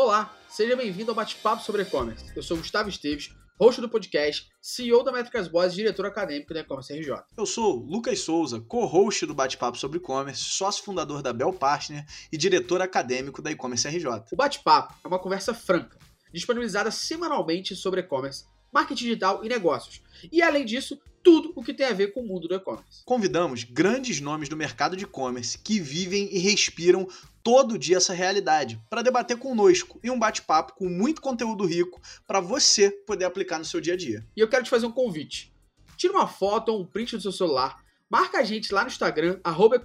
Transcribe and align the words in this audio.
Olá, 0.00 0.32
seja 0.48 0.76
bem-vindo 0.76 1.10
ao 1.10 1.14
Bate-Papo 1.16 1.60
sobre 1.60 1.82
E-Commerce. 1.82 2.24
Eu 2.36 2.40
sou 2.40 2.56
Gustavo 2.56 2.88
Esteves, 2.88 3.34
host 3.58 3.80
do 3.80 3.88
podcast, 3.88 4.48
CEO 4.62 5.02
da 5.02 5.10
Métricas 5.10 5.48
Boas 5.48 5.72
e 5.72 5.76
diretor 5.78 6.06
acadêmico 6.06 6.54
da 6.54 6.60
E-Commerce 6.60 6.96
RJ. 6.96 7.16
Eu 7.36 7.44
sou 7.44 7.80
Lucas 7.80 8.20
Souza, 8.20 8.60
co-host 8.60 9.26
do 9.26 9.34
Bate-Papo 9.34 9.76
sobre 9.76 9.98
E-Commerce, 9.98 10.40
sócio 10.40 10.84
fundador 10.84 11.20
da 11.20 11.32
Bell 11.32 11.52
Partner 11.52 12.06
e 12.30 12.38
diretor 12.38 12.80
acadêmico 12.80 13.42
da 13.42 13.50
E-Commerce 13.50 13.88
RJ. 13.88 14.06
O 14.30 14.36
Bate-Papo 14.36 14.94
é 15.02 15.08
uma 15.08 15.18
conversa 15.18 15.52
franca, 15.52 15.98
disponibilizada 16.32 16.92
semanalmente 16.92 17.74
sobre 17.74 17.98
e-commerce, 17.98 18.44
marketing 18.72 19.04
digital 19.04 19.44
e 19.44 19.48
negócios. 19.48 20.02
E 20.30 20.42
além 20.42 20.64
disso, 20.64 21.00
tudo 21.22 21.52
o 21.54 21.62
que 21.62 21.74
tem 21.74 21.86
a 21.86 21.92
ver 21.92 22.12
com 22.12 22.20
o 22.20 22.26
mundo 22.26 22.48
do 22.48 22.54
e-commerce. 22.54 23.02
Convidamos 23.04 23.64
grandes 23.64 24.20
nomes 24.20 24.48
do 24.48 24.56
mercado 24.56 24.96
de 24.96 25.04
e-commerce 25.04 25.58
que 25.58 25.78
vivem 25.78 26.28
e 26.32 26.38
respiram 26.38 27.06
todo 27.42 27.78
dia 27.78 27.96
essa 27.96 28.12
realidade 28.12 28.80
para 28.88 29.02
debater 29.02 29.36
conosco 29.36 30.00
em 30.02 30.10
um 30.10 30.18
bate-papo 30.18 30.74
com 30.74 30.88
muito 30.88 31.20
conteúdo 31.20 31.66
rico 31.66 32.00
para 32.26 32.40
você 32.40 32.90
poder 32.90 33.24
aplicar 33.24 33.58
no 33.58 33.64
seu 33.64 33.80
dia 33.80 33.94
a 33.94 33.96
dia. 33.96 34.26
E 34.36 34.40
eu 34.40 34.48
quero 34.48 34.64
te 34.64 34.70
fazer 34.70 34.86
um 34.86 34.92
convite. 34.92 35.52
Tira 35.96 36.12
uma 36.12 36.26
foto 36.26 36.70
ou 36.70 36.80
um 36.80 36.86
print 36.86 37.16
do 37.16 37.22
seu 37.22 37.32
celular, 37.32 37.84
marca 38.08 38.38
a 38.38 38.42
gente 38.42 38.72
lá 38.72 38.82
no 38.82 38.88
Instagram, 38.88 39.40
arroba 39.42 39.78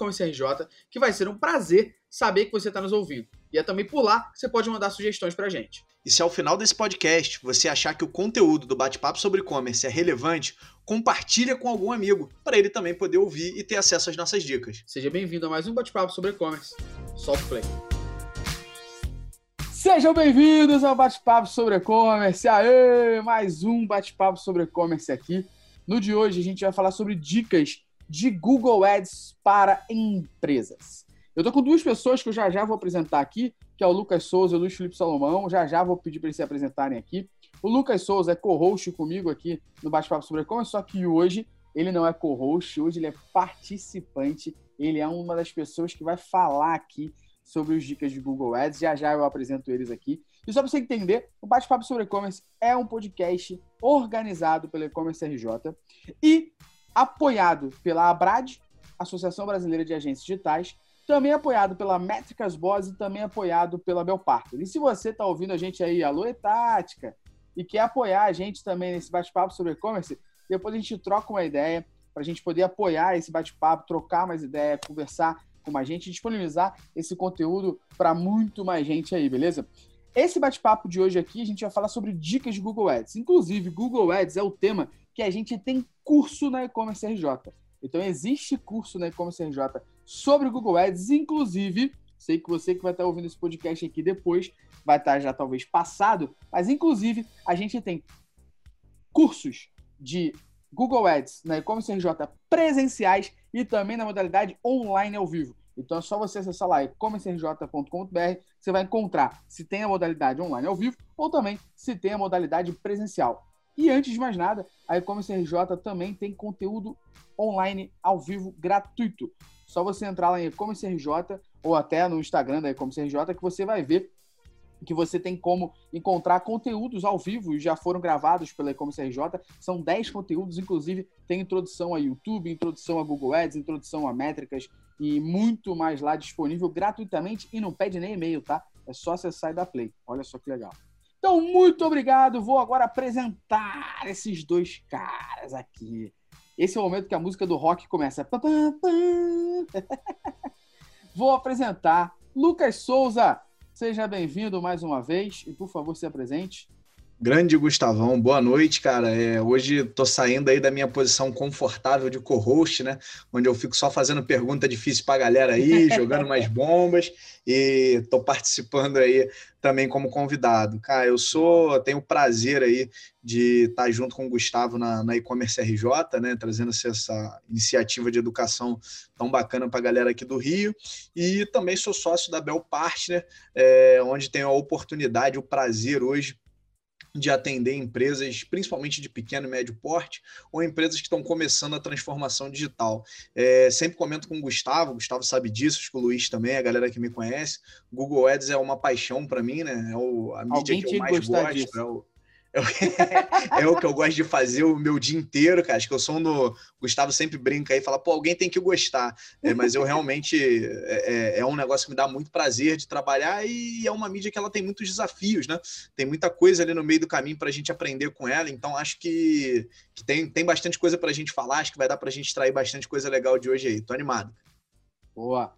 que 0.90 1.00
vai 1.00 1.12
ser 1.12 1.28
um 1.28 1.38
prazer 1.38 1.96
saber 2.10 2.46
que 2.46 2.52
você 2.52 2.68
está 2.68 2.80
nos 2.80 2.94
ouvindo. 2.94 3.28
E 3.54 3.58
é 3.60 3.62
também 3.62 3.86
por 3.86 4.02
lá 4.02 4.32
que 4.32 4.40
você 4.40 4.50
pode 4.50 4.68
mandar 4.68 4.90
sugestões 4.90 5.36
para 5.36 5.46
a 5.46 5.50
gente. 5.50 5.86
E 6.04 6.10
se 6.10 6.24
ao 6.24 6.30
final 6.30 6.58
desse 6.58 6.74
podcast 6.74 7.40
você 7.44 7.70
achar 7.70 7.94
que 7.94 8.04
o 8.04 8.08
conteúdo 8.08 8.66
do 8.66 8.76
bate-papo 8.76 9.20
sobre 9.20 9.42
e-commerce 9.42 9.86
é 9.86 9.90
relevante, 9.92 10.58
compartilha 10.84 11.56
com 11.56 11.70
algum 11.70 11.92
amigo, 11.92 12.32
para 12.44 12.58
ele 12.58 12.68
também 12.68 12.96
poder 12.96 13.20
ouvir 13.20 13.56
e 13.56 13.64
ter 13.64 13.76
acesso 13.76 14.10
às 14.10 14.18
nossas 14.18 14.42
dicas. 14.42 14.84
Seja 14.88 15.08
bem-vindo 15.12 15.46
a 15.46 15.50
mais 15.52 15.68
um 15.68 15.74
bate-papo 15.74 16.12
sobre 16.12 16.32
e-commerce. 16.32 16.76
Soft 17.16 17.48
Play. 17.48 17.62
Sejam 19.72 20.16
bem-vindos 20.16 20.84
ao 20.84 20.96
bate-papo 20.96 21.48
sobre 21.48 21.76
e-commerce. 21.76 22.48
Aê, 22.48 23.22
mais 23.22 23.64
um 23.64 23.86
bate-papo 23.86 24.40
sobre 24.40 24.64
e-commerce 24.64 25.12
aqui. 25.12 25.46
No 25.86 26.02
de 26.02 26.16
hoje 26.16 26.40
a 26.40 26.44
gente 26.44 26.62
vai 26.62 26.74
falar 26.74 26.90
sobre 26.90 27.14
dicas 27.14 27.84
de 28.10 28.32
Google 28.32 28.84
Ads 28.84 29.38
para 29.44 29.86
empresas. 29.90 31.06
Eu 31.36 31.44
tô 31.44 31.52
com 31.52 31.64
duas 31.64 31.82
pessoas 31.82 32.22
que 32.22 32.30
eu 32.30 32.34
já 32.34 32.48
já 32.52 32.64
vou 32.64 32.76
apresentar 32.76 33.20
aqui, 33.20 33.56
que 33.76 33.84
é 33.84 33.88
o 33.88 33.92
Lucas 33.92 34.24
Souza 34.26 34.54
e 34.54 34.58
o 34.58 34.60
Luiz 34.60 34.76
Felipe 34.76 34.96
Salomão. 34.96 35.50
Já 35.50 35.66
já 35.66 35.84
vou 35.84 35.98
pedir 35.98 36.20
para 36.20 36.28
eles 36.28 36.36
se 36.36 36.44
apresentarem 36.44 36.98
aqui. 36.98 37.28
O 37.62 37.68
Lucas 37.68 38.04
Souza 38.04 38.34
é 38.34 38.36
co-host 38.36 38.92
comigo 38.92 39.32
aqui 39.32 39.60
no 39.82 39.90
Bate-Papo 39.90 40.24
sobre 40.24 40.44
e-commerce, 40.44 40.70
só 40.70 40.82
que 40.84 41.08
hoje 41.08 41.48
ele 41.74 41.92
não 41.92 42.06
é 42.06 42.14
co-host, 42.14 42.80
hoje 42.80 43.00
ele 43.00 43.08
é 43.08 43.14
participante. 43.34 44.56
Ele 44.78 45.00
é 45.00 45.08
uma 45.08 45.36
das 45.36 45.52
pessoas 45.52 45.94
que 45.94 46.04
vai 46.04 46.18
falar 46.18 46.76
aqui 46.76 47.12
sobre 47.44 47.76
os 47.76 47.84
dicas 47.84 48.12
de 48.12 48.20
Google 48.20 48.54
Ads. 48.54 48.80
Já 48.80 48.96
já 48.96 49.14
eu 49.14 49.24
apresento 49.24 49.72
eles 49.72 49.90
aqui. 49.90 50.22
E 50.48 50.54
só 50.54 50.62
para 50.62 50.70
você 50.70 50.78
entender, 50.78 51.30
o 51.42 51.48
Bate-Papo 51.48 51.84
sobre 51.84 52.04
E-Commerce 52.04 52.44
é 52.62 52.76
um 52.76 52.86
podcast 52.86 53.60
organizado 53.82 54.70
pela 54.70 54.86
E-Commerce 54.86 55.26
RJ 55.26 55.76
e 56.22 56.54
apoiado 56.94 57.72
pela 57.82 58.08
ABRAD, 58.12 58.62
Associação 59.00 59.48
Brasileira 59.48 59.84
de 59.84 59.96
Agências 59.96 60.24
Digitais, 60.24 60.78
também 61.06 61.32
apoiado 61.32 61.76
pela 61.76 62.00
Métricas 62.00 62.56
Boss 62.56 62.88
e 62.88 62.98
também 62.98 63.24
apoiado 63.24 63.78
pela 63.78 64.04
Belpartner. 64.04 64.62
E 64.62 64.66
se 64.66 64.80
você 64.80 65.10
está 65.10 65.26
ouvindo 65.26 65.52
a 65.52 65.58
gente 65.58 65.84
aí, 65.84 66.04
alô 66.04 66.32
Tática, 66.34 67.16
e 67.56 67.64
quer 67.64 67.80
apoiar 67.80 68.24
a 68.24 68.32
gente 68.32 68.64
também 68.64 68.94
nesse 68.94 69.12
bate-papo 69.12 69.54
sobre 69.54 69.74
e-commerce, 69.74 70.18
depois 70.50 70.74
a 70.74 70.78
gente 70.78 70.98
troca 70.98 71.32
uma 71.32 71.44
ideia 71.44 71.86
para 72.14 72.22
a 72.22 72.26
gente 72.26 72.44
poder 72.44 72.64
apoiar 72.64 73.18
esse 73.18 73.32
bate-papo, 73.32 73.88
trocar 73.88 74.28
mais 74.28 74.44
ideia, 74.44 74.80
conversar 74.88 75.44
com 75.64 75.72
mais 75.72 75.88
gente, 75.88 76.12
disponibilizar 76.12 76.76
esse 76.96 77.16
conteúdo 77.16 77.80
para 77.98 78.14
muito 78.14 78.64
mais 78.64 78.86
gente 78.86 79.16
aí, 79.16 79.30
beleza? 79.30 79.68
Esse 80.16 80.40
bate-papo 80.40 80.88
de 80.88 81.02
hoje 81.02 81.18
aqui, 81.18 81.42
a 81.42 81.46
gente 81.46 81.62
vai 81.62 81.72
falar 81.72 81.88
sobre 81.88 82.14
dicas 82.14 82.54
de 82.54 82.62
Google 82.62 82.88
Ads. 82.88 83.16
Inclusive, 83.16 83.70
Google 83.70 84.12
Ads 84.12 84.38
é 84.38 84.44
o 84.44 84.52
tema 84.52 84.90
que 85.14 85.24
a 85.24 85.30
gente 85.30 85.58
tem 85.58 85.86
curso 86.04 86.52
na 86.52 86.66
E-Commerce 86.66 87.06
RJ. 87.06 87.52
Então, 87.82 88.02
existe 88.02 88.58
curso 88.58 89.00
na 89.00 89.08
E-Commerce 89.08 89.44
RJ 89.44 89.82
sobre 90.06 90.50
Google 90.50 90.78
Ads, 90.78 91.10
inclusive, 91.10 91.94
sei 92.18 92.40
que 92.40 92.50
você 92.50 92.76
que 92.76 92.82
vai 92.82 92.92
estar 92.92 93.06
ouvindo 93.06 93.26
esse 93.26 93.38
podcast 93.38 93.86
aqui 93.86 94.02
depois, 94.02 94.52
vai 94.86 94.98
estar 94.98 95.20
já 95.20 95.34
talvez 95.34 95.66
passado, 95.66 96.36
mas 96.52 96.70
inclusive 96.70 97.26
a 97.48 97.56
gente 97.56 97.80
tem 97.82 98.04
cursos 99.12 99.70
de 100.00 100.34
Google 100.72 101.06
Ads 101.06 101.44
na 101.46 101.58
E-Commerce 101.58 101.92
RJ 101.92 102.28
presenciais 102.50 103.32
e 103.54 103.64
também 103.64 103.96
na 103.96 104.06
modalidade 104.06 104.58
online 104.66 105.16
ao 105.16 105.28
vivo. 105.28 105.56
Então 105.78 105.98
é 105.98 106.02
só 106.02 106.18
você 106.18 106.40
acessar 106.40 106.68
lá 106.68 106.84
e-commercerj.com.br, 106.84 108.42
você 108.60 108.72
vai 108.72 108.84
encontrar 108.84 109.44
se 109.48 109.64
tem 109.64 109.84
a 109.84 109.88
modalidade 109.88 110.42
online 110.42 110.68
ao 110.68 110.76
vivo 110.76 110.98
ou 111.18 111.30
também 111.30 111.60
se 111.76 111.96
tem 111.96 112.14
a 112.14 112.18
modalidade 112.18 112.72
presencial. 112.72 113.46
E 113.76 113.90
antes 113.90 114.14
de 114.14 114.20
mais 114.20 114.38
nada, 114.38 114.68
a 114.88 114.98
E-Commerce 114.98 115.34
RJ 115.34 115.78
também 115.84 116.14
tem 116.14 116.34
conteúdo 116.34 116.96
online 117.38 117.92
ao 118.02 118.20
vivo 118.20 118.54
gratuito. 118.58 119.32
Só 119.74 119.84
você 119.84 120.06
entrar 120.06 120.30
lá 120.30 120.40
em 120.40 120.46
E-Commerce 120.46 120.86
RJ 120.86 121.40
ou 121.64 121.76
até 121.76 122.08
no 122.08 122.20
Instagram 122.20 122.62
da 122.62 122.70
E-Commerce 122.70 123.02
RJ 123.02 123.34
que 123.34 123.42
você 123.42 123.66
vai 123.66 123.82
ver 123.82 124.14
que 124.86 124.94
você 124.94 125.20
tem 125.20 125.36
como 125.36 125.74
encontrar 125.92 126.42
conteúdos 126.42 127.04
ao 127.04 127.18
vivo, 127.18 127.58
já 127.58 127.76
foram 127.76 128.00
gravados 128.00 128.52
pela 128.52 128.70
E-Commerce 128.70 129.02
RJ, 129.02 129.40
são 129.60 129.82
10 129.82 130.12
conteúdos, 130.12 130.60
inclusive 130.60 131.08
tem 131.26 131.42
introdução 131.42 131.96
a 131.96 131.98
YouTube, 131.98 132.52
introdução 132.52 133.00
a 133.00 133.04
Google 133.04 133.34
Ads, 133.34 133.56
introdução 133.56 134.08
a 134.08 134.14
métricas 134.14 134.68
e 135.00 135.20
muito 135.20 135.76
mais 135.76 136.02
lá 136.02 136.16
disponível 136.16 136.70
gratuitamente 136.70 137.48
e 137.52 137.60
não 137.60 137.74
pede 137.74 138.00
nem 138.00 138.14
e-mail, 138.14 138.44
tá? 138.44 138.64
É 138.86 138.94
só 138.94 139.14
acessar 139.14 139.50
e 139.50 139.56
dar 139.56 139.66
play. 139.66 139.92
Olha 140.06 140.24
só 140.24 140.38
que 140.38 140.52
legal. 140.52 140.72
Então, 141.18 141.42
muito 141.42 141.84
obrigado. 141.84 142.44
Vou 142.44 142.60
agora 142.60 142.84
apresentar 142.84 144.04
esses 144.06 144.44
dois 144.44 144.84
caras 144.88 145.52
aqui. 145.52 146.14
Esse 146.58 146.78
é 146.78 146.82
o 146.82 146.84
momento 146.84 147.08
que 147.08 147.16
a 147.16 147.20
música 147.20 147.48
do 147.48 147.56
rock 147.56 147.88
começa. 147.88 148.28
Vou 151.16 151.32
apresentar 151.32 152.16
Lucas 152.36 152.78
Souza, 152.78 153.40
Seja 153.74 154.08
bem-vindo 154.08 154.62
mais 154.62 154.84
uma 154.84 155.02
vez 155.02 155.44
e, 155.48 155.54
por 155.54 155.68
favor, 155.68 155.96
se 155.96 156.06
apresente. 156.06 156.70
Grande 157.22 157.56
Gustavão, 157.56 158.20
boa 158.20 158.42
noite, 158.42 158.82
cara. 158.82 159.10
É, 159.10 159.42
hoje 159.42 159.78
estou 159.78 160.06
saindo 160.06 160.50
aí 160.50 160.60
da 160.60 160.70
minha 160.70 160.88
posição 160.88 161.32
confortável 161.32 162.10
de 162.10 162.20
co-host, 162.20 162.84
né? 162.84 163.00
Onde 163.32 163.48
eu 163.48 163.56
fico 163.56 163.76
só 163.76 163.90
fazendo 163.90 164.24
pergunta 164.26 164.68
difícil 164.68 165.06
para 165.06 165.16
a 165.16 165.18
galera 165.20 165.54
aí, 165.54 165.88
jogando 165.96 166.28
mais 166.28 166.48
bombas 166.48 167.12
e 167.48 168.02
estou 168.04 168.22
participando 168.22 168.98
aí 168.98 169.30
também 169.62 169.88
como 169.88 170.10
convidado. 170.10 170.80
Cara, 170.82 171.06
eu 171.06 171.18
sou, 171.18 171.80
tenho 171.80 172.00
o 172.00 172.02
prazer 172.02 172.62
aí 172.62 172.90
de 173.24 173.70
estar 173.70 173.90
junto 173.90 174.16
com 174.16 174.26
o 174.26 174.30
Gustavo 174.30 174.78
na, 174.78 175.02
na 175.02 175.16
e-commerce 175.16 175.62
RJ, 175.62 176.20
né? 176.20 176.36
Trazendo 176.36 176.72
essa 176.72 177.40
iniciativa 177.50 178.12
de 178.12 178.20
educação 178.20 178.78
tão 179.16 179.32
bacana 179.32 179.70
para 179.70 179.80
a 179.80 179.84
galera 179.84 180.10
aqui 180.10 180.26
do 180.26 180.38
Rio. 180.38 180.76
E 181.16 181.46
também 181.54 181.78
sou 181.78 181.94
sócio 181.94 182.30
da 182.30 182.42
Bell 182.42 182.60
Partner, 182.60 183.26
é, 183.56 184.02
onde 184.04 184.30
tenho 184.30 184.48
a 184.48 184.52
oportunidade, 184.52 185.40
o 185.40 185.44
prazer 185.44 186.04
hoje 186.04 186.38
de 187.16 187.30
atender 187.30 187.76
empresas, 187.76 188.44
principalmente 188.44 189.00
de 189.00 189.08
pequeno 189.08 189.48
e 189.48 189.52
médio 189.52 189.76
porte, 189.76 190.22
ou 190.52 190.64
empresas 190.64 190.96
que 190.96 191.06
estão 191.06 191.22
começando 191.22 191.76
a 191.76 191.80
transformação 191.80 192.50
digital. 192.50 193.06
É, 193.36 193.70
sempre 193.70 193.98
comento 193.98 194.28
com 194.28 194.38
o 194.38 194.42
Gustavo, 194.42 194.92
o 194.92 194.96
Gustavo 194.96 195.24
sabe 195.24 195.50
disso, 195.50 195.80
acho 195.80 195.92
que 195.92 195.98
o 195.98 196.02
Luiz 196.02 196.28
também, 196.28 196.58
a 196.58 196.62
galera 196.62 196.90
que 196.90 197.00
me 197.00 197.12
conhece. 197.12 197.60
Google 197.92 198.28
Ads 198.28 198.50
é 198.50 198.58
uma 198.58 198.78
paixão 198.78 199.28
para 199.28 199.44
mim, 199.44 199.64
né? 199.64 199.92
É 199.92 199.96
o, 199.96 200.34
a 200.36 200.44
mídia 200.44 200.58
Alguém 200.58 200.82
que 200.82 200.96
eu 200.96 201.00
mais 201.00 201.28
gosto, 201.28 201.78
é 201.78 201.84
o, 201.84 202.06
é 203.60 203.68
o 203.68 203.76
que 203.76 203.86
eu 203.86 203.94
gosto 203.94 204.14
de 204.14 204.24
fazer 204.24 204.64
o 204.64 204.78
meu 204.78 205.00
dia 205.00 205.18
inteiro, 205.18 205.64
cara. 205.64 205.78
Acho 205.78 205.88
que 205.88 205.94
eu 205.94 206.00
sou 206.00 206.20
no. 206.20 206.56
Gustavo 206.80 207.12
sempre 207.12 207.38
brinca 207.38 207.74
aí 207.74 207.80
e 207.80 207.84
fala, 207.84 207.98
pô, 207.98 208.12
alguém 208.12 208.36
tem 208.36 208.50
que 208.50 208.60
gostar. 208.60 209.16
É, 209.42 209.54
mas 209.56 209.74
eu 209.74 209.84
realmente. 209.84 210.38
É, 210.38 211.38
é, 211.38 211.40
é, 211.40 211.46
um 211.46 211.56
negócio 211.56 211.86
que 211.86 211.92
me 211.92 211.96
dá 211.96 212.08
muito 212.08 212.30
prazer 212.30 212.78
de 212.78 212.88
trabalhar 212.88 213.44
e 213.44 213.88
é 213.88 213.92
uma 213.92 214.08
mídia 214.08 214.30
que 214.30 214.38
ela 214.38 214.52
tem 214.52 214.62
muitos 214.62 214.88
desafios, 214.88 215.48
né? 215.48 215.60
Tem 215.96 216.06
muita 216.06 216.30
coisa 216.30 216.62
ali 216.62 216.76
no 216.76 216.84
meio 216.84 217.00
do 217.00 217.08
caminho 217.08 217.38
para 217.38 217.50
a 217.50 217.52
gente 217.52 217.72
aprender 217.72 218.12
com 218.12 218.28
ela. 218.28 218.50
Então 218.50 218.78
acho 218.78 219.00
que, 219.00 219.68
que 219.96 220.04
tem, 220.04 220.30
tem 220.30 220.46
bastante 220.46 220.78
coisa 220.78 220.98
para 220.98 221.10
a 221.10 221.14
gente 221.14 221.32
falar. 221.32 221.60
Acho 221.60 221.72
que 221.72 221.78
vai 221.78 221.88
dar 221.88 221.98
para 221.98 222.10
a 222.10 222.12
gente 222.12 222.28
extrair 222.28 222.52
bastante 222.52 222.88
coisa 222.88 223.10
legal 223.10 223.40
de 223.40 223.50
hoje 223.50 223.68
aí. 223.68 223.82
Tô 223.82 223.94
animado. 223.94 224.32
Boa. 225.16 225.56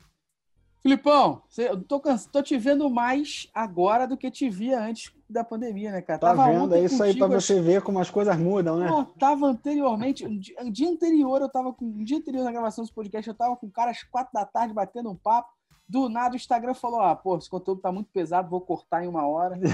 Filipão, 0.82 1.42
eu 1.58 1.82
tô, 1.82 2.00
tô 2.32 2.44
te 2.44 2.58
vendo 2.58 2.90
mais 2.90 3.50
agora 3.54 4.06
do 4.06 4.16
que 4.16 4.30
te 4.30 4.50
via 4.50 4.80
antes 4.80 5.12
da 5.30 5.44
pandemia, 5.44 5.92
né, 5.92 6.02
cara? 6.02 6.20
Tá 6.20 6.36
tava 6.36 6.52
vendo? 6.52 6.76
É 6.76 6.82
isso 6.82 7.02
aí 7.02 7.18
para 7.18 7.28
você 7.28 7.60
ver 7.60 7.82
como 7.82 8.00
as 8.00 8.10
coisas 8.10 8.38
mudam, 8.38 8.78
né? 8.78 8.88
Pô, 8.88 9.04
tava 9.04 9.48
anteriormente, 9.48 10.26
um 10.26 10.38
dia, 10.38 10.56
um 10.62 10.72
dia, 10.72 10.90
anterior, 10.90 11.42
eu 11.42 11.50
tava 11.50 11.74
com. 11.74 11.86
Um 11.86 12.04
dia 12.04 12.18
anterior 12.18 12.44
na 12.44 12.52
gravação 12.52 12.84
desse 12.84 12.94
podcast, 12.94 13.28
eu 13.28 13.34
tava 13.34 13.56
com 13.56 13.68
o 13.68 13.72
cara 13.72 13.92
às 13.92 14.04
quatro 14.04 14.32
da 14.34 14.46
tarde 14.46 14.74
batendo 14.74 15.10
um 15.10 15.16
papo. 15.16 15.54
Do 15.88 16.10
nada 16.10 16.34
o 16.34 16.36
Instagram 16.36 16.74
falou: 16.74 17.00
Ah, 17.02 17.16
pô, 17.16 17.38
esse 17.38 17.50
conteúdo 17.50 17.82
tá 17.82 17.92
muito 17.92 18.10
pesado, 18.12 18.50
vou 18.50 18.62
cortar 18.62 19.04
em 19.04 19.08
uma 19.08 19.28
hora. 19.28 19.60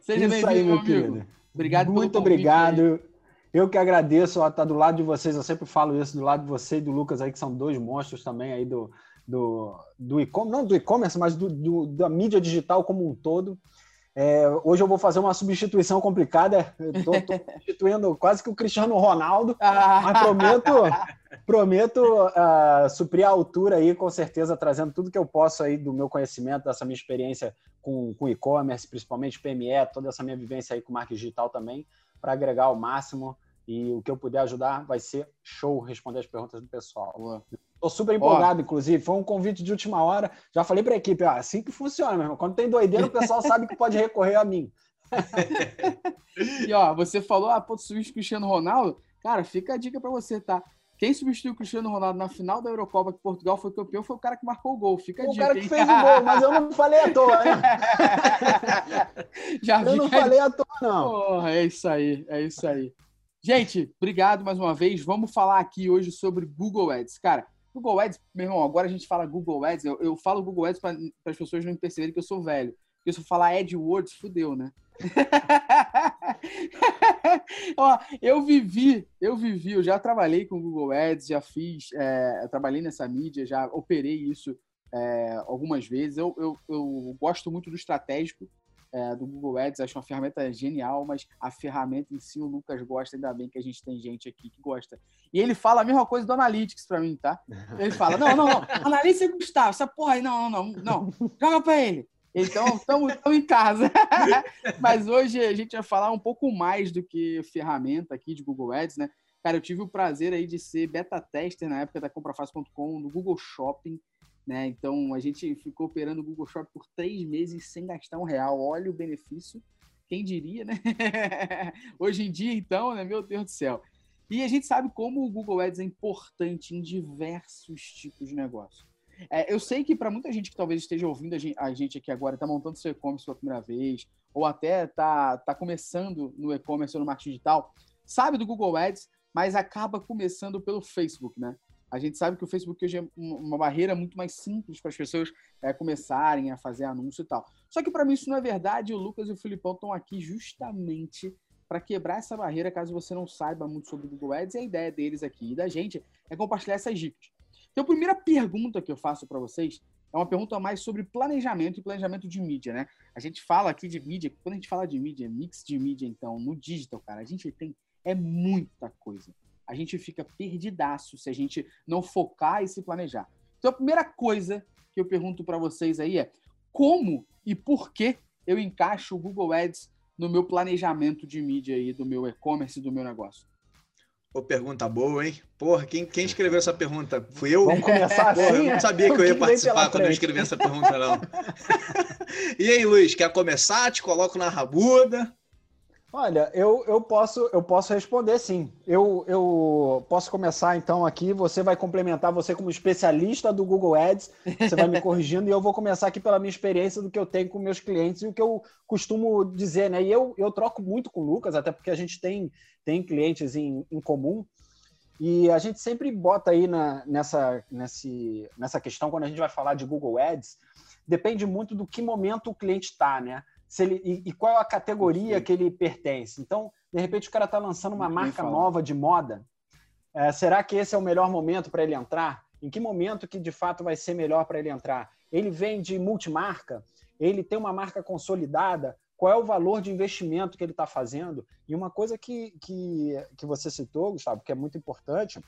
Seja 0.00 0.28
bem-vindo, 0.28 0.64
meu 0.64 0.82
querido. 0.82 1.26
Obrigado 1.54 1.92
Muito 1.92 2.16
obrigado. 2.16 2.80
Aí. 2.80 3.08
Eu 3.52 3.68
que 3.68 3.78
agradeço 3.78 4.40
ó, 4.40 4.48
estar 4.48 4.62
tá 4.62 4.64
do 4.64 4.74
lado 4.74 4.96
de 4.96 5.02
vocês, 5.02 5.34
eu 5.34 5.42
sempre 5.42 5.66
falo 5.66 6.00
isso, 6.00 6.16
do 6.16 6.22
lado 6.22 6.42
de 6.42 6.48
você 6.48 6.76
e 6.78 6.80
do 6.80 6.90
Lucas 6.90 7.20
aí, 7.20 7.32
que 7.32 7.38
são 7.38 7.54
dois 7.54 7.78
monstros 7.78 8.22
também 8.22 8.52
aí 8.52 8.64
do, 8.64 8.90
do, 9.28 9.78
do 9.98 10.18
e-commerce, 10.18 10.58
não 10.58 10.64
do 10.64 10.74
e-commerce, 10.74 11.18
mas 11.18 11.36
do, 11.36 11.50
do, 11.50 11.86
da 11.86 12.08
mídia 12.08 12.40
digital 12.40 12.82
como 12.82 13.06
um 13.06 13.14
todo. 13.14 13.58
É, 14.16 14.48
hoje 14.64 14.82
eu 14.82 14.88
vou 14.88 14.96
fazer 14.96 15.18
uma 15.18 15.34
substituição 15.34 16.00
complicada. 16.00 16.74
Estou 16.94 17.12
substituindo 17.52 18.16
quase 18.16 18.42
que 18.42 18.48
o 18.48 18.54
Cristiano 18.54 18.96
Ronaldo, 18.96 19.54
mas 19.60 20.22
prometo, 20.22 20.72
prometo 21.44 22.00
uh, 22.00 22.88
suprir 22.88 23.26
a 23.26 23.30
altura 23.30 23.76
aí, 23.76 23.94
com 23.94 24.08
certeza, 24.08 24.56
trazendo 24.56 24.92
tudo 24.94 25.10
que 25.10 25.18
eu 25.18 25.26
posso 25.26 25.62
aí 25.62 25.76
do 25.76 25.92
meu 25.92 26.08
conhecimento, 26.08 26.64
dessa 26.64 26.86
minha 26.86 26.96
experiência 26.96 27.54
com, 27.82 28.14
com 28.14 28.28
e-commerce, 28.28 28.88
principalmente 28.88 29.40
PME, 29.40 29.86
toda 29.92 30.08
essa 30.08 30.24
minha 30.24 30.36
vivência 30.36 30.74
aí 30.74 30.80
com 30.80 30.92
marketing 30.92 31.20
digital 31.20 31.50
também, 31.50 31.86
para 32.18 32.32
agregar 32.32 32.64
ao 32.64 32.74
máximo. 32.74 33.36
E 33.68 33.92
o 33.92 34.00
que 34.00 34.10
eu 34.10 34.16
puder 34.16 34.38
ajudar 34.38 34.86
vai 34.86 34.98
ser 34.98 35.28
show 35.42 35.78
responder 35.78 36.20
as 36.20 36.26
perguntas 36.26 36.58
do 36.58 36.66
pessoal. 36.66 37.44
Estou 37.74 37.90
super 37.90 38.14
empolgado, 38.14 38.62
inclusive. 38.62 39.04
Foi 39.04 39.14
um 39.14 39.22
convite 39.22 39.62
de 39.62 39.70
última 39.70 40.02
hora. 40.02 40.30
Já 40.54 40.64
falei 40.64 40.82
para 40.82 40.94
a 40.94 40.96
equipe, 40.96 41.22
ó, 41.22 41.32
assim 41.32 41.62
que 41.62 41.70
funciona, 41.70 42.14
meu 42.14 42.22
irmão. 42.22 42.36
Quando 42.38 42.54
tem 42.54 42.70
doideira, 42.70 43.04
o 43.04 43.10
pessoal 43.10 43.42
sabe 43.42 43.66
que 43.66 43.76
pode 43.76 43.98
recorrer 43.98 44.36
a 44.36 44.44
mim. 44.44 44.72
e 46.66 46.72
ó, 46.72 46.94
você 46.94 47.20
falou, 47.20 47.50
ah, 47.50 47.60
pô, 47.60 47.76
substituir 47.76 48.10
o 48.10 48.14
Cristiano 48.14 48.46
Ronaldo. 48.46 48.98
Cara, 49.22 49.44
fica 49.44 49.74
a 49.74 49.76
dica 49.76 50.00
para 50.00 50.08
você, 50.08 50.40
tá? 50.40 50.62
Quem 50.96 51.12
substituiu 51.12 51.52
o 51.52 51.56
Cristiano 51.56 51.90
Ronaldo 51.90 52.18
na 52.18 52.28
final 52.28 52.62
da 52.62 52.70
Eurocopa 52.70 53.12
que 53.12 53.18
Portugal 53.18 53.58
foi 53.58 53.70
campeão 53.70 54.02
foi 54.02 54.16
o 54.16 54.18
cara 54.18 54.36
que 54.38 54.46
marcou 54.46 54.72
o 54.72 54.78
gol. 54.78 54.98
Fica 54.98 55.24
a 55.24 55.26
o 55.26 55.30
dica. 55.30 55.44
O 55.44 55.46
cara 55.46 55.60
que 55.60 55.68
fez 55.68 55.82
o 55.82 55.86
gol, 55.86 56.22
mas 56.24 56.42
eu 56.42 56.52
não 56.52 56.72
falei 56.72 57.00
à 57.00 57.12
toa, 57.12 57.44
né? 57.44 57.62
Já 59.62 59.82
eu 59.82 59.94
não 59.94 60.08
falei 60.08 60.38
à 60.38 60.50
toa, 60.50 60.66
não. 60.80 61.10
Porra, 61.10 61.50
é 61.50 61.64
isso 61.66 61.86
aí, 61.86 62.24
é 62.28 62.40
isso 62.40 62.66
aí. 62.66 62.94
Gente, 63.40 63.94
obrigado 64.00 64.44
mais 64.44 64.58
uma 64.58 64.74
vez. 64.74 65.00
Vamos 65.02 65.32
falar 65.32 65.60
aqui 65.60 65.88
hoje 65.88 66.10
sobre 66.10 66.44
Google 66.44 66.90
Ads. 66.90 67.18
Cara, 67.18 67.46
Google 67.72 68.00
Ads, 68.00 68.20
meu 68.34 68.46
irmão, 68.46 68.64
agora 68.64 68.88
a 68.88 68.90
gente 68.90 69.06
fala 69.06 69.24
Google 69.24 69.64
Ads. 69.64 69.84
Eu, 69.84 69.96
eu 70.00 70.16
falo 70.16 70.42
Google 70.42 70.64
Ads 70.64 70.80
para 70.80 70.98
as 71.26 71.36
pessoas 71.36 71.64
não 71.64 71.76
perceberem 71.76 72.12
que 72.12 72.18
eu 72.18 72.24
sou 72.24 72.42
velho. 72.42 72.74
Porque 72.98 73.12
se 73.12 73.20
eu 73.20 73.24
falar 73.24 73.56
AdWords, 73.56 74.14
fudeu, 74.14 74.56
né? 74.56 74.72
Ó, 77.78 77.96
eu 78.20 78.44
vivi, 78.44 79.06
eu 79.20 79.36
vivi, 79.36 79.70
eu 79.72 79.84
já 79.84 80.00
trabalhei 80.00 80.44
com 80.44 80.60
Google 80.60 80.90
Ads, 80.90 81.28
já 81.28 81.40
fiz, 81.40 81.92
é, 81.94 82.48
trabalhei 82.48 82.82
nessa 82.82 83.08
mídia, 83.08 83.46
já 83.46 83.66
operei 83.66 84.16
isso 84.16 84.58
é, 84.92 85.36
algumas 85.46 85.86
vezes. 85.86 86.18
Eu, 86.18 86.34
eu, 86.36 86.58
eu 86.68 87.16
gosto 87.20 87.52
muito 87.52 87.70
do 87.70 87.76
estratégico, 87.76 88.50
é, 88.92 89.14
do 89.14 89.26
Google 89.26 89.58
Ads, 89.58 89.80
acho 89.80 89.98
uma 89.98 90.04
ferramenta 90.04 90.52
genial, 90.52 91.04
mas 91.04 91.26
a 91.40 91.50
ferramenta 91.50 92.14
em 92.14 92.20
si 92.20 92.40
o 92.40 92.46
Lucas 92.46 92.80
gosta, 92.82 93.16
ainda 93.16 93.32
bem 93.32 93.48
que 93.48 93.58
a 93.58 93.62
gente 93.62 93.82
tem 93.82 94.00
gente 94.00 94.28
aqui 94.28 94.50
que 94.50 94.60
gosta. 94.60 94.98
E 95.32 95.40
ele 95.40 95.54
fala 95.54 95.82
a 95.82 95.84
mesma 95.84 96.06
coisa 96.06 96.26
do 96.26 96.32
Analytics 96.32 96.86
para 96.86 97.00
mim, 97.00 97.16
tá? 97.16 97.38
Ele 97.78 97.90
fala: 97.90 98.16
não, 98.16 98.34
não, 98.34 98.46
não, 98.46 98.62
Analytics 98.84 99.22
é 99.22 99.28
Gustavo, 99.28 99.70
essa 99.70 99.86
porra 99.86 100.14
aí, 100.14 100.22
não, 100.22 100.48
não, 100.48 100.72
não, 100.72 101.10
não, 101.20 101.30
joga 101.40 101.60
para 101.60 101.76
ele. 101.80 102.08
Então, 102.34 102.66
estamos 102.76 103.14
em 103.26 103.42
casa. 103.42 103.90
mas 104.80 105.08
hoje 105.08 105.40
a 105.40 105.54
gente 105.54 105.72
vai 105.72 105.82
falar 105.82 106.12
um 106.12 106.18
pouco 106.18 106.52
mais 106.52 106.92
do 106.92 107.02
que 107.02 107.42
ferramenta 107.52 108.14
aqui 108.14 108.34
de 108.34 108.42
Google 108.42 108.72
Ads, 108.72 108.96
né? 108.96 109.08
Cara, 109.42 109.56
eu 109.56 109.60
tive 109.60 109.82
o 109.82 109.88
prazer 109.88 110.32
aí 110.32 110.46
de 110.46 110.58
ser 110.58 110.86
beta 110.88 111.20
tester 111.20 111.68
na 111.68 111.80
época 111.80 112.00
da 112.00 112.10
comprafácil.com, 112.10 113.00
do 113.00 113.08
Google 113.08 113.36
Shopping. 113.38 114.00
Né? 114.48 114.66
Então 114.66 115.12
a 115.12 115.20
gente 115.20 115.54
ficou 115.56 115.88
operando 115.88 116.22
o 116.22 116.24
Google 116.24 116.46
Shopping 116.46 116.70
por 116.72 116.86
três 116.96 117.22
meses 117.28 117.70
sem 117.70 117.86
gastar 117.86 118.18
um 118.18 118.24
real. 118.24 118.58
Olha 118.58 118.90
o 118.90 118.94
benefício, 118.94 119.62
quem 120.08 120.24
diria, 120.24 120.64
né? 120.64 120.80
Hoje 122.00 122.22
em 122.22 122.32
dia, 122.32 122.54
então, 122.54 122.94
né? 122.94 123.04
Meu 123.04 123.22
Deus 123.22 123.44
do 123.44 123.50
céu. 123.50 123.82
E 124.30 124.42
a 124.42 124.48
gente 124.48 124.66
sabe 124.66 124.90
como 124.94 125.22
o 125.22 125.30
Google 125.30 125.60
Ads 125.60 125.80
é 125.80 125.84
importante 125.84 126.74
em 126.74 126.80
diversos 126.80 127.82
tipos 127.92 128.26
de 128.26 128.34
negócio. 128.34 128.86
É, 129.30 129.52
eu 129.52 129.60
sei 129.60 129.84
que 129.84 129.94
para 129.94 130.10
muita 130.10 130.32
gente 130.32 130.50
que 130.50 130.56
talvez 130.56 130.80
esteja 130.80 131.06
ouvindo 131.06 131.36
a 131.58 131.74
gente 131.74 131.98
aqui 131.98 132.10
agora, 132.10 132.34
está 132.34 132.46
montando 132.46 132.78
seu 132.78 132.92
e-commerce 132.92 133.26
pela 133.26 133.36
primeira 133.36 133.60
vez, 133.60 134.06
ou 134.32 134.46
até 134.46 134.84
está 134.84 135.36
tá 135.36 135.54
começando 135.54 136.34
no 136.38 136.54
e-commerce 136.54 136.96
ou 136.96 137.00
no 137.00 137.06
marketing 137.06 137.30
digital, 137.32 137.74
sabe 138.06 138.38
do 138.38 138.46
Google 138.46 138.78
Ads, 138.78 139.10
mas 139.34 139.54
acaba 139.54 140.00
começando 140.00 140.58
pelo 140.58 140.80
Facebook, 140.80 141.38
né? 141.38 141.54
A 141.90 141.98
gente 141.98 142.18
sabe 142.18 142.36
que 142.36 142.44
o 142.44 142.46
Facebook 142.46 142.84
hoje 142.84 142.98
é 142.98 143.08
uma 143.16 143.56
barreira 143.56 143.94
muito 143.94 144.16
mais 144.16 144.34
simples 144.34 144.80
para 144.80 144.90
as 144.90 144.96
pessoas 144.96 145.32
é, 145.62 145.72
começarem 145.72 146.50
a 146.50 146.56
fazer 146.56 146.84
anúncio 146.84 147.22
e 147.22 147.24
tal. 147.24 147.46
Só 147.68 147.82
que 147.82 147.90
para 147.90 148.04
mim 148.04 148.14
isso 148.14 148.28
não 148.28 148.36
é 148.36 148.40
verdade. 148.40 148.92
O 148.92 148.98
Lucas 148.98 149.28
e 149.28 149.32
o 149.32 149.36
Filipão 149.36 149.72
estão 149.72 149.92
aqui 149.92 150.20
justamente 150.20 151.34
para 151.68 151.80
quebrar 151.80 152.18
essa 152.18 152.36
barreira, 152.36 152.70
caso 152.70 152.92
você 152.92 153.14
não 153.14 153.26
saiba 153.26 153.68
muito 153.68 153.88
sobre 153.88 154.06
o 154.06 154.10
Google 154.10 154.32
Ads. 154.32 154.54
E 154.54 154.58
a 154.58 154.62
ideia 154.62 154.92
deles 154.92 155.22
aqui 155.22 155.52
e 155.52 155.54
da 155.54 155.68
gente 155.68 156.02
é 156.28 156.36
compartilhar 156.36 156.74
essas 156.74 156.98
dicas. 156.98 157.30
Então, 157.72 157.84
a 157.84 157.86
primeira 157.86 158.14
pergunta 158.14 158.82
que 158.82 158.90
eu 158.90 158.96
faço 158.96 159.26
para 159.26 159.38
vocês 159.38 159.80
é 160.12 160.16
uma 160.16 160.26
pergunta 160.26 160.58
mais 160.58 160.80
sobre 160.80 161.04
planejamento 161.04 161.80
e 161.80 161.82
planejamento 161.82 162.26
de 162.26 162.40
mídia, 162.40 162.72
né? 162.72 162.86
A 163.14 163.20
gente 163.20 163.42
fala 163.42 163.70
aqui 163.70 163.88
de 163.88 164.00
mídia, 164.00 164.32
quando 164.42 164.54
a 164.54 164.56
gente 164.56 164.68
fala 164.68 164.86
de 164.86 164.98
mídia, 164.98 165.28
mix 165.28 165.62
de 165.62 165.78
mídia, 165.78 166.06
então, 166.06 166.38
no 166.38 166.56
digital, 166.56 167.00
cara, 167.00 167.20
a 167.20 167.24
gente 167.24 167.50
tem 167.52 167.74
é 168.04 168.14
muita 168.14 168.90
coisa 168.98 169.34
a 169.68 169.74
gente 169.74 169.98
fica 169.98 170.26
perdidaço 170.36 171.18
se 171.18 171.28
a 171.28 171.32
gente 171.32 171.66
não 171.86 172.02
focar 172.02 172.62
e 172.62 172.68
se 172.68 172.82
planejar. 172.82 173.28
Então, 173.58 173.70
a 173.70 173.74
primeira 173.74 174.04
coisa 174.04 174.64
que 174.94 175.00
eu 175.00 175.04
pergunto 175.04 175.44
para 175.44 175.58
vocês 175.58 176.00
aí 176.00 176.18
é 176.18 176.32
como 176.72 177.26
e 177.44 177.54
por 177.54 177.92
que 177.92 178.16
eu 178.46 178.58
encaixo 178.58 179.14
o 179.14 179.18
Google 179.18 179.52
Ads 179.52 179.90
no 180.16 180.28
meu 180.28 180.44
planejamento 180.44 181.26
de 181.26 181.40
mídia 181.42 181.76
aí, 181.76 181.92
do 181.92 182.06
meu 182.06 182.26
e-commerce, 182.26 182.80
do 182.80 182.90
meu 182.90 183.04
negócio? 183.04 183.46
Pô, 184.32 184.42
pergunta 184.42 184.88
boa, 184.88 185.26
hein? 185.26 185.40
Porra, 185.56 185.86
quem, 185.86 186.04
quem 186.04 186.26
escreveu 186.26 186.58
essa 186.58 186.72
pergunta? 186.72 187.26
Fui 187.32 187.54
eu? 187.54 187.64
Vamos 187.64 187.84
começar 187.84 188.30
assim? 188.30 188.42
eu 188.42 188.64
não 188.64 188.80
sabia 188.80 189.08
que 189.14 189.20
eu 189.20 189.26
ia 189.26 189.34
participar 189.34 189.90
quando 189.90 190.04
eu 190.04 190.10
escrevi 190.10 190.38
essa 190.38 190.56
pergunta, 190.56 190.98
não. 190.98 191.20
e 192.58 192.68
aí, 192.70 192.84
Luiz, 192.84 193.14
quer 193.14 193.32
começar? 193.32 193.90
Te 193.90 194.02
coloco 194.02 194.38
na 194.38 194.48
rabuda. 194.48 195.34
Olha, 196.10 196.50
eu, 196.54 196.84
eu, 196.86 197.02
posso, 197.02 197.50
eu 197.52 197.62
posso 197.62 197.92
responder 197.92 198.38
sim. 198.38 198.72
Eu, 198.86 199.24
eu 199.28 200.06
posso 200.08 200.30
começar 200.30 200.74
então 200.74 201.04
aqui. 201.04 201.34
Você 201.34 201.62
vai 201.62 201.76
complementar, 201.76 202.32
você 202.32 202.54
como 202.54 202.70
especialista 202.70 203.52
do 203.52 203.62
Google 203.64 203.94
Ads, 203.94 204.30
você 204.58 204.74
vai 204.74 204.88
me 204.88 205.00
corrigindo 205.02 205.48
e 205.48 205.52
eu 205.52 205.60
vou 205.60 205.74
começar 205.74 206.06
aqui 206.06 206.18
pela 206.18 206.38
minha 206.38 206.48
experiência 206.48 207.02
do 207.02 207.10
que 207.10 207.18
eu 207.18 207.26
tenho 207.26 207.50
com 207.50 207.58
meus 207.58 207.78
clientes 207.78 208.22
e 208.22 208.26
o 208.26 208.32
que 208.32 208.40
eu 208.40 208.62
costumo 208.86 209.44
dizer, 209.44 209.90
né? 209.90 210.02
E 210.02 210.10
eu, 210.10 210.34
eu 210.38 210.50
troco 210.50 210.80
muito 210.80 211.10
com 211.10 211.20
o 211.20 211.26
Lucas, 211.26 211.54
até 211.54 211.70
porque 211.70 211.90
a 211.90 211.94
gente 211.94 212.18
tem, 212.18 212.50
tem 212.86 213.02
clientes 213.02 213.54
em, 213.54 213.86
em 213.90 214.00
comum. 214.00 214.46
E 215.20 215.50
a 215.50 215.58
gente 215.58 215.78
sempre 215.78 216.10
bota 216.10 216.52
aí 216.52 216.66
na, 216.66 217.04
nessa, 217.04 217.62
nesse, 217.70 218.48
nessa 218.56 218.80
questão, 218.80 219.10
quando 219.10 219.24
a 219.24 219.28
gente 219.28 219.40
vai 219.40 219.48
falar 219.48 219.74
de 219.74 219.84
Google 219.84 220.18
Ads, 220.18 220.56
depende 221.06 221.44
muito 221.44 221.74
do 221.74 221.86
que 221.86 222.00
momento 222.00 222.50
o 222.50 222.54
cliente 222.54 222.92
está, 222.92 223.20
né? 223.20 223.42
Se 223.68 223.82
ele, 223.82 224.00
e, 224.04 224.22
e 224.30 224.32
qual 224.32 224.56
a 224.56 224.64
categoria 224.64 225.40
que 225.40 225.52
ele 225.52 225.70
pertence. 225.70 226.40
Então, 226.40 226.72
de 226.92 227.00
repente, 227.00 227.28
o 227.28 227.30
cara 227.30 227.44
está 227.44 227.58
lançando 227.58 227.94
uma 227.94 228.08
marca 228.08 228.42
nova 228.42 228.82
de 228.82 228.94
moda. 228.94 229.44
É, 230.14 230.32
será 230.32 230.62
que 230.62 230.76
esse 230.76 230.94
é 230.94 230.98
o 230.98 231.02
melhor 231.02 231.30
momento 231.30 231.70
para 231.70 231.82
ele 231.82 231.94
entrar? 231.94 232.42
Em 232.62 232.70
que 232.70 232.80
momento 232.80 233.28
que 233.28 233.38
de 233.38 233.52
fato 233.52 233.84
vai 233.84 233.94
ser 233.94 234.14
melhor 234.14 234.44
para 234.46 234.58
ele 234.58 234.70
entrar? 234.70 235.10
Ele 235.30 235.50
vem 235.50 235.80
de 235.80 235.98
multimarca? 235.98 236.82
Ele 237.20 237.44
tem 237.44 237.58
uma 237.58 237.72
marca 237.72 238.02
consolidada? 238.02 238.96
Qual 239.16 239.32
é 239.32 239.36
o 239.36 239.44
valor 239.44 239.82
de 239.82 239.90
investimento 239.90 240.56
que 240.56 240.64
ele 240.64 240.72
está 240.72 240.86
fazendo? 240.86 241.44
E 241.68 241.74
uma 241.74 241.90
coisa 241.90 242.16
que, 242.16 242.52
que, 242.60 243.14
que 243.36 243.44
você 243.44 243.70
citou, 243.70 244.12
Gustavo, 244.12 244.42
que 244.42 244.52
é 244.52 244.54
muito 244.54 244.78
importante, 244.78 245.40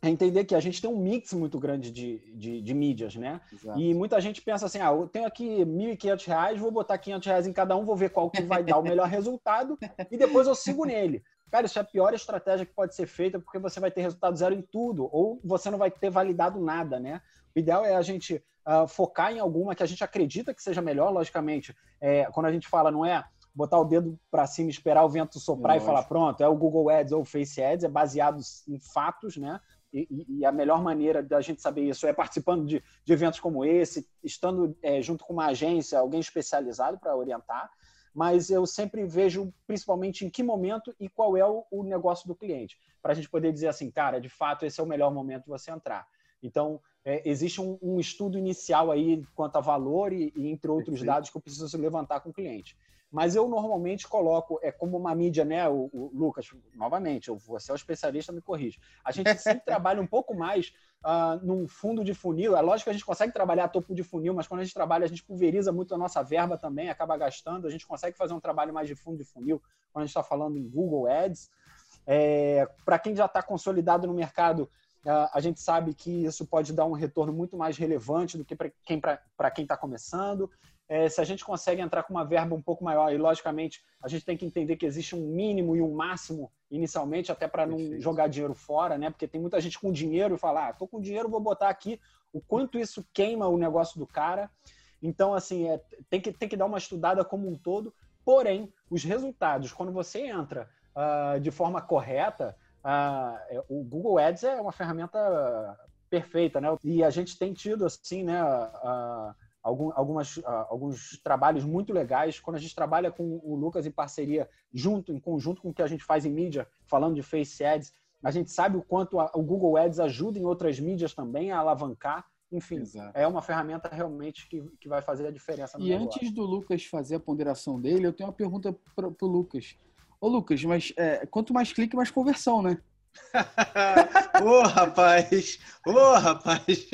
é 0.00 0.08
entender 0.08 0.44
que 0.44 0.54
a 0.54 0.60
gente 0.60 0.80
tem 0.80 0.88
um 0.88 0.96
mix 0.96 1.32
muito 1.32 1.58
grande 1.58 1.90
de, 1.90 2.18
de, 2.34 2.62
de 2.62 2.74
mídias, 2.74 3.16
né? 3.16 3.40
Exato. 3.52 3.80
E 3.80 3.92
muita 3.94 4.20
gente 4.20 4.40
pensa 4.40 4.66
assim, 4.66 4.78
ah, 4.78 4.92
eu 4.92 5.08
tenho 5.08 5.26
aqui 5.26 5.58
R$ 5.58 5.64
1.500, 5.64 6.58
vou 6.58 6.70
botar 6.70 6.94
R$ 6.94 7.00
500 7.00 7.46
em 7.46 7.52
cada 7.52 7.76
um, 7.76 7.84
vou 7.84 7.96
ver 7.96 8.10
qual 8.10 8.30
que 8.30 8.42
vai 8.42 8.62
dar 8.62 8.78
o 8.78 8.82
melhor 8.82 9.08
resultado 9.08 9.76
e 10.10 10.16
depois 10.16 10.46
eu 10.46 10.54
sigo 10.54 10.84
nele. 10.84 11.22
Cara, 11.50 11.66
isso 11.66 11.78
é 11.78 11.82
a 11.82 11.84
pior 11.84 12.14
estratégia 12.14 12.66
que 12.66 12.74
pode 12.74 12.94
ser 12.94 13.06
feita 13.06 13.40
porque 13.40 13.58
você 13.58 13.80
vai 13.80 13.90
ter 13.90 14.02
resultado 14.02 14.36
zero 14.36 14.54
em 14.54 14.62
tudo 14.62 15.08
ou 15.10 15.40
você 15.42 15.70
não 15.70 15.78
vai 15.78 15.90
ter 15.90 16.10
validado 16.10 16.60
nada, 16.60 17.00
né? 17.00 17.20
O 17.56 17.58
ideal 17.58 17.84
é 17.84 17.96
a 17.96 18.02
gente 18.02 18.42
uh, 18.66 18.86
focar 18.86 19.32
em 19.32 19.40
alguma 19.40 19.74
que 19.74 19.82
a 19.82 19.86
gente 19.86 20.04
acredita 20.04 20.54
que 20.54 20.62
seja 20.62 20.82
melhor, 20.82 21.10
logicamente. 21.10 21.74
É, 22.00 22.26
quando 22.26 22.46
a 22.46 22.52
gente 22.52 22.68
fala, 22.68 22.90
não 22.90 23.04
é 23.04 23.24
botar 23.54 23.78
o 23.78 23.84
dedo 23.84 24.16
para 24.30 24.46
cima, 24.46 24.70
esperar 24.70 25.04
o 25.04 25.08
vento 25.08 25.40
soprar 25.40 25.76
e 25.76 25.80
falar 25.80 26.04
pronto, 26.04 26.40
é 26.40 26.46
o 26.46 26.54
Google 26.54 26.90
Ads 26.90 27.12
ou 27.12 27.22
o 27.22 27.24
Face 27.24 27.60
Ads, 27.60 27.84
é 27.84 27.88
baseado 27.88 28.40
em 28.68 28.78
fatos, 28.78 29.36
né? 29.36 29.58
E, 29.92 30.26
e, 30.28 30.44
a 30.44 30.52
melhor 30.52 30.82
maneira 30.82 31.22
da 31.22 31.40
gente 31.40 31.62
saber 31.62 31.82
isso 31.82 32.06
é 32.06 32.12
participando 32.12 32.66
de, 32.66 32.82
de 33.04 33.12
eventos 33.12 33.40
como 33.40 33.64
esse, 33.64 34.06
estando 34.22 34.76
é, 34.82 35.00
junto 35.00 35.24
com 35.24 35.32
uma 35.32 35.46
agência, 35.46 35.98
alguém 35.98 36.20
especializado 36.20 36.98
para 36.98 37.16
orientar. 37.16 37.70
Mas 38.14 38.50
eu 38.50 38.66
sempre 38.66 39.04
vejo, 39.06 39.52
principalmente, 39.66 40.24
em 40.24 40.30
que 40.30 40.42
momento 40.42 40.94
e 40.98 41.08
qual 41.08 41.36
é 41.36 41.46
o, 41.46 41.64
o 41.70 41.82
negócio 41.82 42.26
do 42.26 42.34
cliente, 42.34 42.78
para 43.00 43.12
a 43.12 43.14
gente 43.14 43.30
poder 43.30 43.52
dizer 43.52 43.68
assim, 43.68 43.90
cara, 43.90 44.20
de 44.20 44.28
fato, 44.28 44.66
esse 44.66 44.80
é 44.80 44.82
o 44.82 44.86
melhor 44.86 45.12
momento 45.12 45.44
de 45.44 45.48
você 45.48 45.70
entrar. 45.70 46.06
Então, 46.42 46.80
é, 47.04 47.28
existe 47.28 47.60
um, 47.60 47.78
um, 47.80 47.98
estudo 47.98 48.36
inicial 48.38 48.90
aí 48.90 49.24
quanto 49.34 49.56
a 49.56 49.60
valor 49.60 50.12
e, 50.12 50.32
e 50.36 50.48
entre 50.48 50.70
outros 50.70 51.02
dados 51.02 51.30
que 51.30 51.36
eu 51.36 51.40
preciso 51.40 51.78
levantar 51.78 52.20
com 52.20 52.30
o 52.30 52.32
cliente. 52.32 52.76
Mas 53.10 53.34
eu 53.34 53.48
normalmente 53.48 54.06
coloco, 54.06 54.58
é 54.62 54.70
como 54.70 54.96
uma 54.98 55.14
mídia, 55.14 55.44
né, 55.44 55.66
o, 55.68 55.88
o 55.92 56.10
Lucas, 56.12 56.50
novamente, 56.74 57.28
eu, 57.28 57.38
você 57.38 57.70
é 57.70 57.74
o 57.74 57.76
especialista, 57.76 58.32
me 58.32 58.42
corrige. 58.42 58.78
A 59.02 59.10
gente 59.10 59.34
sempre 59.40 59.64
trabalha 59.64 60.00
um 60.00 60.06
pouco 60.06 60.34
mais 60.34 60.72
uh, 61.04 61.44
num 61.44 61.66
fundo 61.66 62.04
de 62.04 62.12
funil. 62.12 62.54
É 62.54 62.60
lógico 62.60 62.84
que 62.84 62.90
a 62.90 62.92
gente 62.92 63.04
consegue 63.04 63.32
trabalhar 63.32 63.68
topo 63.68 63.94
de 63.94 64.02
funil, 64.02 64.34
mas 64.34 64.46
quando 64.46 64.60
a 64.60 64.64
gente 64.64 64.74
trabalha, 64.74 65.04
a 65.04 65.08
gente 65.08 65.24
pulveriza 65.24 65.72
muito 65.72 65.94
a 65.94 65.98
nossa 65.98 66.22
verba 66.22 66.58
também, 66.58 66.90
acaba 66.90 67.16
gastando. 67.16 67.66
A 67.66 67.70
gente 67.70 67.86
consegue 67.86 68.16
fazer 68.16 68.34
um 68.34 68.40
trabalho 68.40 68.74
mais 68.74 68.86
de 68.86 68.94
fundo 68.94 69.16
de 69.16 69.24
funil 69.24 69.60
quando 69.90 70.02
a 70.02 70.06
gente 70.06 70.10
está 70.10 70.22
falando 70.22 70.58
em 70.58 70.68
Google 70.68 71.06
Ads. 71.06 71.50
É, 72.06 72.66
Para 72.84 72.98
quem 72.98 73.16
já 73.16 73.26
está 73.26 73.42
consolidado 73.42 74.06
no 74.06 74.14
mercado, 74.14 74.70
a 75.04 75.40
gente 75.40 75.60
sabe 75.60 75.94
que 75.94 76.24
isso 76.24 76.46
pode 76.46 76.72
dar 76.72 76.84
um 76.84 76.92
retorno 76.92 77.32
muito 77.32 77.56
mais 77.56 77.76
relevante 77.76 78.36
do 78.36 78.44
que 78.44 78.54
para 78.54 78.70
quem 78.84 79.00
para 79.00 79.50
quem 79.50 79.62
está 79.62 79.76
começando. 79.76 80.50
É, 80.88 81.06
se 81.08 81.20
a 81.20 81.24
gente 81.24 81.44
consegue 81.44 81.82
entrar 81.82 82.02
com 82.02 82.14
uma 82.14 82.24
verba 82.24 82.54
um 82.54 82.62
pouco 82.62 82.82
maior, 82.82 83.12
e 83.12 83.18
logicamente 83.18 83.82
a 84.02 84.08
gente 84.08 84.24
tem 84.24 84.36
que 84.38 84.46
entender 84.46 84.76
que 84.76 84.86
existe 84.86 85.14
um 85.14 85.20
mínimo 85.20 85.76
e 85.76 85.82
um 85.82 85.92
máximo 85.92 86.50
inicialmente, 86.70 87.30
até 87.30 87.46
para 87.46 87.66
não 87.66 87.76
Perfeito. 87.76 88.02
jogar 88.02 88.26
dinheiro 88.28 88.54
fora, 88.54 88.96
né? 88.96 89.10
Porque 89.10 89.28
tem 89.28 89.40
muita 89.40 89.60
gente 89.60 89.78
com 89.78 89.92
dinheiro 89.92 90.34
e 90.34 90.38
fala, 90.38 90.68
ah, 90.68 90.72
tô 90.72 90.86
com 90.86 91.00
dinheiro, 91.00 91.28
vou 91.28 91.40
botar 91.40 91.68
aqui 91.68 92.00
o 92.32 92.40
quanto 92.40 92.78
isso 92.78 93.06
queima 93.12 93.46
o 93.48 93.58
negócio 93.58 93.98
do 93.98 94.06
cara. 94.06 94.50
Então, 95.02 95.34
assim, 95.34 95.68
é, 95.68 95.80
tem, 96.08 96.20
que, 96.20 96.32
tem 96.32 96.48
que 96.48 96.56
dar 96.56 96.66
uma 96.66 96.78
estudada 96.78 97.22
como 97.22 97.48
um 97.48 97.56
todo. 97.56 97.92
Porém, 98.24 98.72
os 98.90 99.04
resultados, 99.04 99.72
quando 99.72 99.92
você 99.92 100.20
entra 100.20 100.68
uh, 100.94 101.38
de 101.38 101.50
forma 101.50 101.80
correta, 101.80 102.56
uh, 102.84 103.64
o 103.68 103.82
Google 103.84 104.18
Ads 104.18 104.44
é 104.44 104.60
uma 104.60 104.72
ferramenta 104.72 105.18
perfeita, 106.08 106.60
né? 106.60 106.68
E 106.82 107.02
a 107.04 107.10
gente 107.10 107.38
tem 107.38 107.52
tido, 107.52 107.84
assim, 107.84 108.22
né? 108.24 108.40
Algum, 109.62 109.90
algumas, 109.94 110.40
alguns 110.68 111.20
trabalhos 111.22 111.64
muito 111.64 111.92
legais. 111.92 112.40
Quando 112.40 112.56
a 112.56 112.60
gente 112.60 112.74
trabalha 112.74 113.10
com 113.10 113.40
o 113.42 113.54
Lucas 113.54 113.84
em 113.84 113.90
parceria, 113.90 114.48
junto, 114.72 115.12
em 115.12 115.20
conjunto 115.20 115.60
com 115.60 115.70
o 115.70 115.74
que 115.74 115.82
a 115.82 115.86
gente 115.86 116.04
faz 116.04 116.24
em 116.24 116.32
mídia, 116.32 116.66
falando 116.86 117.16
de 117.16 117.22
Face 117.22 117.62
Ads, 117.62 117.92
a 118.22 118.30
gente 118.30 118.50
sabe 118.50 118.76
o 118.76 118.82
quanto 118.82 119.20
a, 119.20 119.30
o 119.34 119.42
Google 119.42 119.76
Ads 119.76 120.00
ajuda 120.00 120.38
em 120.38 120.44
outras 120.44 120.80
mídias 120.80 121.14
também 121.14 121.52
a 121.52 121.58
alavancar. 121.58 122.26
Enfim, 122.50 122.76
Exato. 122.76 123.12
é 123.16 123.26
uma 123.26 123.42
ferramenta 123.42 123.90
realmente 123.92 124.48
que, 124.48 124.62
que 124.80 124.88
vai 124.88 125.02
fazer 125.02 125.26
a 125.26 125.30
diferença 125.30 125.76
no 125.76 125.84
E 125.84 125.90
negócio. 125.90 126.06
antes 126.06 126.32
do 126.32 126.42
Lucas 126.42 126.82
fazer 126.86 127.16
a 127.16 127.20
ponderação 127.20 127.78
dele, 127.78 128.06
eu 128.06 128.12
tenho 128.12 128.30
uma 128.30 128.34
pergunta 128.34 128.74
para 128.96 129.06
o 129.06 129.26
Lucas. 129.26 129.76
Ô, 130.20 130.28
Lucas, 130.28 130.62
mas 130.64 130.92
é, 130.96 131.24
quanto 131.26 131.54
mais 131.54 131.72
clique, 131.72 131.94
mais 131.94 132.10
conversão, 132.10 132.60
né? 132.60 132.78
Ô, 134.42 134.46
oh, 134.46 134.62
rapaz! 134.62 135.58
Ô, 135.86 135.90
oh, 135.90 136.18
rapaz! 136.18 136.88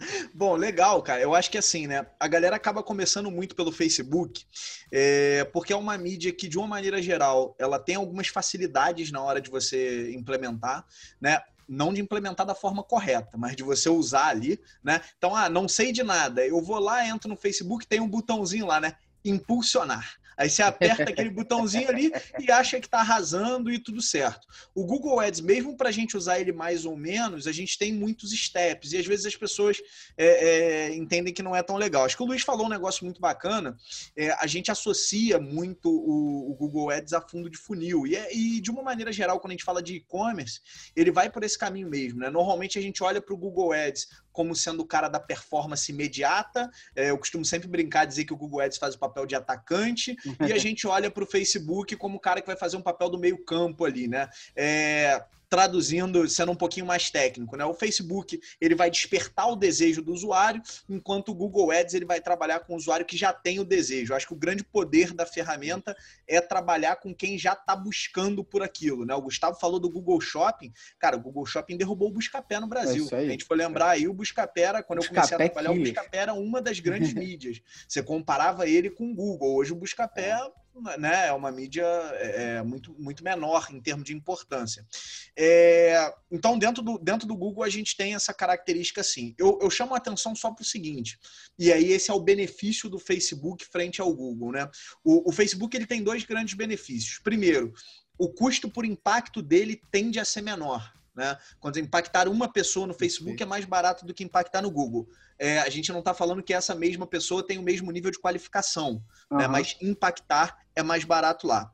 Bom, 0.34 0.56
legal, 0.56 1.02
cara. 1.02 1.20
Eu 1.20 1.34
acho 1.34 1.50
que 1.50 1.58
assim, 1.58 1.86
né? 1.86 2.06
A 2.18 2.26
galera 2.26 2.56
acaba 2.56 2.82
começando 2.82 3.30
muito 3.30 3.54
pelo 3.54 3.70
Facebook, 3.70 4.44
é, 4.90 5.44
porque 5.52 5.72
é 5.72 5.76
uma 5.76 5.96
mídia 5.98 6.32
que, 6.32 6.48
de 6.48 6.58
uma 6.58 6.66
maneira 6.66 7.00
geral, 7.00 7.54
ela 7.58 7.78
tem 7.78 7.94
algumas 7.94 8.28
facilidades 8.28 9.10
na 9.12 9.20
hora 9.22 9.40
de 9.40 9.50
você 9.50 10.12
implementar, 10.12 10.84
né? 11.20 11.40
Não 11.68 11.92
de 11.92 12.00
implementar 12.00 12.46
da 12.46 12.54
forma 12.54 12.82
correta, 12.82 13.36
mas 13.36 13.54
de 13.54 13.62
você 13.62 13.88
usar 13.88 14.28
ali, 14.28 14.60
né? 14.82 15.00
Então, 15.16 15.36
ah, 15.36 15.48
não 15.48 15.68
sei 15.68 15.92
de 15.92 16.02
nada. 16.02 16.44
Eu 16.44 16.60
vou 16.60 16.78
lá, 16.78 17.06
entro 17.06 17.28
no 17.28 17.36
Facebook, 17.36 17.86
tem 17.86 18.00
um 18.00 18.08
botãozinho 18.08 18.66
lá, 18.66 18.80
né? 18.80 18.96
Impulsionar. 19.24 20.21
Aí 20.36 20.48
você 20.48 20.62
aperta 20.62 21.04
aquele 21.04 21.30
botãozinho 21.30 21.88
ali 21.88 22.12
e 22.38 22.50
acha 22.50 22.80
que 22.80 22.86
está 22.86 23.00
arrasando 23.00 23.70
e 23.70 23.78
tudo 23.78 24.00
certo. 24.00 24.46
O 24.74 24.84
Google 24.84 25.20
Ads, 25.20 25.40
mesmo 25.40 25.76
para 25.76 25.88
a 25.88 25.92
gente 25.92 26.16
usar 26.16 26.40
ele 26.40 26.52
mais 26.52 26.84
ou 26.84 26.96
menos, 26.96 27.46
a 27.46 27.52
gente 27.52 27.78
tem 27.78 27.92
muitos 27.92 28.30
steps 28.30 28.92
e 28.92 28.98
às 28.98 29.06
vezes 29.06 29.26
as 29.26 29.36
pessoas 29.36 29.78
é, 30.16 30.26
é, 30.26 30.94
entendem 30.94 31.32
que 31.32 31.42
não 31.42 31.54
é 31.54 31.62
tão 31.62 31.76
legal. 31.76 32.04
Acho 32.04 32.16
que 32.16 32.22
o 32.22 32.26
Luiz 32.26 32.42
falou 32.42 32.66
um 32.66 32.70
negócio 32.70 33.04
muito 33.04 33.20
bacana. 33.20 33.76
É, 34.16 34.30
a 34.32 34.46
gente 34.46 34.70
associa 34.70 35.38
muito 35.38 35.90
o, 35.90 36.50
o, 36.50 36.54
Google 36.54 36.90
Ads 36.90 37.12
a 37.12 37.20
fundo 37.20 37.50
de 37.50 37.58
funil 37.58 38.06
e, 38.06 38.16
é, 38.16 38.34
e, 38.34 38.60
de 38.60 38.70
uma 38.70 38.82
maneira 38.82 39.12
geral, 39.12 39.40
quando 39.40 39.52
a 39.52 39.54
gente 39.54 39.64
fala 39.64 39.82
de 39.82 39.96
e-commerce, 39.96 40.60
ele 40.94 41.10
vai 41.10 41.30
por 41.30 41.42
esse 41.42 41.58
caminho 41.58 41.88
mesmo. 41.88 42.20
Né? 42.20 42.30
Normalmente 42.30 42.78
a 42.78 42.82
gente 42.82 43.02
olha 43.02 43.20
para 43.20 43.34
o 43.34 43.38
Google 43.38 43.72
Ads 43.72 44.08
como 44.32 44.54
sendo 44.54 44.80
o 44.80 44.86
cara 44.86 45.08
da 45.08 45.20
performance 45.20 45.90
imediata. 45.90 46.70
É, 46.96 47.10
eu 47.10 47.18
costumo 47.18 47.44
sempre 47.44 47.68
brincar, 47.68 48.04
dizer 48.04 48.24
que 48.24 48.32
o 48.32 48.36
Google 48.36 48.60
Ads 48.60 48.78
faz 48.78 48.94
o 48.94 48.98
papel 48.98 49.26
de 49.26 49.34
atacante, 49.34 50.16
e 50.40 50.52
a 50.52 50.58
gente 50.58 50.86
olha 50.86 51.10
para 51.10 51.24
o 51.24 51.26
Facebook 51.26 51.96
como 51.96 52.16
o 52.16 52.20
cara 52.20 52.40
que 52.40 52.46
vai 52.46 52.56
fazer 52.56 52.76
um 52.76 52.82
papel 52.82 53.08
do 53.08 53.18
meio 53.18 53.44
campo 53.44 53.84
ali, 53.84 54.08
né? 54.08 54.28
É, 54.56 55.22
traduzindo, 55.52 56.26
sendo 56.30 56.50
um 56.50 56.56
pouquinho 56.56 56.86
mais 56.86 57.10
técnico, 57.10 57.58
né? 57.58 57.64
O 57.66 57.74
Facebook 57.74 58.40
ele 58.58 58.74
vai 58.74 58.90
despertar 58.90 59.48
o 59.48 59.54
desejo 59.54 60.00
do 60.00 60.10
usuário, 60.10 60.62
enquanto 60.88 61.28
o 61.28 61.34
Google 61.34 61.70
Ads 61.70 61.92
ele 61.92 62.06
vai 62.06 62.22
trabalhar 62.22 62.60
com 62.60 62.72
o 62.72 62.76
usuário 62.76 63.04
que 63.04 63.18
já 63.18 63.34
tem 63.34 63.60
o 63.60 63.64
desejo. 63.64 64.14
Eu 64.14 64.16
acho 64.16 64.26
que 64.26 64.32
o 64.32 64.36
grande 64.36 64.64
poder 64.64 65.12
da 65.12 65.26
ferramenta 65.26 65.94
é 66.26 66.40
trabalhar 66.40 66.96
com 66.96 67.14
quem 67.14 67.36
já 67.36 67.52
está 67.52 67.76
buscando 67.76 68.42
por 68.42 68.62
aquilo, 68.62 69.04
né? 69.04 69.14
O 69.14 69.20
Gustavo 69.20 69.60
falou 69.60 69.78
do 69.78 69.90
Google 69.90 70.22
Shopping, 70.22 70.72
cara, 70.98 71.18
o 71.18 71.20
Google 71.20 71.44
Shopping 71.44 71.76
derrubou 71.76 72.08
o 72.08 72.12
Buscapé 72.12 72.58
no 72.58 72.66
Brasil. 72.66 73.06
É 73.12 73.16
a 73.16 73.28
gente 73.28 73.44
for 73.44 73.54
lembrar 73.54 73.90
aí 73.90 74.08
o 74.08 74.14
Buscapé 74.14 74.62
era, 74.62 74.82
quando 74.82 75.00
Buscapé 75.00 75.20
eu 75.20 75.20
comecei 75.20 75.36
a 75.36 75.50
trabalhar, 75.50 75.70
o 75.70 75.78
Buscapé 75.78 76.16
era 76.16 76.32
uma 76.32 76.62
das 76.62 76.80
grandes 76.80 77.12
mídias. 77.12 77.60
Você 77.86 78.02
comparava 78.02 78.66
ele 78.66 78.88
com 78.88 79.10
o 79.10 79.14
Google. 79.14 79.54
Hoje 79.54 79.74
o 79.74 79.76
Buscapé 79.76 80.30
é 80.30 80.61
né, 80.98 81.28
é 81.28 81.32
uma 81.32 81.50
mídia 81.50 81.84
é, 82.14 82.56
é, 82.56 82.62
muito, 82.62 82.94
muito 82.98 83.22
menor 83.22 83.68
em 83.70 83.80
termos 83.80 84.04
de 84.04 84.14
importância. 84.14 84.86
É, 85.36 86.12
então, 86.30 86.58
dentro 86.58 86.82
do, 86.82 86.98
dentro 86.98 87.26
do 87.26 87.36
Google, 87.36 87.62
a 87.62 87.68
gente 87.68 87.96
tem 87.96 88.14
essa 88.14 88.32
característica 88.32 89.00
assim. 89.00 89.34
Eu, 89.38 89.58
eu 89.60 89.70
chamo 89.70 89.94
a 89.94 89.98
atenção 89.98 90.34
só 90.34 90.50
para 90.50 90.62
o 90.62 90.66
seguinte, 90.66 91.18
e 91.58 91.72
aí 91.72 91.92
esse 91.92 92.10
é 92.10 92.14
o 92.14 92.20
benefício 92.20 92.88
do 92.88 92.98
Facebook 92.98 93.64
frente 93.66 94.00
ao 94.00 94.12
Google. 94.14 94.52
Né? 94.52 94.68
O, 95.04 95.28
o 95.30 95.32
Facebook 95.32 95.76
ele 95.76 95.86
tem 95.86 96.02
dois 96.02 96.24
grandes 96.24 96.54
benefícios. 96.54 97.18
Primeiro, 97.18 97.72
o 98.18 98.28
custo 98.28 98.70
por 98.70 98.84
impacto 98.84 99.42
dele 99.42 99.80
tende 99.90 100.18
a 100.18 100.24
ser 100.24 100.42
menor. 100.42 100.92
Né? 101.14 101.36
Quando 101.60 101.78
impactar 101.78 102.28
uma 102.28 102.50
pessoa 102.50 102.86
no 102.86 102.94
Facebook 102.94 103.42
é 103.42 103.46
mais 103.46 103.64
barato 103.64 104.06
do 104.06 104.14
que 104.14 104.24
impactar 104.24 104.62
no 104.62 104.70
Google. 104.70 105.06
É, 105.38 105.58
a 105.58 105.68
gente 105.68 105.92
não 105.92 105.98
está 105.98 106.14
falando 106.14 106.42
que 106.42 106.54
essa 106.54 106.74
mesma 106.74 107.06
pessoa 107.06 107.46
tem 107.46 107.58
o 107.58 107.62
mesmo 107.62 107.90
nível 107.90 108.10
de 108.10 108.18
qualificação, 108.18 109.04
uhum. 109.30 109.38
né? 109.38 109.46
mas 109.46 109.76
impactar 109.82 110.56
é 110.74 110.82
mais 110.82 111.04
barato 111.04 111.46
lá. 111.46 111.70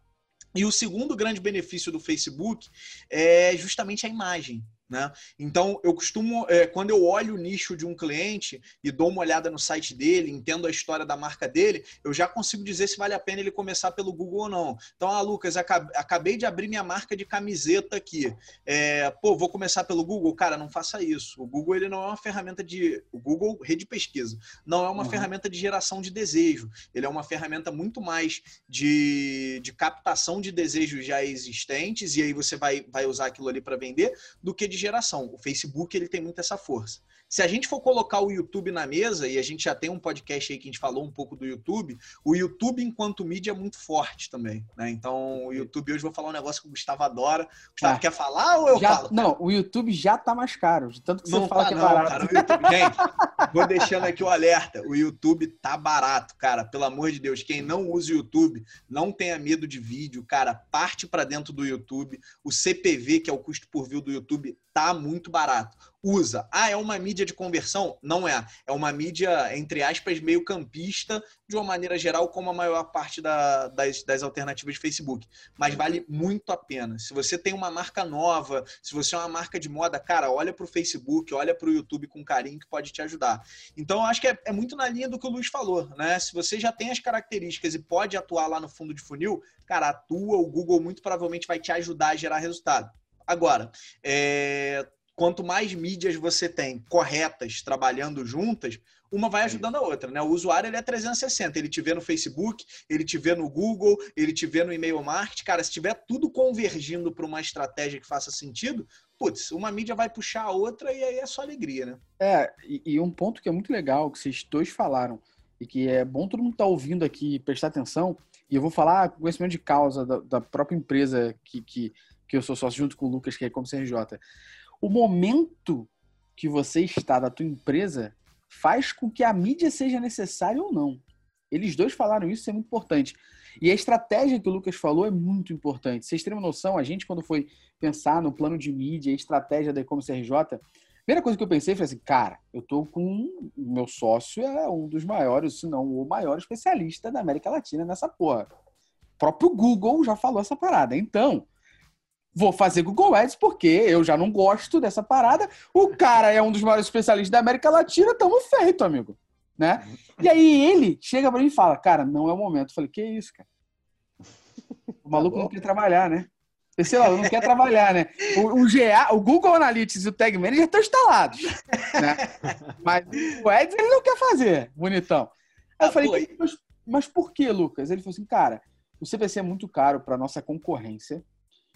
E 0.55 0.65
o 0.65 0.73
segundo 0.73 1.15
grande 1.15 1.41
benefício 1.41 1.93
do 1.93 2.01
Facebook 2.01 2.69
é 3.11 3.57
justamente 3.57 4.07
a 4.07 4.09
imagem. 4.09 4.65
Né? 4.89 5.13
Então, 5.39 5.79
eu 5.85 5.93
costumo, 5.93 6.47
é, 6.49 6.67
quando 6.67 6.91
eu 6.91 7.05
olho 7.05 7.35
o 7.35 7.39
nicho 7.39 7.77
de 7.77 7.85
um 7.85 7.95
cliente 7.95 8.61
e 8.83 8.91
dou 8.91 9.09
uma 9.09 9.21
olhada 9.21 9.51
no 9.51 9.59
site 9.59 9.95
dele, 9.95 10.31
entendo 10.31 10.67
a 10.67 10.71
história 10.71 11.05
da 11.05 11.15
marca 11.15 11.47
dele, 11.47 11.85
eu 12.03 12.13
já 12.13 12.27
consigo 12.27 12.65
dizer 12.65 12.89
se 12.89 12.97
vale 12.97 13.13
a 13.13 13.19
pena 13.19 13.41
ele 13.41 13.51
começar 13.51 13.93
pelo 13.93 14.13
Google 14.13 14.41
ou 14.41 14.49
não. 14.49 14.79
Então, 14.97 15.11
ah, 15.11 15.21
Lucas, 15.21 15.59
acabei 15.59 16.39
de 16.39 16.47
abrir 16.47 16.69
minha 16.69 16.83
marca 16.83 17.15
de 17.15 17.27
camiseta 17.27 17.97
aqui. 17.97 18.35
É, 18.65 19.11
pô, 19.11 19.37
vou 19.37 19.51
começar 19.51 19.85
pelo 19.85 20.05
Google? 20.05 20.35
Cara, 20.35 20.57
não 20.57 20.71
faça 20.71 21.03
isso. 21.03 21.43
O 21.43 21.47
Google 21.47 21.77
ele 21.77 21.89
não 21.89 22.03
é 22.03 22.07
uma 22.07 22.17
ferramenta 22.17 22.65
de. 22.65 23.03
O 23.13 23.19
Google, 23.19 23.59
rede 23.63 23.85
pesquisa, 23.85 24.39
não 24.65 24.87
é 24.87 24.89
uma 24.89 25.03
uhum. 25.03 25.11
ferramenta 25.11 25.51
de 25.51 25.59
geração 25.59 26.01
de 26.01 26.11
desejo. 26.11 26.71
Ele 26.95 27.05
é 27.05 27.09
uma 27.09 27.23
ferramenta 27.23 27.71
muito 27.71 28.01
mais 28.01 28.41
de, 28.67 29.61
de 29.63 29.73
captação 29.75 30.41
de 30.41 30.51
desejos 30.51 31.05
já 31.05 31.23
existentes, 31.23 32.17
e 32.17 32.23
aí 32.23 32.33
você 32.33 32.57
vai, 32.57 32.87
vai 32.91 33.05
usar 33.05 33.27
aquilo 33.27 33.49
ali 33.49 33.61
para 33.61 33.77
vender, 33.77 34.13
do 34.43 34.55
que 34.55 34.67
de 34.67 34.78
geração. 34.79 35.33
O 35.33 35.39
Facebook 35.39 35.97
ele 35.97 36.09
tem 36.09 36.21
muito 36.21 36.41
essa 36.41 36.57
força. 36.57 37.01
Se 37.29 37.43
a 37.43 37.47
gente 37.47 37.69
for 37.69 37.81
colocar 37.81 38.21
o 38.21 38.31
YouTube 38.31 38.73
na 38.73 38.87
mesa, 38.87 39.29
e 39.29 39.39
a 39.39 39.43
gente 39.43 39.65
já 39.65 39.75
tem 39.75 39.91
um 39.91 39.99
podcast 39.99 40.51
aí 40.51 40.59
que 40.59 40.69
a 40.69 40.71
gente 40.71 40.79
falou 40.79 41.05
um 41.05 41.13
pouco 41.13 41.37
do 41.37 41.45
YouTube, 41.45 41.99
o 42.25 42.35
YouTube 42.35 42.83
enquanto 42.83 43.25
mídia 43.25 43.51
é 43.51 43.55
muito 43.55 43.79
forte 43.79 44.31
também, 44.31 44.65
né? 44.77 44.89
Então, 44.91 45.47
o 45.47 45.53
YouTube 45.53 45.93
hoje 45.93 46.03
vou 46.03 46.13
falar 46.13 46.31
um 46.31 46.33
negócio 46.33 46.63
que 46.63 46.69
o 46.69 46.71
Gustavo 46.71 47.03
adora. 47.03 47.45
O 47.45 47.73
Gustavo 47.73 47.97
ah, 47.97 47.99
quer 47.99 48.13
falar 48.13 48.59
ou 48.59 48.69
eu 48.69 48.81
já, 48.81 48.97
falo? 48.97 49.09
Não, 49.13 49.37
o 49.39 49.51
YouTube 49.51 49.93
já 49.93 50.17
tá 50.17 50.35
mais 50.35 50.57
caro, 50.57 50.91
de 50.91 51.03
tanto 51.03 51.23
que 51.23 51.31
não 51.31 51.43
você 51.43 51.49
fala 51.49 51.63
tá, 51.65 51.69
que 51.69 51.75
é 51.75 51.77
não, 51.77 51.85
barato. 51.85 52.29
Cara, 52.29 52.39
YouTube, 52.41 52.69
gente, 52.71 53.53
vou 53.53 53.67
deixando 53.67 54.05
aqui 54.05 54.25
o 54.25 54.29
alerta. 54.29 54.83
O 54.87 54.95
YouTube 54.95 55.47
tá 55.61 55.77
barato, 55.77 56.35
cara. 56.37 56.65
Pelo 56.65 56.85
amor 56.85 57.13
de 57.13 57.19
Deus, 57.19 57.43
quem 57.43 57.61
não 57.61 57.91
usa 57.91 58.13
o 58.13 58.17
YouTube, 58.17 58.65
não 58.89 59.13
tenha 59.13 59.39
medo 59.39 59.69
de 59.69 59.79
vídeo, 59.79 60.25
cara. 60.25 60.55
Parte 60.55 61.07
para 61.07 61.25
dentro 61.25 61.53
do 61.53 61.67
YouTube. 61.67 62.19
O 62.43 62.51
CPV, 62.51 63.21
que 63.21 63.29
é 63.29 63.33
o 63.33 63.39
custo 63.39 63.69
por 63.71 63.87
view 63.87 64.01
do 64.01 64.11
YouTube, 64.11 64.57
tá 64.73 64.95
muito 64.95 65.31
barato. 65.31 65.77
Usa. 66.03 66.49
Ah, 66.53 66.71
é 66.71 66.77
uma 66.77 66.97
mídia 66.99 67.27
de 67.27 67.35
conversão? 67.35 67.99
Não 68.01 68.29
é. 68.29 68.47
É 68.67 68.73
uma 68.73 68.93
mídia, 68.93 69.57
entre 69.57 69.83
aspas, 69.83 70.21
meio 70.21 70.45
campista, 70.45 71.23
de 71.49 71.57
uma 71.57 71.65
maneira 71.65 71.99
geral, 71.99 72.29
como 72.29 72.51
a 72.51 72.55
maior 72.55 72.85
parte 72.85 73.21
da, 73.21 73.67
das, 73.69 74.05
das 74.05 74.23
alternativas 74.23 74.75
de 74.75 74.81
Facebook. 74.81 75.27
Mas 75.59 75.75
vale 75.75 76.05
muito 76.09 76.53
a 76.53 76.57
pena. 76.57 76.99
Se 77.01 77.13
você 77.13 77.37
tem 77.37 77.53
uma 77.53 77.71
marca 77.71 78.05
nova, 78.05 78.65
se 78.81 78.95
você 78.95 79.17
é 79.17 79.19
uma 79.19 79.29
marca 79.29 79.59
de 79.59 79.69
moda, 79.69 79.99
cara, 79.99 80.31
olha 80.31 80.53
para 80.53 80.65
o 80.65 80.69
Facebook, 80.69 81.35
olha 81.35 81.55
para 81.55 81.69
o 81.69 81.73
YouTube 81.73 82.07
com 82.07 82.25
carinho 82.25 82.61
que 82.61 82.69
pode 82.69 82.93
te 82.93 83.03
ajudar. 83.03 83.43
Então, 83.77 83.99
eu 83.99 84.05
acho 84.05 84.21
que 84.21 84.29
é, 84.29 84.39
é 84.47 84.53
muito 84.53 84.77
na 84.77 84.89
linha 84.89 85.09
do 85.09 85.19
que 85.19 85.27
o 85.27 85.31
Luiz 85.31 85.49
falou, 85.49 85.89
né? 85.97 86.19
Se 86.21 86.33
você 86.33 86.61
já 86.61 86.71
tem 86.71 86.91
as 86.91 87.01
características 87.01 87.75
e 87.75 87.79
pode 87.81 88.17
atuar 88.17 88.47
lá 88.47 88.61
no 88.61 88.69
fundo 88.69 88.95
de 88.95 89.03
funil, 89.03 89.43
cara, 89.67 89.89
atua, 89.89 90.37
o 90.37 90.47
Google 90.47 90.81
muito 90.81 91.03
provavelmente 91.03 91.47
vai 91.47 91.59
te 91.59 91.73
ajudar 91.73 92.11
a 92.11 92.17
gerar 92.17 92.39
resultado. 92.39 92.89
Agora, 93.27 93.71
é, 94.03 94.89
quanto 95.19 95.43
mais 95.43 95.75
mídias 95.75 96.15
você 96.15 96.49
tem 96.49 96.79
corretas 96.89 97.61
trabalhando 97.61 98.25
juntas, 98.25 98.79
uma 99.11 99.29
vai 99.29 99.43
ajudando 99.43 99.75
a 99.75 99.81
outra, 99.81 100.09
né? 100.13 100.23
O 100.23 100.29
usuário 100.29 100.69
ele 100.69 100.77
é 100.77 100.83
360, 100.83 101.59
ele 101.59 101.69
te 101.69 101.81
vê 101.81 101.93
no 101.93 102.01
Facebook, 102.01 102.65
ele 102.89 103.05
te 103.05 103.19
vê 103.19 103.35
no 103.35 103.51
Google, 103.51 103.97
ele 104.17 104.33
te 104.33 104.47
vê 104.47 104.63
no 104.63 104.73
e-mail 104.73 105.03
marketing. 105.03 105.43
Cara, 105.43 105.65
se 105.65 105.73
tiver 105.73 105.95
tudo 106.07 106.31
convergindo 106.31 107.11
para 107.11 107.27
uma 107.27 107.41
estratégia 107.41 108.01
que 108.01 108.07
faça 108.07 108.31
sentido, 108.31 108.87
putz, 109.19 109.51
uma 109.51 109.73
mídia 109.73 109.97
vai 109.97 110.09
puxar 110.09 110.43
a 110.43 110.53
outra 110.53 110.93
e 110.93 111.03
aí 111.03 111.19
é 111.19 111.27
só 111.27 111.43
alegria, 111.43 111.85
né? 111.85 111.99
É, 112.21 112.53
e, 112.65 112.81
e 112.87 113.01
um 113.01 113.11
ponto 113.11 113.43
que 113.43 113.49
é 113.49 113.53
muito 113.53 113.73
legal, 113.73 114.13
que 114.13 114.21
vocês 114.21 114.47
dois 114.49 114.69
falaram, 114.69 115.21
e 115.61 115.67
que 115.67 115.89
é 115.89 116.05
bom 116.05 116.29
todo 116.29 116.45
mundo 116.45 116.53
estar 116.53 116.65
tá 116.65 116.71
ouvindo 116.71 117.05
aqui 117.05 117.41
prestar 117.41 117.67
atenção, 117.67 118.17
e 118.49 118.55
eu 118.55 118.63
vou 118.63 118.71
falar 118.71 119.09
com 119.09 119.23
conhecimento 119.23 119.51
de 119.51 119.59
causa 119.59 120.07
da, 120.07 120.21
da 120.21 120.41
própria 120.41 120.77
empresa 120.77 121.35
que, 121.45 121.61
que, 121.61 121.93
que 122.29 122.37
eu 122.37 122.43
sou 122.43 122.55
sócio 122.55 122.79
junto 122.79 122.97
com 122.97 123.07
o 123.07 123.11
Lucas, 123.11 123.37
que 123.37 123.45
é 123.45 123.51
como 123.51 123.67
CRJ. 123.67 124.17
O 124.81 124.89
momento 124.89 125.89
que 126.37 126.49
você 126.49 126.83
está 126.83 127.19
da 127.19 127.31
tua 127.31 127.47
empresa 127.47 128.15
faz 128.49 128.93
com 128.93 129.11
que 129.11 129.25
a 129.25 129.33
mídia 129.33 129.71
seja 129.71 130.01
necessária 130.01 130.63
ou 130.63 130.73
não. 130.73 131.01
Eles 131.51 131.75
dois 131.75 131.93
falaram 131.93 132.31
isso, 132.31 132.43
isso 132.43 132.51
é 132.51 132.53
muito 132.53 132.67
importante. 132.67 133.15
E 133.61 133.71
a 133.71 133.75
estratégia 133.75 134.39
que 134.39 134.49
o 134.49 134.53
Lucas 134.53 134.77
falou 134.77 135.07
é 135.07 135.11
muito 135.11 135.53
importante. 135.53 136.07
Vocês 136.07 136.23
têm 136.23 136.33
uma 136.33 136.43
noção, 136.43 136.79
a 136.79 136.83
gente, 136.83 137.07
quando 137.07 137.23
foi 137.23 137.49
pensar 137.81 138.23
no 138.23 138.33
plano 138.33 138.57
de 138.57 138.73
mídia, 138.73 139.13
a 139.13 139.17
estratégia 139.17 139.73
da 139.73 139.81
e-commerce 139.81 140.13
RJ, 140.13 140.31
primeira 141.05 141.23
coisa 141.23 141.37
que 141.37 141.43
eu 141.43 141.49
pensei 141.49 141.75
foi 141.75 141.87
assim, 141.87 141.99
cara, 142.05 142.39
eu 142.53 142.63
tô 142.63 142.85
com. 142.85 143.27
O 143.57 143.73
meu 143.73 143.89
sócio 143.89 144.43
é 144.45 144.69
um 144.69 144.87
dos 144.89 145.05
maiores, 145.05 145.59
se 145.59 145.67
não 145.67 145.85
o 145.85 146.07
maior 146.07 146.39
especialista 146.39 147.11
da 147.11 147.21
América 147.21 147.51
Latina 147.51 147.85
nessa 147.85 148.09
porra. 148.09 148.47
O 149.15 149.19
próprio 149.19 149.51
Google 149.51 150.05
já 150.05 150.15
falou 150.15 150.41
essa 150.41 150.55
parada. 150.55 150.97
Então, 150.97 151.47
vou 152.39 152.53
fazer 152.53 152.83
Google 152.83 153.17
Ads 153.17 153.35
porque 153.35 153.67
eu 153.67 154.05
já 154.05 154.17
não 154.17 154.31
gosto 154.31 154.81
dessa 154.81 155.03
parada. 155.03 155.49
O 155.75 155.89
cara 155.89 156.31
é 156.31 156.41
um 156.41 156.53
dos 156.53 156.63
maiores 156.63 156.87
especialistas 156.87 157.31
da 157.31 157.41
América 157.41 157.69
Latina, 157.69 158.15
tamo 158.15 158.41
feito, 158.43 158.85
amigo. 158.85 159.19
Né? 159.59 159.85
E 160.23 160.29
aí 160.29 160.71
ele 160.71 160.97
chega 161.03 161.33
para 161.33 161.41
mim 161.41 161.49
e 161.49 161.51
fala, 161.51 161.77
cara, 161.77 162.07
não 162.07 162.29
é 162.29 162.33
o 162.33 162.37
momento. 162.37 162.69
Eu 162.69 162.75
falei, 162.75 162.89
que 162.89 163.03
isso, 163.03 163.33
cara? 163.33 163.49
O 165.03 165.11
maluco 165.11 165.37
tá 165.37 165.43
não 165.43 165.49
quer 165.49 165.61
trabalhar, 165.61 166.09
né? 166.09 166.27
Sei 166.85 166.97
lá, 166.97 167.11
não 167.11 167.29
quer 167.29 167.41
trabalhar, 167.41 167.93
né? 167.93 168.07
O, 168.37 168.63
o, 168.63 168.67
GA, 168.71 169.13
o 169.13 169.21
Google 169.21 169.55
Analytics 169.55 170.05
e 170.05 170.09
o 170.09 170.13
Tag 170.13 170.39
Manager 170.39 170.65
estão 170.65 170.81
instalados, 170.81 171.43
né? 171.43 172.17
Mas 172.85 173.05
o 173.43 173.49
Ads 173.49 173.75
ele 173.77 173.89
não 173.89 174.01
quer 174.01 174.17
fazer, 174.17 174.71
bonitão. 174.77 175.29
Aí 175.77 175.89
eu 175.89 175.93
falei, 175.93 176.37
mas, 176.39 176.57
mas 176.87 177.09
por 177.09 177.33
que, 177.33 177.51
Lucas? 177.51 177.91
Ele 177.91 178.01
falou 178.01 178.13
assim, 178.13 178.25
cara, 178.25 178.63
o 179.01 179.07
CPC 179.07 179.41
é 179.41 179.43
muito 179.43 179.67
caro 179.67 179.99
para 179.99 180.17
nossa 180.17 180.41
concorrência 180.41 181.25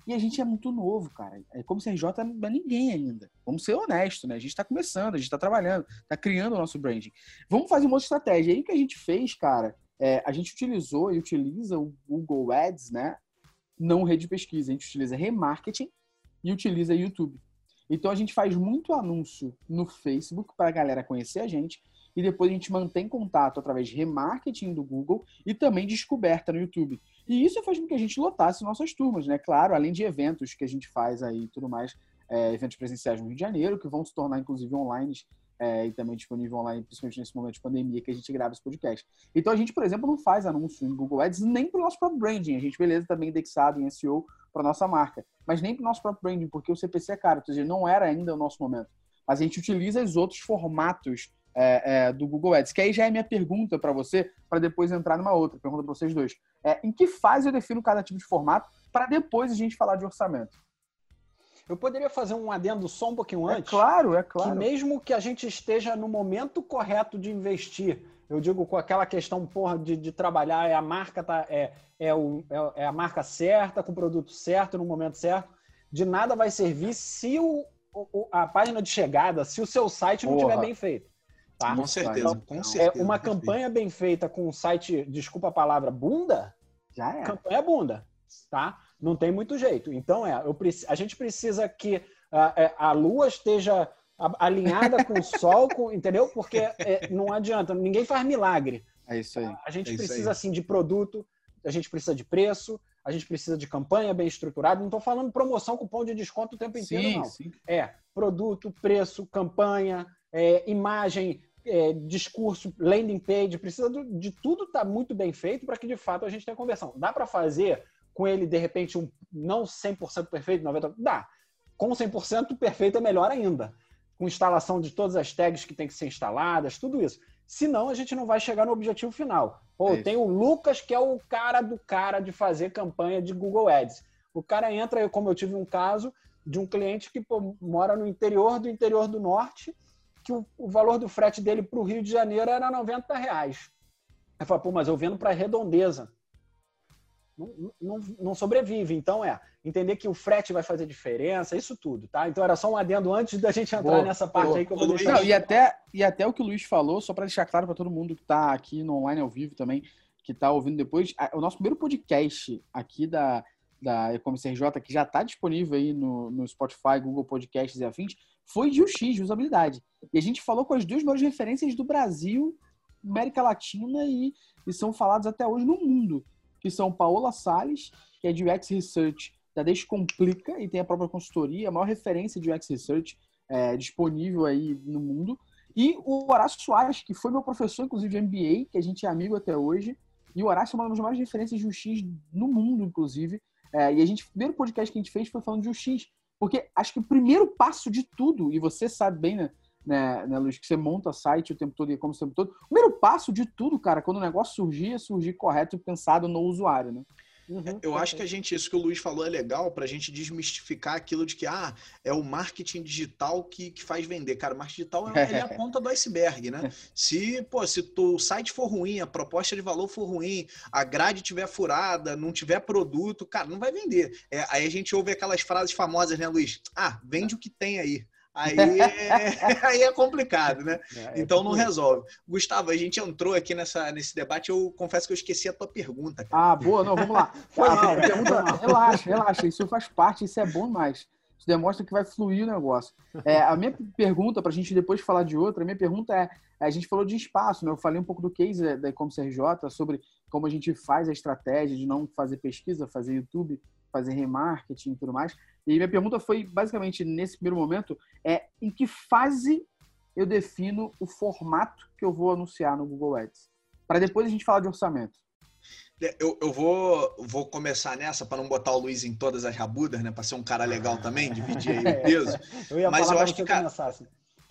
e 0.06 0.12
a 0.12 0.18
gente 0.18 0.40
é 0.40 0.44
muito 0.44 0.72
novo, 0.72 1.10
cara. 1.10 1.42
É 1.52 1.62
como 1.62 1.80
CRJ 1.80 2.24
não 2.24 2.48
é 2.48 2.50
ninguém 2.50 2.92
ainda. 2.92 3.30
Vamos 3.44 3.64
ser 3.64 3.74
honestos, 3.74 4.28
né? 4.28 4.34
A 4.34 4.38
gente 4.38 4.50
está 4.50 4.64
começando, 4.64 5.14
a 5.14 5.18
gente 5.18 5.26
está 5.26 5.38
trabalhando, 5.38 5.86
está 6.02 6.16
criando 6.16 6.54
o 6.54 6.58
nosso 6.58 6.78
branding. 6.78 7.12
Vamos 7.48 7.68
fazer 7.68 7.86
uma 7.86 7.94
outra 7.94 8.04
estratégia. 8.04 8.52
E 8.52 8.56
aí 8.56 8.62
que 8.62 8.72
a 8.72 8.76
gente 8.76 8.98
fez, 8.98 9.34
cara, 9.34 9.76
é, 10.00 10.22
a 10.26 10.32
gente 10.32 10.52
utilizou 10.52 11.12
e 11.12 11.18
utiliza 11.18 11.78
o 11.78 11.94
Google 12.08 12.52
Ads, 12.52 12.90
né? 12.90 13.16
Não 13.78 14.02
rede 14.02 14.22
de 14.22 14.28
pesquisa. 14.28 14.70
A 14.70 14.74
gente 14.74 14.86
utiliza 14.86 15.16
remarketing 15.16 15.88
e 16.42 16.52
utiliza 16.52 16.94
YouTube. 16.94 17.38
Então 17.88 18.10
a 18.10 18.14
gente 18.14 18.32
faz 18.32 18.56
muito 18.56 18.92
anúncio 18.92 19.56
no 19.68 19.86
Facebook 19.86 20.54
para 20.56 20.68
a 20.68 20.72
galera 20.72 21.04
conhecer 21.04 21.40
a 21.40 21.46
gente 21.46 21.82
e 22.14 22.22
depois 22.22 22.50
a 22.50 22.54
gente 22.54 22.72
mantém 22.72 23.08
contato 23.08 23.58
através 23.58 23.88
de 23.88 23.96
remarketing 23.96 24.74
do 24.74 24.82
Google 24.82 25.24
e 25.46 25.54
também 25.54 25.86
descoberta 25.86 26.52
no 26.52 26.60
YouTube. 26.60 27.00
E 27.26 27.44
isso 27.44 27.62
faz 27.62 27.78
com 27.78 27.86
que 27.86 27.94
a 27.94 27.98
gente 27.98 28.18
lotasse 28.18 28.64
nossas 28.64 28.92
turmas, 28.92 29.26
né? 29.26 29.38
Claro, 29.38 29.74
além 29.74 29.92
de 29.92 30.02
eventos 30.02 30.54
que 30.54 30.64
a 30.64 30.68
gente 30.68 30.88
faz 30.88 31.22
aí 31.22 31.44
e 31.44 31.48
tudo 31.48 31.68
mais, 31.68 31.94
é, 32.28 32.52
eventos 32.52 32.76
presenciais 32.76 33.20
no 33.20 33.28
Rio 33.28 33.36
de 33.36 33.40
Janeiro, 33.40 33.78
que 33.78 33.88
vão 33.88 34.04
se 34.04 34.14
tornar 34.14 34.38
inclusive 34.38 34.74
online 34.74 35.14
é, 35.58 35.86
e 35.86 35.92
também 35.92 36.16
disponível 36.16 36.58
online, 36.58 36.82
principalmente 36.82 37.20
nesse 37.20 37.36
momento 37.36 37.54
de 37.54 37.60
pandemia 37.60 38.00
que 38.00 38.10
a 38.10 38.14
gente 38.14 38.32
grava 38.32 38.52
esse 38.52 38.62
podcast. 38.62 39.06
Então 39.34 39.52
a 39.52 39.56
gente, 39.56 39.72
por 39.72 39.84
exemplo, 39.84 40.08
não 40.08 40.18
faz 40.18 40.44
anúncio 40.44 40.86
em 40.86 40.94
Google 40.94 41.20
Ads 41.20 41.40
nem 41.40 41.70
para 41.70 41.78
o 41.78 41.82
nosso 41.84 41.98
próprio 41.98 42.18
branding. 42.18 42.56
A 42.56 42.60
gente, 42.60 42.76
beleza, 42.76 43.06
também 43.06 43.28
indexado 43.28 43.80
em 43.80 43.88
SEO 43.88 44.26
para 44.52 44.62
nossa 44.62 44.88
marca, 44.88 45.24
mas 45.46 45.62
nem 45.62 45.74
para 45.74 45.82
o 45.82 45.84
nosso 45.84 46.02
próprio 46.02 46.22
branding, 46.22 46.48
porque 46.48 46.72
o 46.72 46.76
CPC 46.76 47.12
é 47.12 47.16
caro, 47.16 47.40
ou 47.40 47.46
seja, 47.46 47.64
não 47.64 47.86
era 47.86 48.06
ainda 48.06 48.34
o 48.34 48.36
nosso 48.36 48.56
momento. 48.60 48.88
Mas 49.26 49.40
a 49.40 49.44
gente 49.44 49.60
utiliza 49.60 50.02
os 50.02 50.16
outros 50.16 50.40
formatos 50.40 51.32
é, 51.54 52.06
é, 52.06 52.12
do 52.12 52.26
Google 52.26 52.54
Ads. 52.54 52.72
Que 52.72 52.80
aí 52.80 52.92
já 52.92 53.06
é 53.06 53.10
minha 53.10 53.24
pergunta 53.24 53.78
para 53.78 53.92
você, 53.92 54.30
para 54.48 54.58
depois 54.58 54.92
entrar 54.92 55.16
numa 55.16 55.32
outra. 55.32 55.58
Pergunta 55.58 55.82
para 55.82 55.94
vocês 55.94 56.14
dois. 56.14 56.34
É, 56.64 56.80
em 56.84 56.92
que 56.92 57.06
fase 57.06 57.48
eu 57.48 57.52
defino 57.52 57.82
cada 57.82 58.02
tipo 58.02 58.18
de 58.18 58.24
formato 58.24 58.68
para 58.92 59.06
depois 59.06 59.50
a 59.50 59.54
gente 59.54 59.76
falar 59.76 59.96
de 59.96 60.04
orçamento? 60.04 60.60
Eu 61.68 61.76
poderia 61.76 62.10
fazer 62.10 62.34
um 62.34 62.50
adendo 62.50 62.88
só 62.88 63.10
um 63.10 63.16
pouquinho 63.16 63.48
é 63.48 63.54
antes? 63.54 63.72
É 63.72 63.76
claro, 63.76 64.14
é 64.14 64.22
claro. 64.22 64.50
Que 64.50 64.58
mesmo 64.58 65.00
que 65.00 65.14
a 65.14 65.20
gente 65.20 65.46
esteja 65.46 65.96
no 65.96 66.08
momento 66.08 66.62
correto 66.62 67.18
de 67.18 67.30
investir, 67.30 68.02
eu 68.28 68.40
digo 68.40 68.66
com 68.66 68.76
aquela 68.76 69.06
questão 69.06 69.46
porra, 69.46 69.78
de, 69.78 69.96
de 69.96 70.12
trabalhar, 70.12 70.68
é 70.68 70.74
a 70.74 70.82
marca 70.82 71.22
tá, 71.22 71.46
é, 71.48 71.72
é, 71.98 72.14
o, 72.14 72.44
é, 72.50 72.82
é 72.82 72.86
a 72.86 72.92
marca 72.92 73.22
certa, 73.22 73.82
com 73.82 73.92
o 73.92 73.94
produto 73.94 74.32
certo, 74.32 74.78
no 74.78 74.84
momento 74.84 75.16
certo, 75.16 75.48
de 75.90 76.04
nada 76.04 76.34
vai 76.34 76.50
servir 76.50 76.94
se 76.94 77.38
o, 77.38 77.64
o 77.92 78.28
a 78.32 78.46
página 78.46 78.82
de 78.82 78.88
chegada, 78.88 79.44
se 79.44 79.60
o 79.60 79.66
seu 79.66 79.88
site 79.88 80.26
não 80.26 80.36
estiver 80.36 80.58
bem 80.58 80.74
feito. 80.74 81.11
Tá? 81.62 81.76
Com 81.76 81.86
certeza, 81.86 82.18
então, 82.20 82.40
com 82.40 82.62
certeza. 82.64 83.02
É 83.02 83.02
uma 83.02 83.18
campanha 83.18 83.68
bem 83.70 83.88
feita 83.88 84.28
com 84.28 84.48
um 84.48 84.52
site, 84.52 85.04
desculpa 85.04 85.48
a 85.48 85.52
palavra, 85.52 85.90
bunda, 85.90 86.54
já 86.90 87.16
é. 87.16 87.22
Campanha 87.22 87.62
bunda, 87.62 88.06
tá? 88.50 88.78
Não 89.00 89.16
tem 89.16 89.32
muito 89.32 89.56
jeito. 89.56 89.92
Então, 89.92 90.26
é, 90.26 90.34
eu, 90.44 90.56
a 90.88 90.94
gente 90.94 91.16
precisa 91.16 91.68
que 91.68 92.02
a, 92.30 92.52
é, 92.56 92.74
a 92.76 92.92
lua 92.92 93.28
esteja 93.28 93.88
alinhada 94.38 95.04
com 95.04 95.18
o 95.18 95.22
sol, 95.22 95.68
com, 95.68 95.92
entendeu? 95.92 96.28
Porque 96.28 96.58
é, 96.58 97.08
não 97.10 97.32
adianta, 97.32 97.74
ninguém 97.74 98.04
faz 98.04 98.24
milagre. 98.24 98.84
É 99.06 99.18
isso 99.18 99.38
aí. 99.38 99.56
A 99.64 99.70
gente 99.70 99.92
é 99.92 99.96
precisa, 99.96 100.30
assim, 100.30 100.50
de 100.50 100.62
produto, 100.62 101.26
a 101.64 101.70
gente 101.70 101.90
precisa 101.90 102.14
de 102.14 102.24
preço, 102.24 102.80
a 103.04 103.10
gente 103.10 103.26
precisa 103.26 103.56
de 103.58 103.66
campanha 103.66 104.14
bem 104.14 104.26
estruturada. 104.26 104.80
Não 104.80 104.86
estou 104.86 105.00
falando 105.00 105.32
promoção, 105.32 105.76
cupom 105.76 106.04
de 106.04 106.14
desconto 106.14 106.54
o 106.56 106.58
tempo 106.58 106.78
inteiro, 106.78 107.04
sim, 107.04 107.16
não. 107.16 107.24
Sim. 107.24 107.52
É 107.66 107.94
produto, 108.14 108.70
preço, 108.80 109.26
campanha, 109.26 110.06
é, 110.32 110.68
imagem, 110.70 111.42
é, 111.64 111.92
discurso, 111.92 112.74
landing 112.78 113.18
page, 113.18 113.58
precisa 113.58 113.88
de 113.90 114.30
tudo 114.30 114.64
estar 114.64 114.80
tá 114.80 114.84
muito 114.84 115.14
bem 115.14 115.32
feito 115.32 115.64
para 115.64 115.76
que 115.76 115.86
de 115.86 115.96
fato 115.96 116.24
a 116.24 116.28
gente 116.28 116.44
tenha 116.44 116.56
conversão. 116.56 116.92
Dá 116.96 117.12
para 117.12 117.26
fazer 117.26 117.84
com 118.12 118.26
ele, 118.26 118.46
de 118.46 118.58
repente, 118.58 118.98
um 118.98 119.10
não 119.32 119.64
100% 119.64 120.26
perfeito, 120.26 120.64
90%? 120.64 120.94
Dá. 120.98 121.26
Com 121.76 121.90
100% 121.90 122.58
perfeito 122.58 122.98
é 122.98 123.00
melhor 123.00 123.30
ainda. 123.30 123.74
Com 124.18 124.26
instalação 124.26 124.80
de 124.80 124.90
todas 124.90 125.16
as 125.16 125.32
tags 125.32 125.64
que 125.64 125.74
tem 125.74 125.86
que 125.86 125.94
ser 125.94 126.06
instaladas, 126.06 126.78
tudo 126.78 127.02
isso. 127.02 127.18
Senão 127.46 127.88
a 127.88 127.94
gente 127.94 128.14
não 128.14 128.26
vai 128.26 128.38
chegar 128.38 128.66
no 128.66 128.72
objetivo 128.72 129.10
final. 129.10 129.62
Pô, 129.76 129.94
é 129.94 130.02
tem 130.02 130.16
o 130.16 130.26
Lucas, 130.26 130.80
que 130.80 130.94
é 130.94 130.98
o 130.98 131.18
cara 131.28 131.60
do 131.60 131.78
cara 131.78 132.20
de 132.20 132.32
fazer 132.32 132.70
campanha 132.70 133.20
de 133.20 133.32
Google 133.32 133.68
Ads. 133.68 134.04
O 134.34 134.42
cara 134.42 134.72
entra, 134.72 135.08
como 135.08 135.28
eu 135.28 135.34
tive 135.34 135.54
um 135.54 135.64
caso 135.64 136.12
de 136.46 136.58
um 136.58 136.66
cliente 136.66 137.10
que 137.10 137.20
pô, 137.20 137.56
mora 137.60 137.96
no 137.96 138.06
interior 138.06 138.58
do 138.58 138.68
interior 138.68 139.06
do 139.06 139.20
norte 139.20 139.74
que 140.22 140.32
o, 140.32 140.46
o 140.56 140.68
valor 140.68 140.98
do 140.98 141.08
frete 141.08 141.40
dele 141.40 141.62
para 141.62 141.78
o 141.78 141.82
Rio 141.82 142.02
de 142.02 142.10
Janeiro 142.10 142.50
era 142.50 142.70
90 142.70 143.14
reais. 143.16 143.70
Eu 144.38 144.46
falei, 144.46 144.62
pô, 144.62 144.72
mas 144.72 144.88
eu 144.88 144.96
vendo 144.96 145.16
para 145.16 145.30
redondeza. 145.30 146.12
Não, 147.36 147.72
não, 147.80 148.00
não, 148.18 148.34
sobrevive. 148.34 148.94
Então, 148.94 149.24
é 149.24 149.40
entender 149.64 149.96
que 149.96 150.08
o 150.08 150.14
frete 150.14 150.52
vai 150.52 150.62
fazer 150.62 150.86
diferença, 150.86 151.56
isso 151.56 151.76
tudo, 151.76 152.06
tá? 152.08 152.28
Então, 152.28 152.44
era 152.44 152.56
só 152.56 152.70
um 152.70 152.76
adendo 152.76 153.12
antes 153.12 153.40
da 153.40 153.50
gente 153.50 153.74
entrar 153.74 153.82
boa, 153.82 154.04
nessa 154.04 154.26
parte 154.26 154.48
boa. 154.48 154.58
aí 154.58 154.66
que 154.66 154.72
eu 154.72 154.76
vou 154.76 154.88
deixar. 154.88 155.14
Não, 155.14 155.24
e, 155.24 155.32
até, 155.32 155.76
e 155.94 156.04
até 156.04 156.26
o 156.26 156.32
que 156.32 156.42
o 156.42 156.44
Luiz 156.44 156.64
falou, 156.64 157.00
só 157.00 157.14
para 157.14 157.24
deixar 157.24 157.46
claro 157.46 157.66
para 157.66 157.74
todo 157.74 157.90
mundo 157.90 158.14
que 158.14 158.22
está 158.22 158.52
aqui 158.52 158.82
no 158.82 158.96
online 158.98 159.20
ao 159.20 159.30
vivo 159.30 159.54
também, 159.54 159.82
que 160.22 160.32
está 160.32 160.52
ouvindo 160.52 160.76
depois, 160.76 161.14
o 161.32 161.40
nosso 161.40 161.56
primeiro 161.56 161.76
podcast 161.76 162.62
aqui 162.72 163.06
da, 163.06 163.44
da 163.80 164.14
E-Commerce 164.14 164.48
RJ, 164.48 164.80
que 164.80 164.92
já 164.92 165.02
está 165.02 165.22
disponível 165.22 165.74
aí 165.74 165.92
no, 165.92 166.30
no 166.30 166.46
Spotify, 166.46 167.00
Google 167.02 167.24
Podcasts 167.24 167.80
e 167.80 167.84
afins, 167.84 168.14
foi 168.46 168.70
de 168.70 168.82
usabilidade. 169.22 169.82
E 170.12 170.18
a 170.18 170.22
gente 170.22 170.42
falou 170.42 170.64
com 170.64 170.74
as 170.74 170.84
duas 170.84 171.02
maiores 171.02 171.22
referências 171.22 171.74
do 171.74 171.84
Brasil, 171.84 172.56
América 173.04 173.42
Latina 173.42 174.04
e, 174.04 174.32
e 174.66 174.72
são 174.72 174.92
falados 174.92 175.26
até 175.26 175.46
hoje 175.46 175.64
no 175.64 175.78
mundo, 175.78 176.24
que 176.60 176.70
são 176.70 176.92
Paola 176.92 177.32
Salles, 177.32 177.90
que 178.20 178.28
é 178.28 178.32
de 178.32 178.44
UX 178.44 178.68
Research 178.68 179.32
da 179.54 179.62
Descomplica 179.62 180.60
e 180.60 180.68
tem 180.68 180.80
a 180.80 180.84
própria 180.84 181.08
consultoria, 181.08 181.68
a 181.68 181.72
maior 181.72 181.86
referência 181.86 182.40
de 182.40 182.50
UX 182.50 182.68
Research 182.68 183.18
é, 183.48 183.76
disponível 183.76 184.46
aí 184.46 184.74
no 184.84 185.00
mundo. 185.00 185.38
E 185.76 185.96
o 186.04 186.30
Horácio 186.30 186.60
Soares, 186.60 187.02
que 187.02 187.14
foi 187.14 187.30
meu 187.30 187.42
professor, 187.42 187.84
inclusive, 187.84 188.10
de 188.10 188.20
MBA, 188.20 188.70
que 188.70 188.78
a 188.78 188.80
gente 188.80 189.06
é 189.06 189.08
amigo 189.08 189.36
até 189.36 189.56
hoje. 189.56 189.96
E 190.34 190.42
o 190.42 190.46
Horácio 190.46 190.76
é 190.76 190.80
uma 190.80 190.88
das 190.88 190.98
maiores 190.98 191.18
referências 191.18 191.60
de 191.60 191.66
UX 191.66 191.84
no 192.32 192.48
mundo, 192.48 192.84
inclusive. 192.84 193.40
É, 193.74 193.92
e 193.92 194.02
a 194.02 194.06
gente, 194.06 194.24
o 194.24 194.28
primeiro 194.28 194.54
podcast 194.54 194.92
que 194.92 194.98
a 194.98 195.02
gente 195.02 195.10
fez 195.10 195.28
foi 195.28 195.40
falando 195.40 195.62
de 195.62 195.68
UX. 195.68 196.06
Porque 196.42 196.68
acho 196.74 196.94
que 196.94 196.98
o 196.98 197.04
primeiro 197.04 197.46
passo 197.46 197.88
de 197.88 198.02
tudo, 198.02 198.52
e 198.52 198.58
você 198.58 198.88
sabe 198.88 199.16
bem, 199.16 199.36
né, 199.36 199.50
né, 199.86 200.26
né 200.26 200.38
Luiz, 200.40 200.58
que 200.58 200.66
você 200.66 200.76
monta 200.76 201.12
site 201.12 201.52
o 201.52 201.56
tempo 201.56 201.72
todo 201.72 201.92
e 201.92 201.96
como 201.96 202.12
o 202.12 202.18
tempo 202.18 202.34
todo. 202.34 202.50
O 202.64 202.74
primeiro 202.74 202.98
passo 202.98 203.32
de 203.32 203.46
tudo, 203.46 203.78
cara, 203.78 204.02
quando 204.02 204.16
o 204.16 204.20
negócio 204.20 204.56
surgir, 204.56 204.92
é 204.92 204.98
surgir 204.98 205.34
correto 205.34 205.76
e 205.76 205.78
pensado 205.78 206.26
no 206.26 206.40
usuário, 206.40 206.90
né? 206.90 207.04
Uhum, 207.52 207.78
eu 207.82 207.98
acho 207.98 208.16
que 208.16 208.22
a 208.22 208.26
gente, 208.26 208.54
isso 208.54 208.70
que 208.70 208.76
o 208.76 208.78
Luiz 208.78 208.98
falou 208.98 209.26
é 209.26 209.28
legal 209.28 209.70
para 209.70 209.84
a 209.84 209.86
gente 209.86 210.10
desmistificar 210.10 210.94
aquilo 210.94 211.26
de 211.26 211.36
que 211.36 211.46
ah, 211.46 211.74
é 212.02 212.10
o 212.10 212.22
marketing 212.22 212.82
digital 212.82 213.44
que, 213.44 213.70
que 213.70 213.82
faz 213.82 214.06
vender. 214.06 214.36
Cara, 214.36 214.54
o 214.54 214.56
marketing 214.56 214.82
digital 214.82 215.14
é, 215.14 215.32
é 215.32 215.40
a 215.40 215.48
ponta 215.54 215.78
do 215.78 215.88
iceberg, 215.90 216.50
né? 216.50 216.72
Se, 216.94 217.42
pô, 217.42 217.66
se 217.66 217.92
o 217.94 218.18
site 218.18 218.52
for 218.52 218.66
ruim, 218.66 219.00
a 219.00 219.06
proposta 219.06 219.54
de 219.54 219.60
valor 219.60 219.86
for 219.86 220.04
ruim, 220.04 220.46
a 220.72 220.82
grade 220.82 221.20
tiver 221.20 221.46
furada, 221.46 222.16
não 222.16 222.32
tiver 222.32 222.60
produto, 222.60 223.26
cara, 223.26 223.46
não 223.46 223.58
vai 223.58 223.70
vender. 223.70 224.18
É, 224.30 224.46
aí 224.48 224.66
a 224.66 224.70
gente 224.70 224.96
ouve 224.96 225.12
aquelas 225.12 225.42
frases 225.42 225.72
famosas, 225.72 226.18
né, 226.18 226.26
Luiz? 226.28 226.60
Ah, 226.74 226.98
vende 227.04 227.34
o 227.34 227.38
que 227.38 227.50
tem 227.50 227.80
aí. 227.80 228.06
Aí 228.34 228.56
é, 228.58 229.66
aí 229.66 229.82
é 229.82 229.92
complicado, 229.92 230.64
né? 230.64 230.80
É, 230.96 231.00
é 231.00 231.20
então 231.20 231.44
não 231.44 231.52
resolve. 231.52 232.06
Gustavo, 232.26 232.70
a 232.70 232.76
gente 232.76 232.98
entrou 232.98 233.34
aqui 233.34 233.54
nessa, 233.54 233.92
nesse 233.92 234.14
debate, 234.14 234.50
eu 234.50 234.72
confesso 234.76 235.06
que 235.06 235.12
eu 235.12 235.16
esqueci 235.16 235.48
a 235.48 235.52
tua 235.52 235.68
pergunta. 235.68 236.24
Cara. 236.24 236.52
Ah, 236.52 236.56
boa, 236.56 236.82
não, 236.82 236.96
vamos 236.96 237.14
lá. 237.14 237.32
Ah. 237.58 237.94
Pergunta, 237.94 238.42
relaxa, 238.56 239.10
relaxa, 239.10 239.46
isso 239.46 239.66
faz 239.68 239.86
parte, 239.88 240.24
isso 240.24 240.40
é 240.40 240.46
bom 240.46 240.66
demais. 240.66 241.06
Isso 241.38 241.46
demonstra 241.46 241.84
que 241.84 241.92
vai 241.92 242.04
fluir 242.04 242.44
o 242.44 242.50
negócio. 242.50 242.94
É, 243.24 243.42
a 243.42 243.56
minha 243.56 243.76
pergunta, 243.96 244.40
para 244.40 244.50
a 244.50 244.54
gente 244.54 244.72
depois 244.72 245.00
falar 245.00 245.24
de 245.24 245.36
outra, 245.36 245.62
a 245.62 245.64
minha 245.64 245.76
pergunta 245.76 246.14
é: 246.14 246.30
a 246.60 246.70
gente 246.70 246.86
falou 246.86 247.04
de 247.04 247.16
espaço, 247.16 247.64
né? 247.64 247.70
Eu 247.70 247.76
falei 247.76 248.00
um 248.00 248.04
pouco 248.04 248.22
do 248.22 248.30
case 248.30 248.76
da 248.76 248.88
RJ 248.90 249.68
sobre 249.70 250.00
como 250.30 250.46
a 250.46 250.50
gente 250.50 250.74
faz 250.74 251.08
a 251.08 251.12
estratégia 251.12 251.76
de 251.76 251.84
não 251.84 252.08
fazer 252.16 252.36
pesquisa, 252.36 252.86
fazer 252.86 253.14
YouTube, 253.14 253.60
fazer 253.90 254.12
remarketing 254.12 254.92
e 254.92 254.96
tudo 254.96 255.12
mais. 255.12 255.36
E 255.66 255.74
minha 255.76 255.88
pergunta 255.88 256.18
foi 256.18 256.44
basicamente 256.44 257.04
nesse 257.04 257.36
primeiro 257.36 257.56
momento 257.56 257.98
é 258.24 258.46
em 258.60 258.70
que 258.70 258.86
fase 258.86 259.64
eu 260.14 260.26
defino 260.26 260.92
o 260.98 261.06
formato 261.06 261.88
que 261.96 262.04
eu 262.04 262.12
vou 262.12 262.32
anunciar 262.32 262.76
no 262.76 262.86
Google 262.86 263.16
Ads, 263.16 263.48
para 263.86 263.98
depois 263.98 264.26
a 264.26 264.30
gente 264.30 264.44
falar 264.44 264.60
de 264.60 264.68
orçamento. 264.68 265.18
É, 266.02 266.16
eu, 266.20 266.36
eu 266.42 266.52
vou, 266.52 267.14
vou 267.20 267.46
começar 267.46 267.96
nessa 267.96 268.26
para 268.26 268.38
não 268.42 268.48
botar 268.48 268.72
o 268.72 268.78
Luiz 268.78 269.04
em 269.04 269.14
todas 269.14 269.44
as 269.44 269.54
rabudas, 269.54 270.02
né? 270.02 270.10
Para 270.10 270.24
ser 270.24 270.34
um 270.34 270.42
cara 270.42 270.64
legal 270.64 270.98
também, 270.98 271.32
dividir 271.32 271.78
aí 271.78 271.78
o 271.78 272.02
peso. 272.02 272.38
eu 272.70 272.90
Mas 272.90 273.10
eu 273.10 273.18
acho 273.20 273.34
que, 273.34 273.44
cara, 273.44 273.70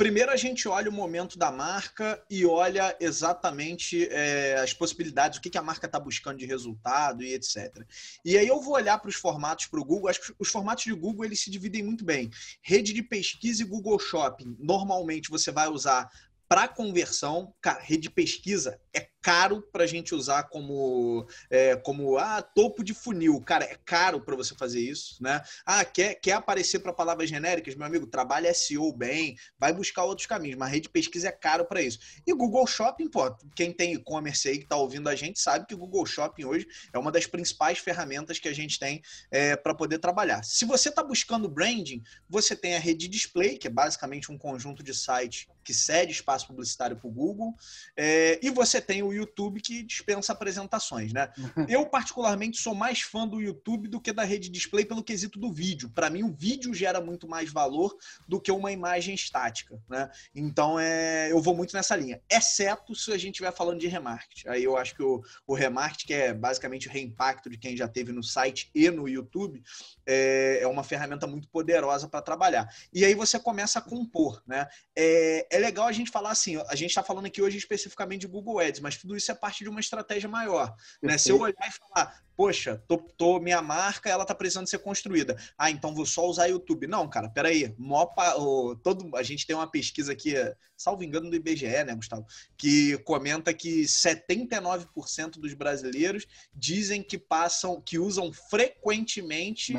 Primeiro 0.01 0.31
a 0.31 0.35
gente 0.35 0.67
olha 0.67 0.89
o 0.89 0.91
momento 0.91 1.37
da 1.37 1.51
marca 1.51 2.19
e 2.27 2.43
olha 2.43 2.97
exatamente 2.99 4.07
é, 4.09 4.55
as 4.55 4.73
possibilidades, 4.73 5.37
o 5.37 5.41
que, 5.43 5.47
que 5.51 5.59
a 5.59 5.61
marca 5.61 5.85
está 5.85 5.99
buscando 5.99 6.39
de 6.39 6.47
resultado 6.47 7.21
e 7.21 7.35
etc. 7.35 7.85
E 8.25 8.35
aí 8.35 8.47
eu 8.47 8.59
vou 8.59 8.73
olhar 8.73 8.97
para 8.97 9.09
os 9.09 9.15
formatos 9.15 9.67
para 9.67 9.79
o 9.79 9.85
Google. 9.85 10.09
Acho 10.09 10.21
que 10.21 10.33
os 10.39 10.49
formatos 10.49 10.85
de 10.85 10.93
Google 10.93 11.23
eles 11.23 11.39
se 11.39 11.51
dividem 11.51 11.83
muito 11.83 12.03
bem. 12.03 12.31
Rede 12.63 12.93
de 12.93 13.03
pesquisa 13.03 13.61
e 13.61 13.65
Google 13.65 13.99
Shopping. 13.99 14.57
Normalmente 14.57 15.29
você 15.29 15.51
vai 15.51 15.67
usar 15.67 16.09
para 16.49 16.67
conversão, 16.67 17.53
cara, 17.61 17.79
rede 17.79 18.01
de 18.01 18.09
pesquisa 18.09 18.81
é 18.91 19.07
caro 19.21 19.61
para 19.61 19.83
a 19.83 19.87
gente 19.87 20.15
usar 20.15 20.43
como, 20.43 21.27
é, 21.49 21.75
como 21.75 22.17
ah, 22.17 22.41
topo 22.41 22.83
de 22.83 22.93
funil. 22.93 23.41
Cara, 23.41 23.65
é 23.65 23.77
caro 23.85 24.21
para 24.21 24.35
você 24.35 24.55
fazer 24.55 24.79
isso, 24.79 25.21
né? 25.21 25.41
Ah, 25.65 25.85
quer, 25.85 26.15
quer 26.15 26.33
aparecer 26.33 26.79
para 26.79 26.93
palavras 26.93 27.29
genéricas? 27.29 27.75
Meu 27.75 27.85
amigo, 27.85 28.07
trabalha 28.07 28.53
SEO 28.53 28.91
bem, 28.91 29.37
vai 29.59 29.71
buscar 29.71 30.03
outros 30.03 30.27
caminhos, 30.27 30.57
mas 30.57 30.71
rede 30.71 30.83
de 30.83 30.89
pesquisa 30.89 31.27
é 31.27 31.31
caro 31.31 31.65
para 31.65 31.81
isso. 31.81 31.99
E 32.25 32.33
Google 32.33 32.65
Shopping, 32.65 33.09
pô, 33.09 33.33
quem 33.55 33.71
tem 33.71 33.93
e-commerce 33.93 34.47
aí 34.47 34.57
que 34.57 34.63
está 34.63 34.75
ouvindo 34.75 35.07
a 35.07 35.15
gente 35.15 35.39
sabe 35.39 35.65
que 35.65 35.75
o 35.75 35.77
Google 35.77 36.05
Shopping 36.05 36.45
hoje 36.45 36.67
é 36.91 36.97
uma 36.97 37.11
das 37.11 37.25
principais 37.25 37.77
ferramentas 37.77 38.39
que 38.39 38.47
a 38.47 38.53
gente 38.53 38.79
tem 38.79 39.01
é, 39.29 39.55
para 39.55 39.75
poder 39.75 39.99
trabalhar. 39.99 40.43
Se 40.43 40.65
você 40.65 40.89
está 40.89 41.03
buscando 41.03 41.47
branding, 41.47 42.01
você 42.27 42.55
tem 42.55 42.75
a 42.75 42.79
rede 42.79 43.07
display, 43.07 43.57
que 43.57 43.67
é 43.67 43.69
basicamente 43.69 44.31
um 44.31 44.37
conjunto 44.37 44.83
de 44.83 44.93
sites 44.93 45.47
que 45.63 45.73
cede 45.73 46.11
espaço 46.11 46.47
publicitário 46.47 46.97
para 46.97 47.07
o 47.07 47.11
Google, 47.11 47.55
é, 47.95 48.39
e 48.41 48.49
você 48.49 48.81
tem 48.81 49.03
o 49.03 49.10
YouTube 49.13 49.61
que 49.61 49.83
dispensa 49.83 50.33
apresentações, 50.33 51.13
né? 51.13 51.29
Eu, 51.69 51.85
particularmente, 51.85 52.61
sou 52.61 52.75
mais 52.75 53.01
fã 53.01 53.27
do 53.27 53.41
YouTube 53.41 53.87
do 53.87 53.99
que 53.99 54.11
da 54.11 54.23
rede 54.23 54.49
display 54.49 54.85
pelo 54.85 55.03
quesito 55.03 55.39
do 55.39 55.51
vídeo. 55.51 55.89
Para 55.89 56.09
mim, 56.09 56.23
o 56.23 56.33
vídeo 56.33 56.73
gera 56.73 57.01
muito 57.01 57.27
mais 57.27 57.51
valor 57.51 57.95
do 58.27 58.39
que 58.39 58.51
uma 58.51 58.71
imagem 58.71 59.15
estática, 59.15 59.81
né? 59.89 60.09
Então, 60.33 60.79
é, 60.79 61.31
eu 61.31 61.41
vou 61.41 61.55
muito 61.55 61.75
nessa 61.75 61.95
linha. 61.95 62.21
Exceto 62.29 62.95
se 62.95 63.11
a 63.11 63.17
gente 63.17 63.35
estiver 63.35 63.51
falando 63.51 63.79
de 63.79 63.87
remarketing. 63.87 64.47
Aí 64.47 64.63
eu 64.63 64.77
acho 64.77 64.95
que 64.95 65.03
o, 65.03 65.21
o 65.45 65.53
remarketing, 65.53 66.07
que 66.07 66.13
é 66.13 66.33
basicamente 66.33 66.87
o 66.87 66.91
reimpacto 66.91 67.49
de 67.49 67.57
quem 67.57 67.75
já 67.75 67.87
teve 67.87 68.11
no 68.11 68.23
site 68.23 68.69
e 68.73 68.89
no 68.89 69.07
YouTube, 69.07 69.61
é, 70.05 70.59
é 70.61 70.67
uma 70.67 70.83
ferramenta 70.83 71.27
muito 71.27 71.47
poderosa 71.47 72.07
para 72.07 72.21
trabalhar. 72.21 72.67
E 72.93 73.05
aí 73.05 73.13
você 73.13 73.39
começa 73.39 73.79
a 73.79 73.81
compor, 73.81 74.41
né? 74.45 74.67
É, 74.95 75.47
é 75.49 75.59
legal 75.59 75.87
a 75.87 75.91
gente 75.91 76.11
falar 76.11 76.31
assim, 76.31 76.57
a 76.67 76.75
gente 76.75 76.89
está 76.89 77.03
falando 77.03 77.25
aqui 77.25 77.41
hoje 77.41 77.57
especificamente 77.57 78.21
de 78.21 78.27
Google 78.27 78.59
Ads, 78.59 78.81
mas 78.81 78.95
tudo 79.01 79.17
isso 79.17 79.31
é 79.31 79.35
parte 79.35 79.63
de 79.63 79.69
uma 79.69 79.79
estratégia 79.79 80.29
maior. 80.29 80.75
Né? 81.01 81.17
Se 81.17 81.31
eu 81.31 81.39
olhar 81.39 81.67
e 81.67 81.71
falar, 81.71 82.23
poxa, 82.35 82.81
tô, 82.87 82.97
tô, 82.97 83.39
minha 83.39 83.61
marca, 83.61 84.09
ela 84.09 84.25
tá 84.25 84.33
precisando 84.33 84.67
ser 84.67 84.79
construída. 84.79 85.35
Ah, 85.57 85.69
então 85.69 85.93
vou 85.93 86.05
só 86.05 86.25
usar 86.27 86.47
YouTube. 86.47 86.87
Não, 86.87 87.07
cara, 87.07 87.29
peraí. 87.29 87.73
Mopa, 87.77 88.35
o, 88.37 88.75
todo, 88.75 89.15
a 89.15 89.23
gente 89.23 89.45
tem 89.45 89.55
uma 89.55 89.69
pesquisa 89.69 90.11
aqui, 90.11 90.33
salvo 90.77 91.03
engano, 91.03 91.29
do 91.29 91.35
IBGE, 91.35 91.83
né, 91.83 91.95
Gustavo? 91.95 92.25
Que 92.57 92.97
comenta 92.99 93.53
que 93.53 93.83
79% 93.83 95.39
dos 95.39 95.53
brasileiros 95.53 96.25
dizem 96.53 97.03
que 97.03 97.17
passam, 97.17 97.81
que 97.81 97.99
usam 97.99 98.31
frequentemente. 98.31 99.75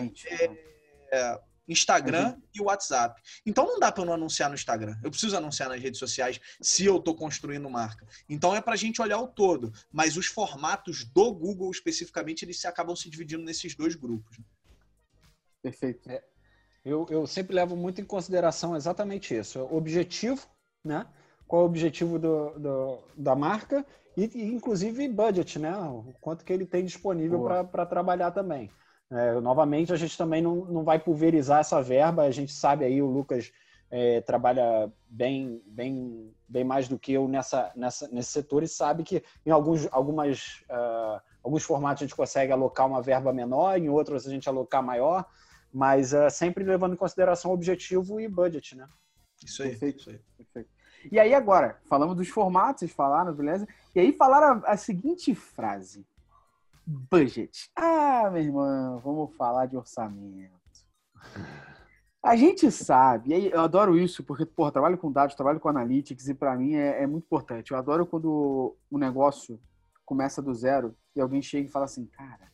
É, 1.10 1.40
Instagram 1.68 2.30
uhum. 2.30 2.42
e 2.54 2.60
WhatsApp. 2.60 3.20
Então 3.46 3.66
não 3.66 3.78
dá 3.78 3.90
para 3.92 4.02
eu 4.02 4.06
não 4.06 4.14
anunciar 4.14 4.48
no 4.48 4.54
Instagram. 4.54 4.96
Eu 5.02 5.10
preciso 5.10 5.36
anunciar 5.36 5.68
nas 5.68 5.80
redes 5.80 5.98
sociais 5.98 6.40
se 6.60 6.84
eu 6.84 6.96
estou 6.96 7.14
construindo 7.14 7.68
marca. 7.70 8.06
Então 8.28 8.54
é 8.54 8.60
para 8.60 8.74
a 8.74 8.76
gente 8.76 9.00
olhar 9.00 9.18
o 9.18 9.28
todo. 9.28 9.72
Mas 9.90 10.16
os 10.16 10.26
formatos 10.26 11.04
do 11.04 11.32
Google 11.32 11.70
especificamente 11.70 12.44
eles 12.44 12.60
se 12.60 12.66
acabam 12.66 12.96
se 12.96 13.08
dividindo 13.08 13.44
nesses 13.44 13.74
dois 13.74 13.94
grupos. 13.94 14.38
Perfeito. 15.62 16.10
É, 16.10 16.22
eu, 16.84 17.06
eu 17.08 17.26
sempre 17.26 17.54
levo 17.54 17.76
muito 17.76 18.00
em 18.00 18.04
consideração 18.04 18.74
exatamente 18.74 19.34
isso. 19.34 19.60
O 19.60 19.76
objetivo, 19.76 20.46
né? 20.84 21.06
Qual 21.46 21.62
é 21.62 21.64
o 21.64 21.68
objetivo 21.68 22.18
do, 22.18 22.58
do 22.58 22.98
da 23.16 23.36
marca 23.36 23.86
e, 24.16 24.24
e, 24.34 24.42
inclusive 24.52 25.06
budget, 25.08 25.58
né? 25.58 25.76
O 25.76 26.12
quanto 26.20 26.44
que 26.44 26.52
ele 26.52 26.66
tem 26.66 26.84
disponível 26.84 27.44
para 27.70 27.86
trabalhar 27.86 28.32
também. 28.32 28.70
É, 29.12 29.38
novamente, 29.40 29.92
a 29.92 29.96
gente 29.96 30.16
também 30.16 30.40
não, 30.40 30.64
não 30.64 30.82
vai 30.82 30.98
pulverizar 30.98 31.60
essa 31.60 31.82
verba. 31.82 32.22
A 32.22 32.30
gente 32.30 32.50
sabe 32.50 32.84
aí, 32.86 33.02
o 33.02 33.06
Lucas 33.06 33.52
é, 33.90 34.22
trabalha 34.22 34.90
bem, 35.06 35.62
bem, 35.66 36.34
bem 36.48 36.64
mais 36.64 36.88
do 36.88 36.98
que 36.98 37.12
eu 37.12 37.28
nessa, 37.28 37.70
nessa, 37.76 38.08
nesse 38.08 38.30
setor 38.30 38.62
e 38.62 38.68
sabe 38.68 39.02
que 39.02 39.22
em 39.44 39.50
alguns, 39.50 39.86
algumas, 39.92 40.64
uh, 40.70 41.20
alguns 41.42 41.62
formatos 41.62 42.02
a 42.02 42.06
gente 42.06 42.16
consegue 42.16 42.52
alocar 42.52 42.86
uma 42.86 43.02
verba 43.02 43.34
menor, 43.34 43.76
em 43.76 43.90
outros 43.90 44.26
a 44.26 44.30
gente 44.30 44.48
alocar 44.48 44.82
maior, 44.82 45.28
mas 45.70 46.14
uh, 46.14 46.30
sempre 46.30 46.64
levando 46.64 46.94
em 46.94 46.98
consideração 46.98 47.52
objetivo 47.52 48.18
e 48.18 48.26
budget, 48.26 48.74
né? 48.74 48.88
Isso 49.44 49.62
aí. 49.62 49.70
Perfeito. 49.70 50.00
Isso 50.00 50.10
aí. 50.10 50.20
Perfeito. 50.38 50.70
E 51.10 51.18
aí 51.18 51.34
agora, 51.34 51.78
falamos 51.86 52.16
dos 52.16 52.28
formatos, 52.28 52.80
vocês 52.80 52.92
falaram, 52.92 53.34
beleza? 53.34 53.68
E 53.94 54.00
aí 54.00 54.12
falaram 54.12 54.62
a, 54.64 54.72
a 54.72 54.76
seguinte 54.78 55.34
frase 55.34 56.06
budget. 56.86 57.70
Ah, 57.76 58.30
meu 58.30 58.42
irmão, 58.42 58.98
vamos 59.00 59.36
falar 59.36 59.66
de 59.66 59.76
orçamento. 59.76 60.52
A 62.22 62.36
gente 62.36 62.70
sabe, 62.70 63.50
eu 63.50 63.60
adoro 63.60 63.98
isso, 63.98 64.22
porque, 64.22 64.46
porra, 64.46 64.70
trabalho 64.70 64.96
com 64.96 65.10
dados, 65.10 65.34
trabalho 65.34 65.58
com 65.58 65.68
analytics, 65.68 66.28
e 66.28 66.34
para 66.34 66.56
mim 66.56 66.74
é, 66.74 67.02
é, 67.02 67.06
muito 67.06 67.24
importante. 67.24 67.72
Eu 67.72 67.78
adoro 67.78 68.06
quando 68.06 68.76
o 68.88 68.98
negócio 68.98 69.60
começa 70.04 70.40
do 70.40 70.54
zero 70.54 70.94
e 71.16 71.20
alguém 71.20 71.42
chega 71.42 71.66
e 71.66 71.70
fala 71.70 71.86
assim, 71.86 72.06
cara, 72.06 72.51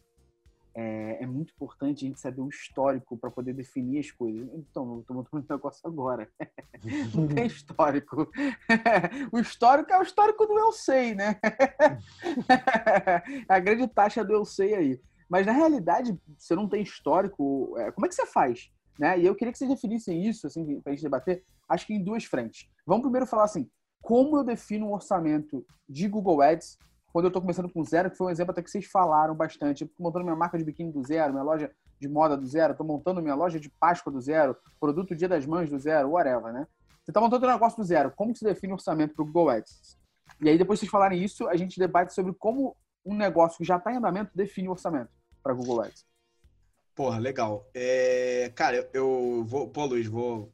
é, 0.81 1.25
é, 1.25 1.27
muito 1.27 1.53
importante 1.53 2.05
a 2.05 2.09
gente 2.09 2.21
saber 2.21 2.41
um 2.41 2.49
histórico 2.49 3.19
para 3.19 3.33
poder 3.33 3.53
definir 3.53 3.99
as 3.99 4.13
coisas. 4.13 4.49
Então, 4.55 4.95
eu 4.95 5.01
estou 5.01 5.17
montando 5.17 5.45
um 5.45 5.53
negócio 5.53 5.81
agora. 5.85 6.31
Não 7.13 7.27
tem 7.27 7.47
histórico. 7.47 8.31
o 9.33 9.41
histórico 9.41 9.93
é 9.93 9.99
o 9.99 10.05
histórico 10.05 10.47
do 10.47 10.57
eu 10.57 10.71
sei, 10.71 11.17
né? 11.17 11.35
a 13.49 13.59
grande 13.59 13.89
taxa 13.89 14.25
do 14.25 14.33
eu 14.33 14.45
sei 14.45 14.75
aí. 14.77 15.01
Mas, 15.29 15.45
na 15.45 15.53
realidade, 15.53 16.17
você 16.39 16.55
não 16.55 16.69
tem 16.69 16.83
histórico. 16.83 17.75
É, 17.77 17.91
como 17.91 18.07
é 18.07 18.09
que 18.09 18.15
você 18.15 18.25
faz? 18.25 18.71
Né? 18.99 19.19
E 19.19 19.27
eu 19.27 19.35
queria 19.35 19.51
que 19.51 19.59
vocês 19.59 19.69
definissem 19.69 20.25
isso, 20.27 20.47
assim, 20.47 20.81
para 20.81 20.93
a 20.93 20.95
gente 20.95 21.03
debater, 21.03 21.45
acho 21.69 21.87
que 21.89 21.93
em 21.93 22.05
duas 22.05 22.25
frentes. 22.25 22.71
Vamos 22.87 23.03
primeiro 23.03 23.27
falar 23.27 23.45
assim, 23.45 23.69
como 24.01 24.39
eu 24.39 24.45
defino 24.45 24.87
um 24.87 24.93
orçamento 24.93 25.67
de 25.89 26.09
Google 26.09 26.41
Ads 26.41 26.79
quando 27.19 27.25
eu 27.25 27.31
estou 27.31 27.43
começando 27.43 27.69
com 27.69 27.83
zero, 27.83 28.13
que 28.13 28.17
foi 28.17 28.29
um 28.29 28.31
exemplo 28.31 28.53
até 28.53 28.63
que 28.63 28.71
vocês 28.71 28.87
falaram 28.87 29.35
bastante. 29.35 29.83
Estou 29.83 30.05
montando 30.05 30.25
minha 30.25 30.37
marca 30.37 30.57
de 30.57 30.63
biquíni 30.63 30.93
do 30.93 31.05
zero, 31.05 31.33
minha 31.33 31.43
loja 31.43 31.69
de 31.99 32.09
moda 32.09 32.37
do 32.37 32.47
zero, 32.47 32.71
estou 32.71 32.87
montando 32.87 33.21
minha 33.21 33.35
loja 33.35 33.59
de 33.59 33.69
Páscoa 33.69 34.13
do 34.13 34.21
zero, 34.21 34.57
produto 34.79 35.17
Dia 35.17 35.29
das 35.29 35.45
Mães 35.45 35.69
do 35.69 35.81
zero, 35.81 36.11
whatever, 36.11 36.53
né? 36.53 36.65
Você 37.03 37.11
está 37.11 37.21
montando 37.21 37.45
um 37.45 37.51
negócio 37.51 37.77
do 37.77 37.83
zero. 37.83 38.13
Como 38.15 38.33
que 38.33 38.39
se 38.39 38.45
define 38.45 38.73
orçamento 38.73 39.17
para 39.17 39.25
o 39.25 39.27
Google 39.27 39.51
Ads? 39.51 39.99
E 40.41 40.49
aí, 40.49 40.57
depois 40.57 40.79
de 40.79 40.83
vocês 40.83 40.93
falarem 40.93 41.21
isso, 41.21 41.49
a 41.49 41.57
gente 41.57 41.77
debate 41.77 42.15
sobre 42.15 42.33
como 42.35 42.77
um 43.05 43.17
negócio 43.17 43.59
que 43.59 43.65
já 43.65 43.79
está 43.79 43.93
em 43.93 43.97
andamento 43.97 44.31
define 44.33 44.69
o 44.69 44.71
orçamento 44.71 45.11
para 45.43 45.53
Google 45.53 45.81
Ads. 45.81 46.07
Porra, 46.95 47.19
legal. 47.19 47.69
É, 47.75 48.53
cara, 48.55 48.89
eu 48.95 49.43
vou. 49.45 49.69
Pô, 49.69 49.87
Luiz, 49.87 50.07
vou 50.07 50.53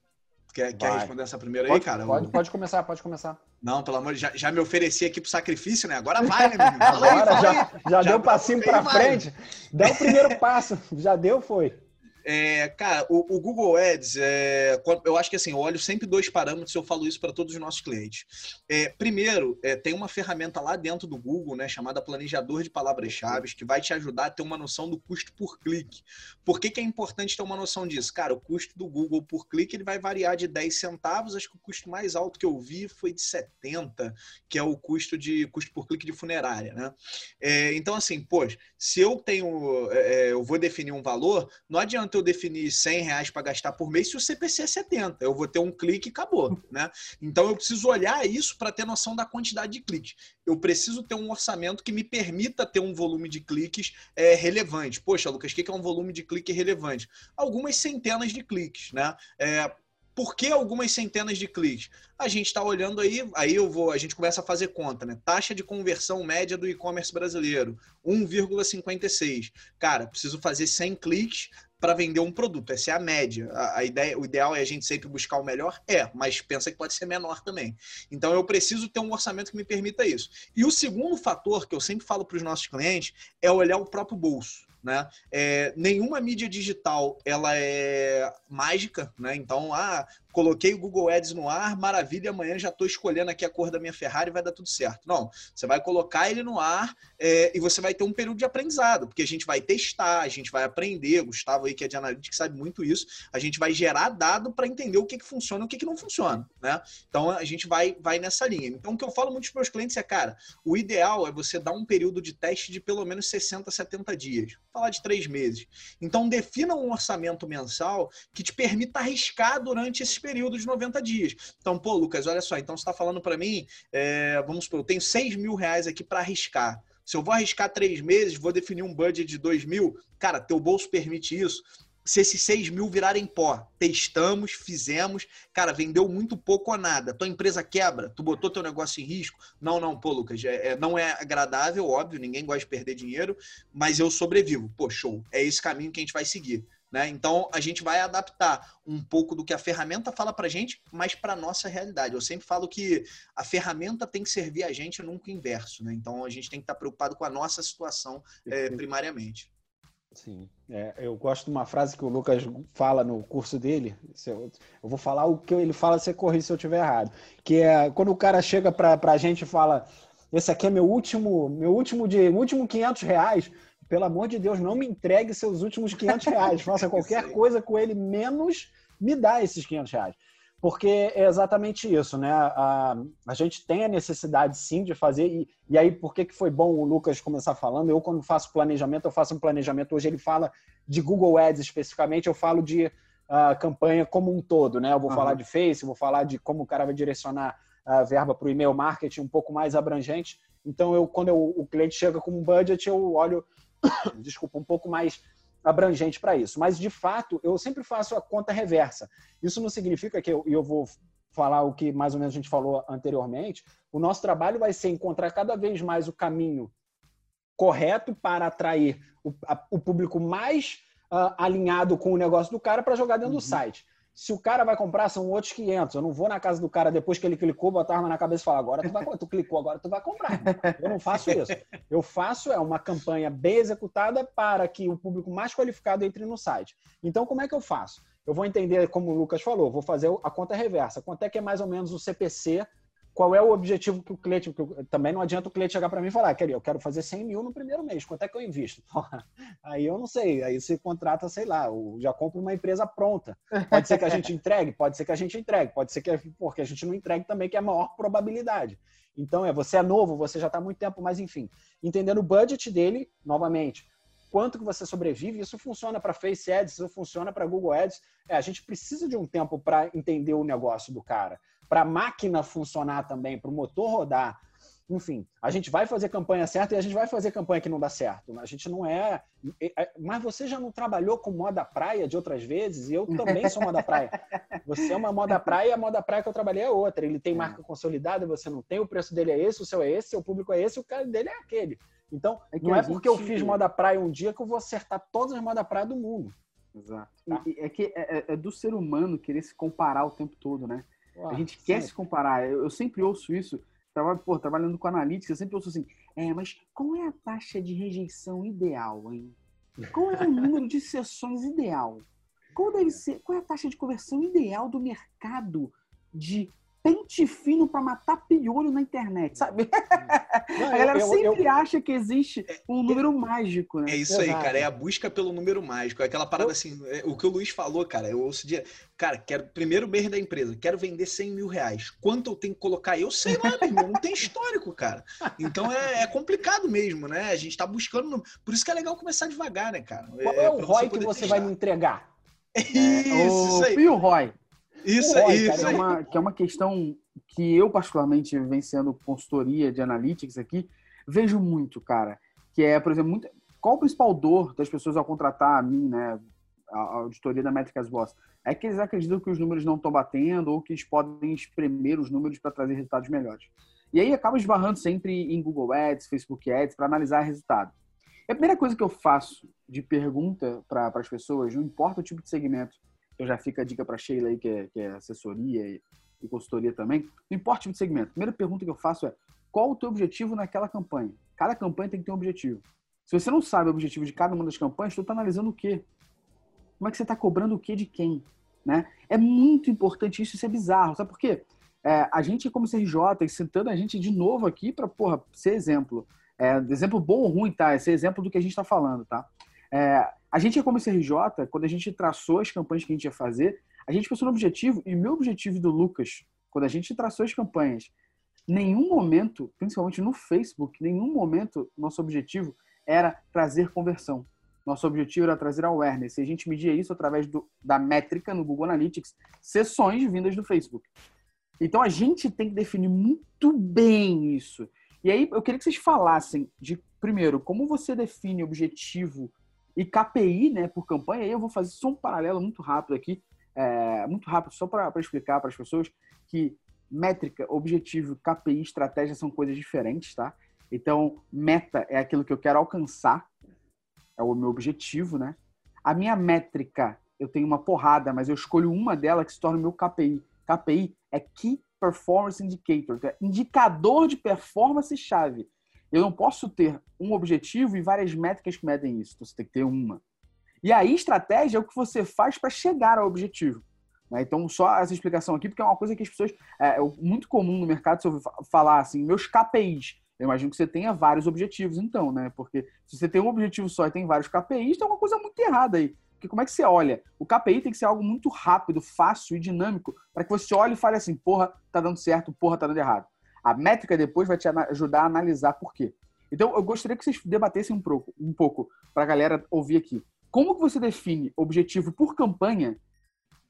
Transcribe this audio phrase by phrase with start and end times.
[0.55, 2.07] Quer, quer responder essa primeira pode, aí, cara?
[2.07, 3.37] Pode, pode começar, pode começar.
[3.61, 5.97] Não, pelo amor de já, já me ofereci aqui pro sacrifício, né?
[5.97, 6.85] Agora vai, né, menino?
[6.85, 9.35] Agora já, já, já, deu passinho para frente.
[9.73, 10.79] Dá o primeiro passo.
[10.93, 11.77] Já deu, foi.
[12.25, 16.31] É, cara, o, o, Google Ads, é, eu acho que assim, eu olho sempre dois
[16.31, 18.25] parâmetros, eu falo isso para todos os nossos clientes.
[18.67, 23.55] É, primeiro, é, tem uma ferramenta lá dentro do Google, né, chamada Planejador de Palavras-Chave,
[23.55, 26.03] que vai te ajudar a ter uma noção do custo por clique.
[26.45, 28.13] Por que, que é importante ter uma noção disso?
[28.15, 31.57] Cara, o custo do Google por clique ele vai variar de 10 centavos, acho que
[31.57, 34.15] o custo mais alto que eu vi foi de 70,
[34.49, 36.95] que é o custo de custo por clique de funerária, né?
[37.39, 42.14] É, então, assim, poxa, se eu tenho, é, eu vou definir um valor, não adianta
[42.15, 45.25] adianta eu definir 100 reais para gastar por mês se o CPC é 70.
[45.25, 46.61] Eu vou ter um clique e acabou.
[46.75, 46.91] Né?
[47.23, 50.17] Então eu preciso olhar isso para ter noção da quantidade de cliques.
[50.45, 55.01] Eu preciso ter um orçamento que me permita ter um volume de cliques é, relevante.
[55.01, 57.09] Poxa, Lucas, o que é um volume de clique relevante?
[57.37, 58.91] Algumas centenas de cliques.
[58.93, 59.15] Né?
[59.39, 59.71] É,
[60.15, 61.91] por que algumas centenas de cliques?
[62.17, 65.19] A gente está olhando aí, aí eu vou, a gente começa a fazer conta, né?
[65.25, 69.53] Taxa de conversão média do e-commerce brasileiro, 1,56.
[69.79, 71.51] Cara, preciso fazer 100 cliques
[71.85, 72.73] para vender um produto.
[72.73, 73.51] Essa é a média.
[73.53, 75.83] A, a, ideia, o ideal é a gente sempre buscar o melhor?
[75.87, 77.77] É, mas pensa que pode ser menor também.
[78.11, 80.31] Então eu preciso ter um orçamento que me permita isso.
[80.57, 83.85] E o segundo fator que eu sempre falo para os nossos clientes é olhar o
[83.85, 84.67] próprio bolso.
[84.83, 85.07] Né?
[85.31, 89.37] É, nenhuma mídia digital ela é mágica, né?
[89.37, 93.49] Então, ah, coloquei o Google Ads no ar, maravilha, amanhã já estou escolhendo aqui a
[93.49, 95.07] cor da minha Ferrari e vai dar tudo certo.
[95.07, 98.45] Não, você vai colocar ele no ar é, e você vai ter um período de
[98.45, 101.97] aprendizado, porque a gente vai testar, a gente vai aprender, Gustavo aí que é de
[101.97, 105.63] analítica sabe muito isso, a gente vai gerar dado para entender o que, que funciona
[105.63, 106.83] e o que, que não funciona, né?
[107.09, 108.67] Então a gente vai, vai nessa linha.
[108.67, 111.33] Então o que eu falo muito para os meus clientes é, cara, o ideal é
[111.33, 115.01] você dar um período de teste de pelo menos 60, 70 dias, Vou falar de
[115.01, 115.69] três meses.
[116.01, 121.55] Então defina um orçamento mensal que te permita arriscar durante esses período de 90 dias.
[121.61, 124.85] Então, pô, Lucas, olha só, então você está falando para mim, é, vamos supor, eu
[124.85, 126.83] tenho 6 mil reais aqui para arriscar.
[127.05, 130.59] Se eu vou arriscar três meses, vou definir um budget de 2 mil, cara, teu
[130.59, 131.63] bolso permite isso.
[132.07, 137.13] Se esses 6 mil virarem pó, testamos, fizemos, cara, vendeu muito pouco ou nada.
[137.13, 139.39] Tua empresa quebra, tu botou teu negócio em risco.
[139.61, 143.37] Não, não, pô, Lucas, é, é, não é agradável, óbvio, ninguém gosta de perder dinheiro,
[143.73, 144.73] mas eu sobrevivo.
[144.75, 145.23] Pô, show.
[145.31, 146.67] É esse caminho que a gente vai seguir.
[146.95, 147.09] Né?
[147.09, 150.81] Então, a gente vai adaptar um pouco do que a ferramenta fala para a gente,
[150.93, 152.15] mas para a nossa realidade.
[152.15, 153.03] Eu sempre falo que
[153.35, 155.83] a ferramenta tem que servir a gente, nunca o inverso.
[155.83, 155.93] Né?
[155.93, 159.51] Então, a gente tem que estar preocupado com a nossa situação é, primariamente.
[160.13, 163.97] Sim, é, eu gosto de uma frase que o Lucas fala no curso dele.
[164.25, 167.11] Eu, eu vou falar o que ele fala, você corrige se eu estiver errado.
[167.43, 169.85] Que é quando o cara chega para a gente e fala:
[170.33, 173.51] Esse aqui é meu último, meu último de último 500 reais
[173.89, 176.63] pelo amor de Deus, não me entregue seus últimos 500 reais.
[176.63, 180.15] Faça qualquer coisa com ele, menos me dá esses 500 reais.
[180.61, 182.33] Porque é exatamente isso, né?
[182.33, 185.27] A, a gente tem a necessidade, sim, de fazer.
[185.27, 187.91] E, e aí, por que, que foi bom o Lucas começar falando?
[187.91, 189.95] Eu, quando faço planejamento, eu faço um planejamento.
[189.95, 190.51] Hoje ele fala
[190.89, 194.93] de Google Ads especificamente, eu falo de uh, campanha como um todo, né?
[194.93, 195.17] Eu vou uhum.
[195.17, 198.51] falar de Face, vou falar de como o cara vai direcionar a verba para o
[198.51, 200.41] e-mail marketing um pouco mais abrangente.
[200.65, 203.45] Então, eu, quando eu, o cliente chega com um budget, eu olho
[204.19, 205.23] desculpa, um pouco mais
[205.63, 206.61] abrangente para isso.
[206.61, 209.09] Mas, de fato, eu sempre faço a conta reversa.
[209.43, 210.87] Isso não significa que eu, eu vou
[211.31, 213.65] falar o que mais ou menos a gente falou anteriormente.
[213.91, 216.71] O nosso trabalho vai ser encontrar cada vez mais o caminho
[217.57, 220.81] correto para atrair o, a, o público mais
[221.13, 223.39] uh, alinhado com o negócio do cara para jogar dentro uhum.
[223.39, 223.85] do site.
[224.15, 225.97] Se o cara vai comprar, são outros 500.
[225.97, 228.17] Eu não vou na casa do cara depois que ele clicou, botar a arma na
[228.17, 230.41] cabeça e falar: agora tu vai Tu clicou, agora tu vai comprar.
[230.81, 231.53] Eu não faço isso.
[231.91, 236.37] Eu faço é uma campanha bem executada para que o público mais qualificado entre no
[236.37, 236.77] site.
[237.03, 238.03] Então, como é que eu faço?
[238.25, 241.03] Eu vou entender, como o Lucas falou, vou fazer a conta reversa.
[241.03, 242.67] Quanto é que é mais ou menos o CPC
[243.15, 244.53] qual é o objetivo que o cliente.
[244.91, 247.25] também não adianta o cliente chegar para mim e falar, querido, eu quero fazer 100
[247.25, 248.83] mil no primeiro mês, quanto é que eu invisto?
[249.63, 251.69] Aí eu não sei, aí você contrata, sei lá,
[252.01, 253.39] já compra uma empresa pronta.
[253.71, 256.19] Pode ser que a gente entregue, pode ser que a gente entregue, pode ser que
[256.39, 258.79] porque a gente não entregue também, que é a maior probabilidade.
[259.17, 261.49] Então, é, você é novo, você já está há muito tempo, mas enfim,
[261.83, 263.89] entendendo o budget dele, novamente,
[264.31, 268.01] quanto que você sobrevive, isso funciona para Face Ads, isso funciona para Google Ads.
[268.29, 271.39] É, a gente precisa de um tempo para entender o negócio do cara
[271.75, 274.41] para a máquina funcionar também, para o motor rodar.
[274.89, 277.81] Enfim, a gente vai fazer campanha certa e a gente vai fazer campanha que não
[277.81, 278.39] dá certo.
[278.39, 279.25] A gente não é.
[279.61, 282.91] é mas você já não trabalhou com moda praia de outras vezes?
[282.91, 284.09] E eu também sou moda praia.
[284.65, 287.05] Você é uma moda praia e a moda praia que eu trabalhei é outra.
[287.05, 287.37] Ele tem é.
[287.37, 290.23] marca consolidada, você não tem, o preço dele é esse, o seu é esse, seu
[290.23, 291.77] público é esse, o cara dele é aquele.
[292.13, 293.21] Então, é não é porque gente...
[293.21, 295.97] eu fiz moda praia um dia que eu vou acertar todas as moda praia do
[295.97, 296.33] mundo.
[296.73, 297.11] Exato.
[297.29, 297.43] Tá?
[297.59, 300.85] É que é, é, é, do ser humano querer se comparar o tempo todo, né?
[301.17, 302.49] Uau, a gente quer se comparar.
[302.49, 303.61] Eu, eu, sempre ouço isso.
[303.93, 307.63] Trabalho, pô, trabalhando com analítica, eu sempre ouço assim, é, mas qual é a taxa
[307.63, 309.33] de rejeição ideal, hein?
[309.93, 312.01] Qual é o número de sessões ideal?
[312.55, 315.73] Qual deve ser, qual é a taxa de conversão ideal do mercado
[316.13, 316.51] de
[316.85, 319.71] pente fino para matar piolho na internet, sabe?
[320.51, 323.93] Não, a galera eu, sempre eu, acha que existe é, um número é, mágico, né?
[323.93, 324.37] É isso Exato.
[324.37, 324.59] aí, cara.
[324.59, 326.03] É a busca pelo número mágico.
[326.03, 328.11] É aquela parada assim, é, o que o Luiz falou, cara.
[328.11, 328.65] Eu ouço dia,
[328.99, 331.89] cara, quero primeiro mês da empresa, quero vender 100 mil reais.
[331.89, 332.99] Quanto eu tenho que colocar?
[332.99, 335.03] Eu sei lá, meu irmão, não tem histórico, cara.
[335.39, 337.31] Então é, é, complicado mesmo, né?
[337.31, 338.23] A gente tá buscando.
[338.45, 340.07] Por isso que é legal começar devagar, né, cara?
[340.23, 341.39] Qual é, o ROI que você testar.
[341.39, 342.13] vai me entregar?
[342.55, 343.75] Isso, isso aí.
[343.75, 344.33] E o ROI?
[344.85, 345.63] Isso, é isso.
[345.63, 346.97] Cara, é uma, que é uma questão
[347.29, 350.69] que eu, particularmente, vivenciando consultoria de analytics aqui,
[351.07, 352.19] vejo muito, cara.
[352.53, 353.29] Que é, por exemplo, muito,
[353.61, 356.21] qual o principal dor das pessoas ao contratar a mim, né?
[356.71, 358.15] A, auditoria da Métricas Boss?
[358.45, 361.99] É que eles acreditam que os números não estão batendo ou que eles podem espremer
[361.99, 363.47] os números para trazer resultados melhores.
[363.93, 367.73] E aí acaba esbarrando sempre em Google Ads, Facebook Ads, para analisar resultado.
[368.29, 372.03] E a primeira coisa que eu faço de pergunta para as pessoas, não importa o
[372.03, 372.75] tipo de segmento,
[373.19, 375.83] eu já fica a dica para Sheila aí, que é, que é assessoria e,
[376.23, 377.09] e, consultoria também.
[377.31, 378.09] Não importa o tipo de segmento.
[378.09, 379.15] A primeira pergunta que eu faço é:
[379.51, 381.13] qual o teu objetivo naquela campanha?
[381.37, 382.61] Cada campanha tem que ter um objetivo.
[383.05, 385.53] Se você não sabe o objetivo de cada uma das campanhas, tu está analisando o
[385.53, 385.85] quê?
[386.79, 388.23] Como é que você está cobrando o quê de quem?
[388.65, 388.87] Né?
[389.09, 390.95] É muito importante isso, isso é bizarro.
[390.95, 391.45] Sabe por quê?
[391.85, 396.07] É, a gente, como CRJ, citando a gente de novo aqui para, porra, ser exemplo.
[396.39, 397.73] É, exemplo bom ou ruim, tá?
[397.73, 399.27] É ser exemplo do que a gente está falando, tá?
[399.71, 403.13] É, a gente, como CRJ, quando a gente traçou as campanhas que a gente ia
[403.13, 406.93] fazer, a gente pensou no objetivo, e o meu objetivo do Lucas, quando a gente
[406.93, 407.93] traçou as campanhas,
[408.45, 412.53] nenhum momento, principalmente no Facebook, nenhum momento nosso objetivo
[412.85, 414.27] era trazer conversão.
[414.67, 416.19] Nosso objetivo era trazer awareness.
[416.19, 420.43] E a gente media isso através do, da métrica no Google Analytics, sessões vindas do
[420.43, 420.85] Facebook.
[421.61, 424.69] Então a gente tem que definir muito bem isso.
[425.05, 429.31] E aí eu queria que vocês falassem de, primeiro, como você define objetivo
[429.77, 433.23] e KPI, né, por campanha, eu vou fazer só um paralelo muito rápido aqui,
[433.55, 435.91] é, muito rápido, só para explicar para as pessoas
[436.27, 436.57] que
[436.91, 440.33] métrica, objetivo, KPI, estratégia são coisas diferentes, tá?
[440.71, 443.27] Então, meta é aquilo que eu quero alcançar,
[444.17, 445.37] é o meu objetivo, né?
[445.83, 449.59] A minha métrica, eu tenho uma porrada, mas eu escolho uma dela que se torna
[449.59, 450.23] o meu KPI.
[450.47, 455.49] KPI é Key Performance Indicator, é indicador de performance chave.
[455.95, 459.13] Eu não posso ter um objetivo e várias métricas que medem isso.
[459.15, 460.03] Então, você tem que ter uma.
[460.61, 463.63] E aí, estratégia é o que você faz para chegar ao objetivo.
[464.11, 464.23] Né?
[464.23, 466.35] Então, só essa explicação aqui, porque é uma coisa que as pessoas.
[466.61, 470.03] É, é muito comum no mercado se eu falar assim, meus KPIs.
[470.19, 472.33] Eu imagino que você tenha vários objetivos, então, né?
[472.37, 475.39] Porque se você tem um objetivo só e tem vários KPIs, tem uma coisa muito
[475.39, 475.97] errada aí.
[476.15, 477.05] Porque como é que você olha?
[477.21, 480.73] O KPI tem que ser algo muito rápido, fácil e dinâmico, para que você olhe
[480.73, 483.07] e fale assim, porra, tá dando certo, porra, tá dando errado.
[483.45, 485.95] A métrica depois vai te ajudar a analisar por quê.
[486.33, 490.03] Então, eu gostaria que vocês debatessem um pouco, um pouco para a galera ouvir aqui.
[490.31, 492.77] Como que você define objetivo por campanha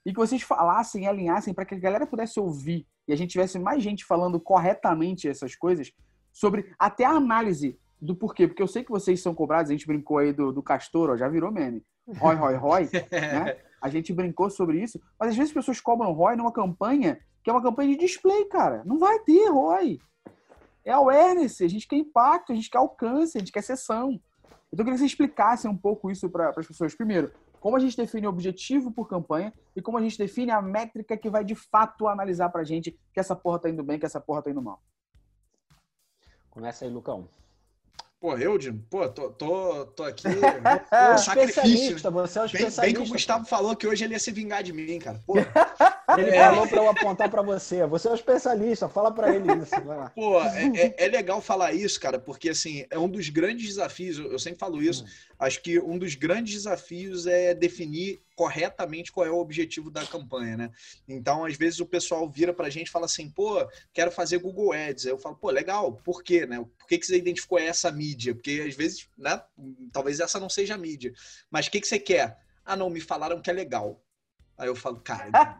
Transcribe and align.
e 0.04 0.12
que 0.12 0.18
vocês 0.18 0.42
falassem 0.42 1.04
e 1.04 1.06
alinhassem 1.06 1.54
para 1.54 1.64
que 1.64 1.74
a 1.74 1.78
galera 1.78 2.06
pudesse 2.06 2.38
ouvir 2.38 2.86
e 3.08 3.12
a 3.12 3.16
gente 3.16 3.30
tivesse 3.30 3.58
mais 3.58 3.82
gente 3.82 4.04
falando 4.04 4.38
corretamente 4.38 5.28
essas 5.28 5.54
coisas 5.54 5.92
sobre 6.32 6.74
até 6.78 7.04
a 7.04 7.12
análise 7.12 7.78
do 8.00 8.14
porquê. 8.14 8.46
Porque 8.46 8.62
eu 8.62 8.68
sei 8.68 8.84
que 8.84 8.90
vocês 8.90 9.22
são 9.22 9.34
cobrados, 9.34 9.70
a 9.70 9.72
gente 9.72 9.86
brincou 9.86 10.18
aí 10.18 10.32
do, 10.32 10.52
do 10.52 10.62
Castor, 10.62 11.10
ó, 11.10 11.16
já 11.16 11.28
virou 11.28 11.50
meme. 11.50 11.82
Roy, 12.18 12.34
Roy, 12.34 12.54
Roy, 12.56 12.90
né? 13.10 13.56
A 13.80 13.88
gente 13.88 14.12
brincou 14.12 14.50
sobre 14.50 14.82
isso, 14.82 15.00
mas 15.18 15.30
às 15.30 15.36
vezes 15.36 15.50
as 15.50 15.54
pessoas 15.54 15.80
cobram 15.80 16.12
Roy 16.12 16.36
numa 16.36 16.52
campanha 16.52 17.18
que 17.44 17.50
é 17.50 17.52
uma 17.52 17.62
campanha 17.62 17.90
de 17.90 17.98
display, 17.98 18.46
cara. 18.46 18.82
Não 18.86 18.98
vai 18.98 19.18
ter 19.20 19.50
ROI. 19.50 20.00
É 20.82 20.92
awareness, 20.92 21.60
a 21.60 21.68
gente 21.68 21.86
quer 21.86 21.96
impacto, 21.96 22.52
a 22.52 22.54
gente 22.54 22.70
quer 22.70 22.78
alcance, 22.78 23.36
a 23.36 23.40
gente 23.40 23.52
quer 23.52 23.62
sessão. 23.62 24.18
Então 24.72 24.82
eu 24.82 24.84
queria 24.84 24.94
que 24.94 24.98
você 24.98 25.06
explicasse 25.06 25.68
um 25.68 25.76
pouco 25.76 26.10
isso 26.10 26.28
para 26.30 26.48
as 26.48 26.66
pessoas. 26.66 26.94
Primeiro, 26.94 27.30
como 27.60 27.76
a 27.76 27.80
gente 27.80 27.96
define 27.96 28.26
o 28.26 28.30
objetivo 28.30 28.90
por 28.90 29.08
campanha 29.08 29.52
e 29.76 29.82
como 29.82 29.98
a 29.98 30.02
gente 30.02 30.18
define 30.18 30.50
a 30.50 30.60
métrica 30.60 31.16
que 31.16 31.30
vai 31.30 31.44
de 31.44 31.54
fato 31.54 32.08
analisar 32.08 32.48
para 32.48 32.62
a 32.62 32.64
gente 32.64 32.98
que 33.12 33.20
essa 33.20 33.36
porra 33.36 33.58
tá 33.58 33.68
indo 33.68 33.82
bem, 33.82 33.98
que 33.98 34.06
essa 34.06 34.20
porra 34.20 34.42
tá 34.42 34.50
indo 34.50 34.62
mal. 34.62 34.82
Começa 36.50 36.84
aí, 36.84 36.90
Lucão. 36.90 37.28
Pô, 38.20 38.38
eu, 38.38 38.58
Jim, 38.58 38.78
pô, 38.90 39.06
tô, 39.08 39.30
tô, 39.30 39.86
tô 39.86 40.02
aqui. 40.02 40.24
É 40.90 41.16
sacrifício. 41.18 41.98
Você 41.98 42.38
é 42.38 42.42
um 42.42 42.46
especialista. 42.46 42.80
Bem, 42.80 42.94
bem, 42.94 43.02
que 43.02 43.08
o 43.08 43.12
Gustavo 43.12 43.44
falou 43.44 43.76
que 43.76 43.86
hoje 43.86 44.04
ele 44.04 44.14
ia 44.14 44.18
se 44.18 44.32
vingar 44.32 44.62
de 44.62 44.72
mim, 44.72 44.98
cara. 44.98 45.22
Pô. 45.26 45.34
Ele 46.18 46.30
é. 46.30 46.44
falou 46.44 46.66
para 46.66 46.78
eu 46.78 46.88
apontar 46.90 47.30
para 47.30 47.40
você. 47.42 47.86
Você 47.86 48.08
é 48.08 48.10
um 48.10 48.14
especialista, 48.14 48.88
fala 48.88 49.10
para 49.10 49.34
ele 49.34 49.50
isso. 49.54 49.74
Pô, 50.14 50.40
é, 50.42 50.66
é, 50.76 50.94
é, 51.04 51.08
legal 51.08 51.40
falar 51.40 51.72
isso, 51.72 51.98
cara, 51.98 52.18
porque 52.18 52.50
assim, 52.50 52.84
é 52.90 52.98
um 52.98 53.08
dos 53.08 53.28
grandes 53.30 53.66
desafios, 53.66 54.18
eu 54.18 54.38
sempre 54.38 54.58
falo 54.58 54.82
isso. 54.82 55.04
Hum. 55.04 55.08
Acho 55.38 55.62
que 55.62 55.80
um 55.80 55.98
dos 55.98 56.14
grandes 56.14 56.54
desafios 56.54 57.26
é 57.26 57.54
definir 57.54 58.22
corretamente 58.36 59.12
qual 59.12 59.26
é 59.26 59.30
o 59.30 59.38
objetivo 59.38 59.90
da 59.90 60.04
campanha, 60.04 60.56
né? 60.56 60.70
Então, 61.08 61.44
às 61.44 61.56
vezes 61.56 61.80
o 61.80 61.86
pessoal 61.86 62.28
vira 62.28 62.52
pra 62.52 62.70
gente 62.70 62.88
e 62.88 62.90
fala 62.90 63.06
assim, 63.06 63.30
pô, 63.30 63.66
quero 63.92 64.10
fazer 64.10 64.38
Google 64.38 64.72
Ads. 64.72 65.06
Aí 65.06 65.12
eu 65.12 65.18
falo, 65.18 65.36
pô, 65.36 65.50
legal, 65.50 65.92
por 66.04 66.22
quê, 66.22 66.46
né? 66.46 66.58
Por 66.78 66.86
que, 66.86 66.98
que 66.98 67.06
você 67.06 67.16
identificou 67.16 67.58
essa 67.58 67.90
mídia? 67.90 68.34
Porque 68.34 68.64
às 68.66 68.74
vezes, 68.74 69.08
né, 69.16 69.40
talvez 69.92 70.20
essa 70.20 70.38
não 70.38 70.48
seja 70.48 70.74
a 70.74 70.78
mídia. 70.78 71.12
Mas 71.50 71.66
o 71.66 71.70
que, 71.70 71.80
que 71.80 71.88
você 71.88 71.98
quer? 71.98 72.38
Ah, 72.64 72.76
não, 72.76 72.90
me 72.90 73.00
falaram 73.00 73.40
que 73.40 73.50
é 73.50 73.52
legal. 73.52 74.00
Aí 74.56 74.68
eu 74.68 74.76
falo, 74.76 75.00
cara, 75.00 75.58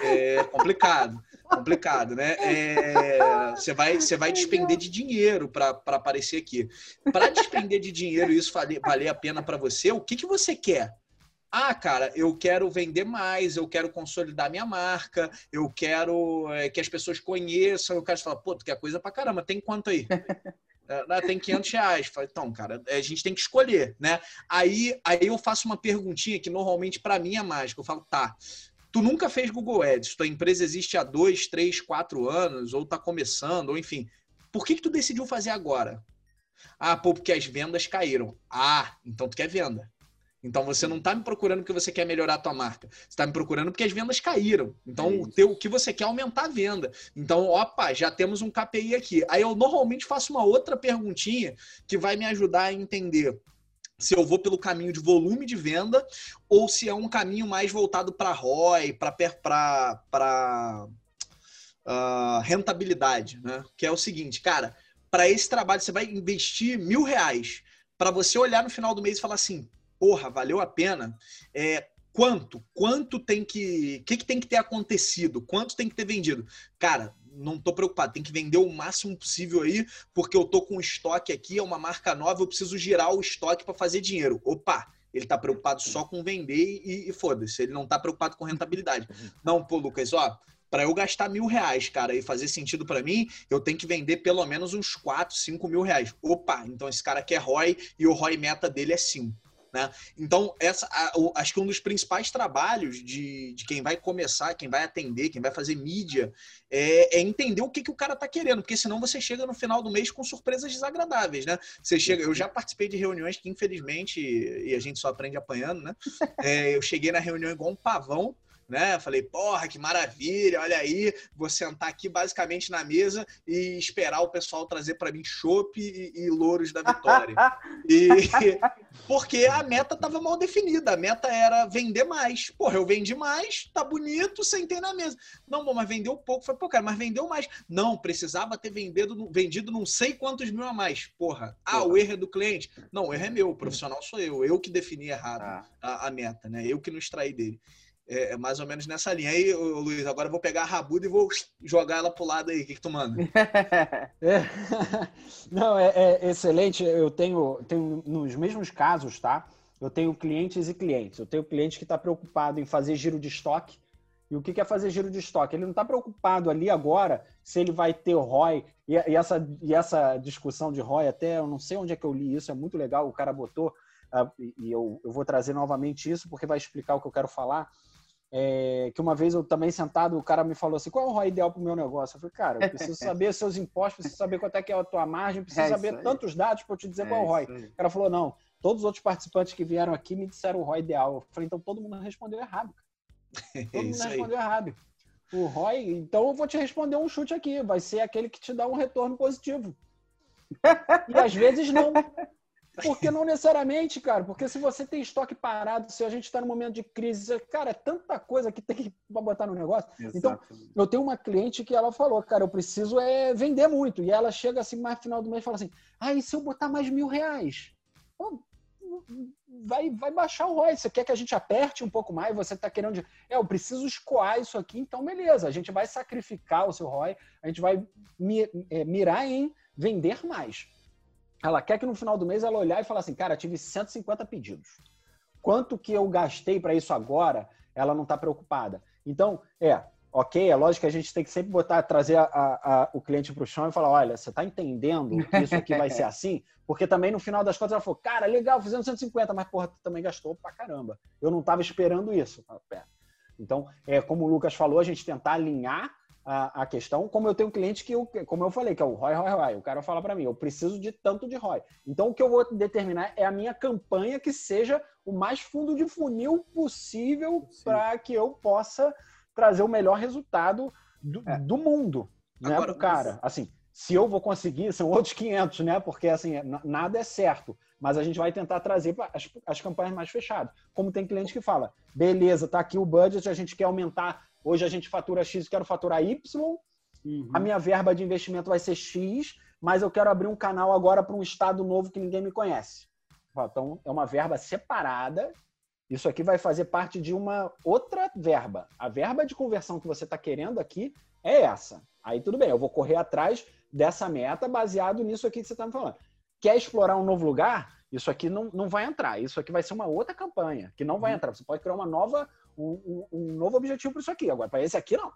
é 0.00 0.44
complicado, 0.44 1.20
complicado, 1.42 2.14
né? 2.14 2.36
É, 2.38 3.50
você, 3.50 3.74
vai, 3.74 4.00
você 4.00 4.16
vai 4.16 4.30
despender 4.30 4.76
de 4.76 4.88
dinheiro 4.88 5.48
para 5.48 5.80
aparecer 5.86 6.36
aqui. 6.36 6.68
Para 7.12 7.28
despender 7.28 7.80
de 7.80 7.90
dinheiro 7.90 8.32
e 8.32 8.38
isso 8.38 8.52
valer, 8.52 9.08
a 9.08 9.14
pena 9.14 9.42
para 9.42 9.56
você, 9.56 9.90
o 9.90 10.00
que, 10.00 10.14
que 10.14 10.26
você 10.26 10.54
quer? 10.54 10.94
Ah, 11.50 11.74
cara, 11.74 12.12
eu 12.14 12.36
quero 12.36 12.70
vender 12.70 13.04
mais, 13.04 13.56
eu 13.56 13.66
quero 13.66 13.88
consolidar 13.88 14.50
minha 14.50 14.66
marca, 14.66 15.30
eu 15.50 15.70
quero 15.70 16.52
é, 16.52 16.68
que 16.68 16.80
as 16.80 16.88
pessoas 16.88 17.18
conheçam, 17.18 17.96
eu 17.96 18.02
quero 18.02 18.18
falar, 18.20 18.36
pô, 18.36 18.54
tu 18.54 18.64
quer 18.64 18.78
coisa 18.78 19.00
pra 19.00 19.10
caramba, 19.10 19.42
tem 19.42 19.60
quanto 19.60 19.90
aí? 19.90 20.06
É, 20.88 21.20
tem 21.20 21.38
500 21.38 21.70
reais. 21.72 22.12
Então, 22.30 22.52
cara, 22.52 22.82
a 22.88 23.00
gente 23.00 23.22
tem 23.22 23.34
que 23.34 23.40
escolher, 23.40 23.96
né? 23.98 24.20
Aí, 24.48 24.98
aí 25.04 25.26
eu 25.26 25.36
faço 25.38 25.66
uma 25.66 25.76
perguntinha 25.76 26.38
que 26.38 26.50
normalmente 26.50 27.00
para 27.00 27.18
mim 27.18 27.36
é 27.36 27.42
mágica. 27.42 27.80
Eu 27.80 27.84
falo, 27.84 28.06
tá, 28.08 28.36
tu 28.92 29.02
nunca 29.02 29.28
fez 29.28 29.50
Google 29.50 29.82
Ads, 29.82 30.14
tua 30.14 30.26
empresa 30.26 30.64
existe 30.64 30.96
há 30.96 31.04
dois, 31.04 31.48
três, 31.48 31.80
quatro 31.80 32.28
anos, 32.28 32.72
ou 32.72 32.86
tá 32.86 32.98
começando, 32.98 33.70
ou 33.70 33.78
enfim. 33.78 34.08
Por 34.52 34.64
que, 34.64 34.76
que 34.76 34.82
tu 34.82 34.90
decidiu 34.90 35.26
fazer 35.26 35.50
agora? 35.50 36.02
Ah, 36.78 36.96
pô, 36.96 37.12
porque 37.12 37.32
as 37.32 37.44
vendas 37.44 37.86
caíram. 37.86 38.36
Ah, 38.50 38.96
então 39.04 39.28
tu 39.28 39.36
quer 39.36 39.48
venda. 39.48 39.90
Então 40.46 40.64
você 40.64 40.86
não 40.86 40.98
está 40.98 41.14
me 41.14 41.24
procurando 41.24 41.58
porque 41.58 41.72
você 41.72 41.90
quer 41.90 42.06
melhorar 42.06 42.34
a 42.34 42.38
tua 42.38 42.54
marca. 42.54 42.88
Você 42.90 43.08
está 43.08 43.26
me 43.26 43.32
procurando 43.32 43.72
porque 43.72 43.82
as 43.82 43.92
vendas 43.92 44.20
caíram. 44.20 44.74
Então 44.86 45.10
é 45.10 45.16
o, 45.16 45.26
teu, 45.26 45.50
o 45.50 45.56
que 45.56 45.68
você 45.68 45.92
quer 45.92 46.04
é 46.04 46.06
aumentar 46.06 46.44
a 46.44 46.48
venda. 46.48 46.92
Então, 47.16 47.48
opa, 47.48 47.92
já 47.92 48.10
temos 48.10 48.42
um 48.42 48.50
KPI 48.50 48.94
aqui. 48.94 49.24
Aí 49.28 49.42
eu 49.42 49.54
normalmente 49.56 50.04
faço 50.04 50.32
uma 50.32 50.44
outra 50.44 50.76
perguntinha 50.76 51.56
que 51.86 51.98
vai 51.98 52.16
me 52.16 52.24
ajudar 52.26 52.64
a 52.64 52.72
entender 52.72 53.36
se 53.98 54.14
eu 54.14 54.24
vou 54.24 54.38
pelo 54.38 54.58
caminho 54.58 54.92
de 54.92 55.00
volume 55.00 55.46
de 55.46 55.56
venda 55.56 56.06
ou 56.48 56.68
se 56.68 56.88
é 56.88 56.94
um 56.94 57.08
caminho 57.08 57.46
mais 57.46 57.72
voltado 57.72 58.12
para 58.12 58.30
ROI, 58.30 58.92
para 58.92 60.86
uh, 61.86 62.40
rentabilidade, 62.42 63.40
né? 63.42 63.64
Que 63.76 63.86
é 63.86 63.90
o 63.90 63.96
seguinte, 63.96 64.40
cara, 64.40 64.76
para 65.10 65.28
esse 65.28 65.48
trabalho 65.48 65.80
você 65.80 65.90
vai 65.90 66.04
investir 66.04 66.78
mil 66.78 67.02
reais 67.02 67.62
para 67.96 68.10
você 68.10 68.38
olhar 68.38 68.62
no 68.62 68.70
final 68.70 68.94
do 68.94 69.02
mês 69.02 69.18
e 69.18 69.20
falar 69.20 69.34
assim, 69.34 69.66
porra, 69.98 70.30
valeu 70.30 70.60
a 70.60 70.66
pena. 70.66 71.16
É, 71.54 71.88
quanto? 72.12 72.64
Quanto 72.72 73.18
tem 73.18 73.44
que. 73.44 73.98
O 74.00 74.04
que, 74.04 74.16
que 74.16 74.24
tem 74.24 74.40
que 74.40 74.46
ter 74.46 74.56
acontecido? 74.56 75.40
Quanto 75.40 75.76
tem 75.76 75.88
que 75.88 75.94
ter 75.94 76.06
vendido? 76.06 76.46
Cara, 76.78 77.14
não 77.36 77.58
tô 77.58 77.72
preocupado, 77.72 78.12
tem 78.12 78.22
que 78.22 78.32
vender 78.32 78.58
o 78.58 78.72
máximo 78.72 79.16
possível 79.16 79.62
aí, 79.62 79.86
porque 80.14 80.36
eu 80.36 80.44
tô 80.44 80.62
com 80.62 80.80
estoque 80.80 81.32
aqui, 81.32 81.58
é 81.58 81.62
uma 81.62 81.78
marca 81.78 82.14
nova, 82.14 82.42
eu 82.42 82.46
preciso 82.46 82.78
girar 82.78 83.14
o 83.14 83.20
estoque 83.20 83.64
para 83.64 83.74
fazer 83.74 84.00
dinheiro. 84.00 84.40
Opa, 84.44 84.86
ele 85.12 85.26
tá 85.26 85.36
preocupado 85.36 85.82
só 85.82 86.04
com 86.04 86.22
vender 86.22 86.80
e, 86.84 87.08
e 87.08 87.12
foda-se, 87.12 87.62
ele 87.62 87.72
não 87.72 87.86
tá 87.86 87.98
preocupado 87.98 88.36
com 88.36 88.44
rentabilidade. 88.44 89.08
Não, 89.44 89.62
pô, 89.64 89.76
Lucas, 89.76 90.12
ó, 90.12 90.38
para 90.70 90.82
eu 90.82 90.94
gastar 90.94 91.28
mil 91.28 91.46
reais, 91.46 91.88
cara, 91.88 92.14
e 92.14 92.22
fazer 92.22 92.48
sentido 92.48 92.84
para 92.84 93.02
mim, 93.02 93.28
eu 93.48 93.60
tenho 93.60 93.78
que 93.78 93.86
vender 93.86 94.18
pelo 94.18 94.44
menos 94.46 94.74
uns 94.74 94.94
4, 94.94 95.36
5 95.36 95.68
mil 95.68 95.82
reais. 95.82 96.14
Opa, 96.20 96.64
então 96.66 96.88
esse 96.88 97.02
cara 97.02 97.22
quer 97.22 97.38
ROI 97.38 97.76
e 97.98 98.06
o 98.06 98.12
ROI 98.12 98.36
meta 98.36 98.68
dele 98.68 98.92
é 98.92 98.96
5. 98.96 99.34
Né? 99.76 99.90
Então, 100.16 100.54
essa, 100.58 100.88
a, 100.90 101.12
o, 101.18 101.30
acho 101.36 101.52
que 101.52 101.60
um 101.60 101.66
dos 101.66 101.78
principais 101.78 102.30
trabalhos 102.30 102.96
de, 102.96 103.52
de 103.52 103.66
quem 103.66 103.82
vai 103.82 103.94
começar, 103.94 104.54
quem 104.54 104.70
vai 104.70 104.82
atender, 104.82 105.28
quem 105.28 105.42
vai 105.42 105.50
fazer 105.50 105.74
mídia, 105.74 106.32
é, 106.70 107.18
é 107.18 107.20
entender 107.20 107.60
o 107.60 107.68
que, 107.68 107.82
que 107.82 107.90
o 107.90 107.94
cara 107.94 108.14
está 108.14 108.26
querendo, 108.26 108.62
porque 108.62 108.74
senão 108.74 108.98
você 108.98 109.20
chega 109.20 109.44
no 109.44 109.52
final 109.52 109.82
do 109.82 109.90
mês 109.90 110.10
com 110.10 110.24
surpresas 110.24 110.72
desagradáveis, 110.72 111.44
né? 111.44 111.58
Você 111.82 112.00
chega, 112.00 112.22
eu 112.22 112.34
já 112.34 112.48
participei 112.48 112.88
de 112.88 112.96
reuniões 112.96 113.36
que, 113.36 113.50
infelizmente, 113.50 114.18
e 114.18 114.74
a 114.74 114.80
gente 114.80 114.98
só 114.98 115.08
aprende 115.08 115.36
apanhando, 115.36 115.82
né? 115.82 115.94
É, 116.42 116.74
eu 116.74 116.80
cheguei 116.80 117.12
na 117.12 117.18
reunião 117.18 117.50
igual 117.50 117.70
um 117.70 117.76
pavão, 117.76 118.34
né? 118.68 118.98
Falei, 118.98 119.22
porra, 119.22 119.68
que 119.68 119.78
maravilha, 119.78 120.60
olha 120.60 120.78
aí, 120.78 121.14
vou 121.34 121.48
sentar 121.48 121.88
aqui 121.88 122.08
basicamente 122.08 122.70
na 122.70 122.84
mesa 122.84 123.26
e 123.46 123.78
esperar 123.78 124.20
o 124.20 124.28
pessoal 124.28 124.66
trazer 124.66 124.94
para 124.94 125.12
mim 125.12 125.22
chopp 125.24 125.80
e, 125.80 126.12
e, 126.14 126.30
louros 126.30 126.72
da 126.72 126.82
vitória. 126.82 127.34
e 127.88 128.08
porque 129.06 129.46
a 129.46 129.62
meta 129.62 129.94
estava 129.94 130.20
mal 130.20 130.36
definida, 130.36 130.92
a 130.92 130.96
meta 130.96 131.28
era 131.28 131.66
vender 131.66 132.04
mais. 132.04 132.50
Porra, 132.50 132.76
eu 132.76 132.86
vendi 132.86 133.14
mais, 133.14 133.70
tá 133.72 133.84
bonito, 133.84 134.42
sentei 134.44 134.80
na 134.80 134.94
mesa. 134.94 135.16
Não, 135.46 135.64
bom, 135.64 135.74
mas 135.74 135.88
vendeu 135.88 136.16
pouco. 136.16 136.44
Foi, 136.44 136.56
pô, 136.56 136.68
cara, 136.68 136.82
mas 136.82 136.98
vendeu 136.98 137.28
mais. 137.28 137.48
Não, 137.68 137.96
precisava 137.96 138.58
ter 138.58 138.70
vendido, 138.70 139.30
vendido 139.30 139.70
não 139.70 139.86
sei 139.86 140.12
quantos 140.12 140.50
mil 140.50 140.64
a 140.64 140.72
mais. 140.72 141.06
Porra, 141.18 141.56
ah, 141.64 141.72
Porra. 141.72 141.86
o 141.86 141.96
erro 141.96 142.12
é 142.12 142.16
do 142.16 142.28
cliente. 142.28 142.70
Não, 142.90 143.06
o 143.06 143.14
erro 143.14 143.26
é 143.26 143.30
meu, 143.30 143.50
o 143.50 143.56
profissional 143.56 144.02
sou 144.02 144.18
eu, 144.18 144.44
eu 144.44 144.58
que 144.58 144.70
defini 144.70 145.08
errado 145.08 145.42
ah. 145.42 145.64
a, 145.80 146.08
a 146.08 146.10
meta, 146.10 146.48
né? 146.48 146.66
Eu 146.66 146.80
que 146.80 146.90
não 146.90 146.98
extraí 146.98 147.32
dele. 147.32 147.60
É, 148.08 148.34
é, 148.34 148.36
mais 148.36 148.60
ou 148.60 148.66
menos 148.66 148.86
nessa 148.86 149.12
linha. 149.12 149.30
Aí, 149.30 149.52
Luiz, 149.52 150.06
agora 150.06 150.28
eu 150.28 150.30
vou 150.30 150.40
pegar 150.40 150.62
a 150.62 150.66
rabuda 150.66 151.06
e 151.06 151.08
vou 151.08 151.28
jogar 151.64 151.96
ela 151.96 152.10
pro 152.10 152.24
lado 152.24 152.50
aí. 152.50 152.62
O 152.62 152.66
que, 152.66 152.74
que 152.76 152.80
tu 152.80 152.88
manda? 152.88 153.16
é. 154.22 154.48
Não, 155.50 155.76
é, 155.76 155.88
é, 155.88 156.30
excelente. 156.30 156.84
Eu 156.84 157.10
tenho, 157.10 157.60
tenho, 157.66 158.04
nos 158.06 158.36
mesmos 158.36 158.70
casos, 158.70 159.18
tá? 159.18 159.48
Eu 159.80 159.90
tenho 159.90 160.14
clientes 160.14 160.68
e 160.68 160.74
clientes. 160.74 161.18
Eu 161.18 161.26
tenho 161.26 161.42
cliente 161.42 161.78
que 161.78 161.84
está 161.84 161.98
preocupado 161.98 162.60
em 162.60 162.64
fazer 162.64 162.94
giro 162.94 163.18
de 163.18 163.26
estoque. 163.26 163.76
E 164.30 164.36
o 164.36 164.42
que 164.42 164.60
é 164.60 164.64
fazer 164.64 164.90
giro 164.90 165.10
de 165.10 165.18
estoque? 165.18 165.56
Ele 165.56 165.64
não 165.64 165.70
está 165.70 165.84
preocupado 165.84 166.48
ali 166.48 166.70
agora 166.70 167.24
se 167.42 167.60
ele 167.60 167.72
vai 167.72 167.92
ter 167.92 168.14
ROI. 168.14 168.64
E, 168.86 168.94
e, 168.94 169.16
essa, 169.16 169.44
e 169.60 169.74
essa 169.74 170.16
discussão 170.16 170.72
de 170.72 170.80
ROI, 170.80 171.08
até 171.08 171.38
eu 171.38 171.46
não 171.46 171.58
sei 171.58 171.76
onde 171.76 171.92
é 171.92 171.96
que 171.96 172.04
eu 172.04 172.12
li 172.12 172.34
isso, 172.34 172.52
é 172.52 172.54
muito 172.54 172.78
legal. 172.78 173.08
O 173.08 173.12
cara 173.12 173.32
botou, 173.32 173.68
uh, 174.14 174.30
e 174.38 174.70
eu, 174.70 175.00
eu 175.04 175.10
vou 175.10 175.24
trazer 175.24 175.52
novamente 175.54 176.08
isso 176.08 176.28
porque 176.28 176.46
vai 176.46 176.56
explicar 176.56 176.94
o 176.94 177.00
que 177.00 177.06
eu 177.08 177.12
quero 177.12 177.28
falar 177.28 177.68
é, 178.38 178.92
que 178.94 179.00
uma 179.00 179.14
vez 179.14 179.32
eu 179.32 179.42
também 179.42 179.70
sentado, 179.70 180.18
o 180.18 180.22
cara 180.22 180.44
me 180.44 180.54
falou 180.54 180.76
assim: 180.76 180.90
qual 180.90 181.06
é 181.06 181.08
o 181.08 181.12
ROI 181.12 181.28
ideal 181.28 181.50
para 181.50 181.58
o 181.58 181.64
meu 181.64 181.74
negócio? 181.74 182.16
Eu 182.16 182.20
falei, 182.20 182.36
cara, 182.36 182.58
eu 182.62 182.68
preciso 182.68 182.94
saber 183.02 183.32
seus 183.32 183.56
impostos, 183.56 183.94
preciso 183.94 184.18
saber 184.18 184.38
quanto 184.38 184.56
é 184.56 184.62
que 184.62 184.70
é 184.70 184.78
a 184.78 184.84
tua 184.84 185.06
margem, 185.06 185.42
preciso 185.42 185.64
é 185.64 185.68
saber 185.70 186.02
tantos 186.02 186.34
dados 186.34 186.62
para 186.62 186.74
eu 186.74 186.76
te 186.76 186.86
dizer 186.86 187.04
é 187.04 187.06
qual 187.06 187.20
é 187.20 187.24
o 187.24 187.26
ROI. 187.26 187.44
O 187.44 187.76
cara 187.76 187.88
falou: 187.88 188.10
não, 188.10 188.34
todos 188.60 188.82
os 188.82 188.84
outros 188.84 189.02
participantes 189.02 189.54
que 189.54 189.64
vieram 189.64 189.94
aqui 189.94 190.14
me 190.14 190.26
disseram 190.26 190.60
o 190.60 190.64
ROI 190.64 190.80
ideal. 190.80 191.14
Eu 191.14 191.26
falei, 191.30 191.46
então 191.46 191.58
todo 191.58 191.80
mundo 191.80 191.98
respondeu 191.98 192.38
errado. 192.38 192.74
Todo 193.72 193.84
mundo 193.84 194.02
respondeu 194.02 194.36
errado. 194.36 194.76
O 195.32 195.46
ROI, 195.46 195.90
então 195.92 196.28
eu 196.28 196.34
vou 196.34 196.46
te 196.46 196.58
responder 196.58 196.96
um 196.96 197.08
chute 197.08 197.32
aqui, 197.32 197.62
vai 197.62 197.80
ser 197.80 198.00
aquele 198.00 198.28
que 198.28 198.38
te 198.38 198.52
dá 198.52 198.66
um 198.66 198.74
retorno 198.74 199.16
positivo. 199.16 199.74
E 201.08 201.18
às 201.18 201.34
vezes 201.34 201.72
não. 201.72 201.92
Porque 202.82 203.10
não 203.10 203.24
necessariamente, 203.24 204.00
cara. 204.00 204.24
Porque 204.24 204.48
se 204.48 204.58
você 204.58 204.86
tem 204.86 205.00
estoque 205.00 205.34
parado, 205.34 205.90
se 205.90 206.04
a 206.04 206.10
gente 206.10 206.24
está 206.24 206.40
no 206.40 206.46
momento 206.46 206.74
de 206.74 206.82
crise, 206.82 207.38
cara, 207.50 207.70
é 207.70 207.74
tanta 207.74 208.18
coisa 208.18 208.52
que 208.52 208.60
tem 208.60 208.76
que 208.90 208.94
botar 209.08 209.46
no 209.46 209.54
negócio. 209.54 209.90
Então. 209.98 210.16
Então, 210.16 210.38
eu 210.74 210.86
tenho 210.86 211.02
uma 211.02 211.16
cliente 211.16 211.64
que 211.64 211.74
ela 211.74 211.92
falou, 211.92 212.22
cara, 212.22 212.44
eu 212.44 212.48
preciso 212.48 212.98
é 213.00 213.32
vender 213.34 213.68
muito. 213.68 214.02
E 214.02 214.10
ela 214.10 214.30
chega 214.30 214.60
assim, 214.60 214.76
mais 214.76 214.98
final 214.98 215.22
do 215.22 215.30
mês 215.30 215.44
fala 215.44 215.56
assim: 215.56 215.70
ah, 216.00 216.12
e 216.12 216.20
se 216.20 216.34
eu 216.34 216.40
botar 216.40 216.68
mais 216.68 216.88
mil 216.90 217.06
reais? 217.06 217.72
vai, 219.64 219.90
vai 219.90 220.10
baixar 220.10 220.46
o 220.46 220.54
ROI. 220.54 220.76
Você 220.76 220.90
quer 220.90 221.04
que 221.04 221.12
a 221.12 221.16
gente 221.16 221.34
aperte 221.34 221.84
um 221.84 221.90
pouco 221.90 222.12
mais? 222.12 222.34
Você 222.34 222.54
está 222.54 222.70
querendo. 222.70 223.04
É, 223.28 223.36
eu 223.36 223.44
preciso 223.44 223.86
escoar 223.86 224.38
isso 224.40 224.58
aqui, 224.58 224.78
então 224.78 225.04
beleza. 225.04 225.48
A 225.48 225.50
gente 225.50 225.72
vai 225.72 225.86
sacrificar 225.86 226.68
o 226.68 226.72
seu 226.72 226.86
ROI, 226.86 227.16
a 227.42 227.48
gente 227.48 227.60
vai 227.60 227.82
é, 228.70 228.84
mirar 228.84 229.26
em 229.26 229.52
vender 229.76 230.24
mais. 230.24 230.68
Ela 231.42 231.62
quer 231.62 231.78
que 231.78 231.86
no 231.86 231.94
final 231.94 232.16
do 232.16 232.26
mês 232.26 232.42
ela 232.42 232.58
olhar 232.58 232.80
e 232.80 232.84
falar 232.84 233.00
assim, 233.00 233.14
cara, 233.14 233.36
tive 233.36 233.58
150 233.58 234.24
pedidos. 234.26 234.80
Quanto 235.40 235.78
que 235.78 235.92
eu 235.92 236.08
gastei 236.08 236.58
para 236.58 236.74
isso 236.74 236.92
agora? 236.92 237.48
Ela 237.74 237.94
não 237.94 238.02
está 238.02 238.16
preocupada. 238.16 238.82
Então, 239.04 239.40
é, 239.60 239.80
ok, 240.12 240.50
é 240.50 240.56
lógico 240.56 240.80
que 240.80 240.86
a 240.86 240.92
gente 240.92 241.12
tem 241.12 241.22
que 241.22 241.30
sempre 241.30 241.52
botar, 241.52 241.82
trazer 241.82 242.16
a, 242.16 242.24
a, 242.24 242.90
o 242.92 243.00
cliente 243.00 243.32
para 243.32 243.44
o 243.44 243.46
chão 243.46 243.68
e 243.68 243.72
falar, 243.72 243.90
olha, 243.90 244.16
você 244.16 244.30
está 244.30 244.42
entendendo 244.42 245.16
que 245.28 245.38
isso 245.38 245.54
aqui 245.54 245.76
vai 245.76 245.90
ser 245.90 246.02
assim? 246.04 246.42
Porque 246.66 246.86
também 246.86 247.12
no 247.12 247.18
final 247.18 247.44
das 247.44 247.56
contas 247.56 247.72
ela 247.72 247.80
falou, 247.80 248.00
cara, 248.02 248.26
legal, 248.26 248.60
fizemos 248.60 248.86
150, 248.86 249.32
mas 249.32 249.48
porra, 249.48 249.68
tu 249.68 249.76
também 249.82 250.02
gastou 250.02 250.34
pra 250.34 250.50
caramba. 250.50 250.98
Eu 251.20 251.30
não 251.30 251.40
estava 251.40 251.60
esperando 251.62 252.12
isso. 252.12 252.44
Então, 253.38 253.68
é, 253.86 254.00
como 254.00 254.24
o 254.24 254.28
Lucas 254.28 254.54
falou, 254.54 254.80
a 254.80 254.84
gente 254.84 255.04
tentar 255.04 255.34
alinhar 255.34 255.94
a, 256.26 256.62
a, 256.62 256.66
questão, 256.66 257.06
como 257.06 257.28
eu 257.28 257.34
tenho 257.36 257.48
um 257.48 257.52
cliente 257.52 257.84
que, 257.84 257.92
eu, 257.92 258.04
como 258.26 258.42
eu 258.42 258.50
falei, 258.50 258.74
que 258.74 258.82
é 258.82 258.84
o 258.84 258.94
ROI, 258.94 259.14
ROI, 259.14 259.30
ROI. 259.30 259.54
O 259.54 259.62
cara 259.62 259.80
fala 259.80 260.02
para 260.02 260.12
mim, 260.12 260.24
eu 260.24 260.34
preciso 260.34 260.80
de 260.80 260.90
tanto 260.90 261.28
de 261.28 261.36
ROI. 261.36 261.62
Então, 261.86 262.08
o 262.08 262.14
que 262.14 262.20
eu 262.20 262.28
vou 262.28 262.52
determinar 262.52 263.12
é 263.16 263.24
a 263.24 263.30
minha 263.30 263.54
campanha 263.54 264.18
que 264.18 264.32
seja 264.32 264.82
o 265.04 265.12
mais 265.12 265.38
fundo 265.40 265.76
de 265.76 265.86
funil 265.88 266.44
possível 266.52 267.48
para 267.62 267.96
que 267.96 268.12
eu 268.12 268.30
possa 268.30 268.92
trazer 269.36 269.62
o 269.62 269.68
melhor 269.68 269.98
resultado 269.98 270.72
do, 271.00 271.22
é. 271.24 271.38
do 271.38 271.56
mundo. 271.56 272.10
Né, 272.40 272.60
pro 272.60 272.74
cara. 272.74 273.20
Assim, 273.22 273.48
se 273.72 273.94
eu 273.94 274.08
vou 274.08 274.20
conseguir, 274.20 274.72
são 274.72 274.90
outros 274.90 275.14
500, 275.14 275.60
né? 275.60 275.78
Porque, 275.78 276.08
assim, 276.08 276.32
nada 276.64 276.98
é 276.98 277.04
certo. 277.04 277.56
Mas 277.78 277.96
a 277.96 278.02
gente 278.02 278.18
vai 278.18 278.32
tentar 278.32 278.58
trazer 278.58 278.96
as, 279.14 279.30
as 279.46 279.60
campanhas 279.60 279.94
mais 279.94 280.10
fechadas. 280.10 280.52
Como 280.74 280.90
tem 280.90 281.06
cliente 281.06 281.32
que 281.32 281.40
fala, 281.40 281.72
beleza, 281.94 282.48
tá 282.48 282.58
aqui 282.58 282.78
o 282.78 282.84
budget, 282.84 283.28
a 283.28 283.34
gente 283.34 283.54
quer 283.54 283.64
aumentar 283.64 284.26
Hoje 284.46 284.64
a 284.64 284.68
gente 284.68 284.88
fatura 284.88 285.24
X, 285.24 285.48
quero 285.48 285.64
faturar 285.64 286.00
Y. 286.04 286.20
Uhum. 287.04 287.30
A 287.34 287.40
minha 287.40 287.58
verba 287.58 287.92
de 287.92 288.04
investimento 288.04 288.48
vai 288.48 288.60
ser 288.60 288.76
X, 288.76 289.34
mas 289.60 289.82
eu 289.82 289.90
quero 289.90 290.08
abrir 290.08 290.28
um 290.28 290.36
canal 290.36 290.70
agora 290.70 291.02
para 291.02 291.16
um 291.16 291.22
estado 291.22 291.64
novo 291.64 291.90
que 291.90 291.98
ninguém 291.98 292.22
me 292.22 292.30
conhece. 292.30 292.86
Então, 293.36 293.80
é 293.84 293.90
uma 293.90 294.06
verba 294.06 294.38
separada. 294.38 295.32
Isso 295.90 296.08
aqui 296.08 296.22
vai 296.22 296.38
fazer 296.38 296.66
parte 296.66 297.00
de 297.00 297.12
uma 297.12 297.52
outra 297.64 298.08
verba. 298.14 298.68
A 298.78 298.88
verba 298.88 299.26
de 299.26 299.34
conversão 299.34 299.80
que 299.80 299.86
você 299.88 300.04
está 300.04 300.16
querendo 300.16 300.60
aqui 300.60 300.94
é 301.24 301.42
essa. 301.42 301.82
Aí 302.00 302.20
tudo 302.20 302.38
bem, 302.38 302.48
eu 302.48 302.58
vou 302.58 302.70
correr 302.70 302.94
atrás 302.94 303.44
dessa 303.72 304.08
meta 304.08 304.46
baseado 304.46 305.02
nisso 305.02 305.26
aqui 305.26 305.40
que 305.40 305.48
você 305.48 305.54
está 305.54 305.66
me 305.66 305.72
falando. 305.72 305.96
Quer 306.40 306.56
explorar 306.56 306.96
um 306.96 307.04
novo 307.04 307.26
lugar? 307.26 307.76
Isso 307.90 308.12
aqui 308.12 308.30
não, 308.30 308.48
não 308.52 308.68
vai 308.68 308.84
entrar. 308.84 309.20
Isso 309.20 309.40
aqui 309.40 309.50
vai 309.50 309.64
ser 309.64 309.74
uma 309.74 309.86
outra 309.86 310.14
campanha 310.14 310.72
que 310.76 310.84
não 310.84 311.00
vai 311.00 311.10
uhum. 311.10 311.16
entrar. 311.16 311.34
Você 311.34 311.42
pode 311.42 311.60
criar 311.60 311.74
uma 311.74 311.86
nova, 311.86 312.28
um, 312.56 313.06
um 313.12 313.32
novo 313.34 313.56
objetivo 313.56 313.92
para 313.92 314.00
isso 314.00 314.10
aqui. 314.10 314.30
Agora, 314.30 314.48
para 314.48 314.62
esse 314.62 314.76
aqui, 314.76 314.96
não. 314.96 315.12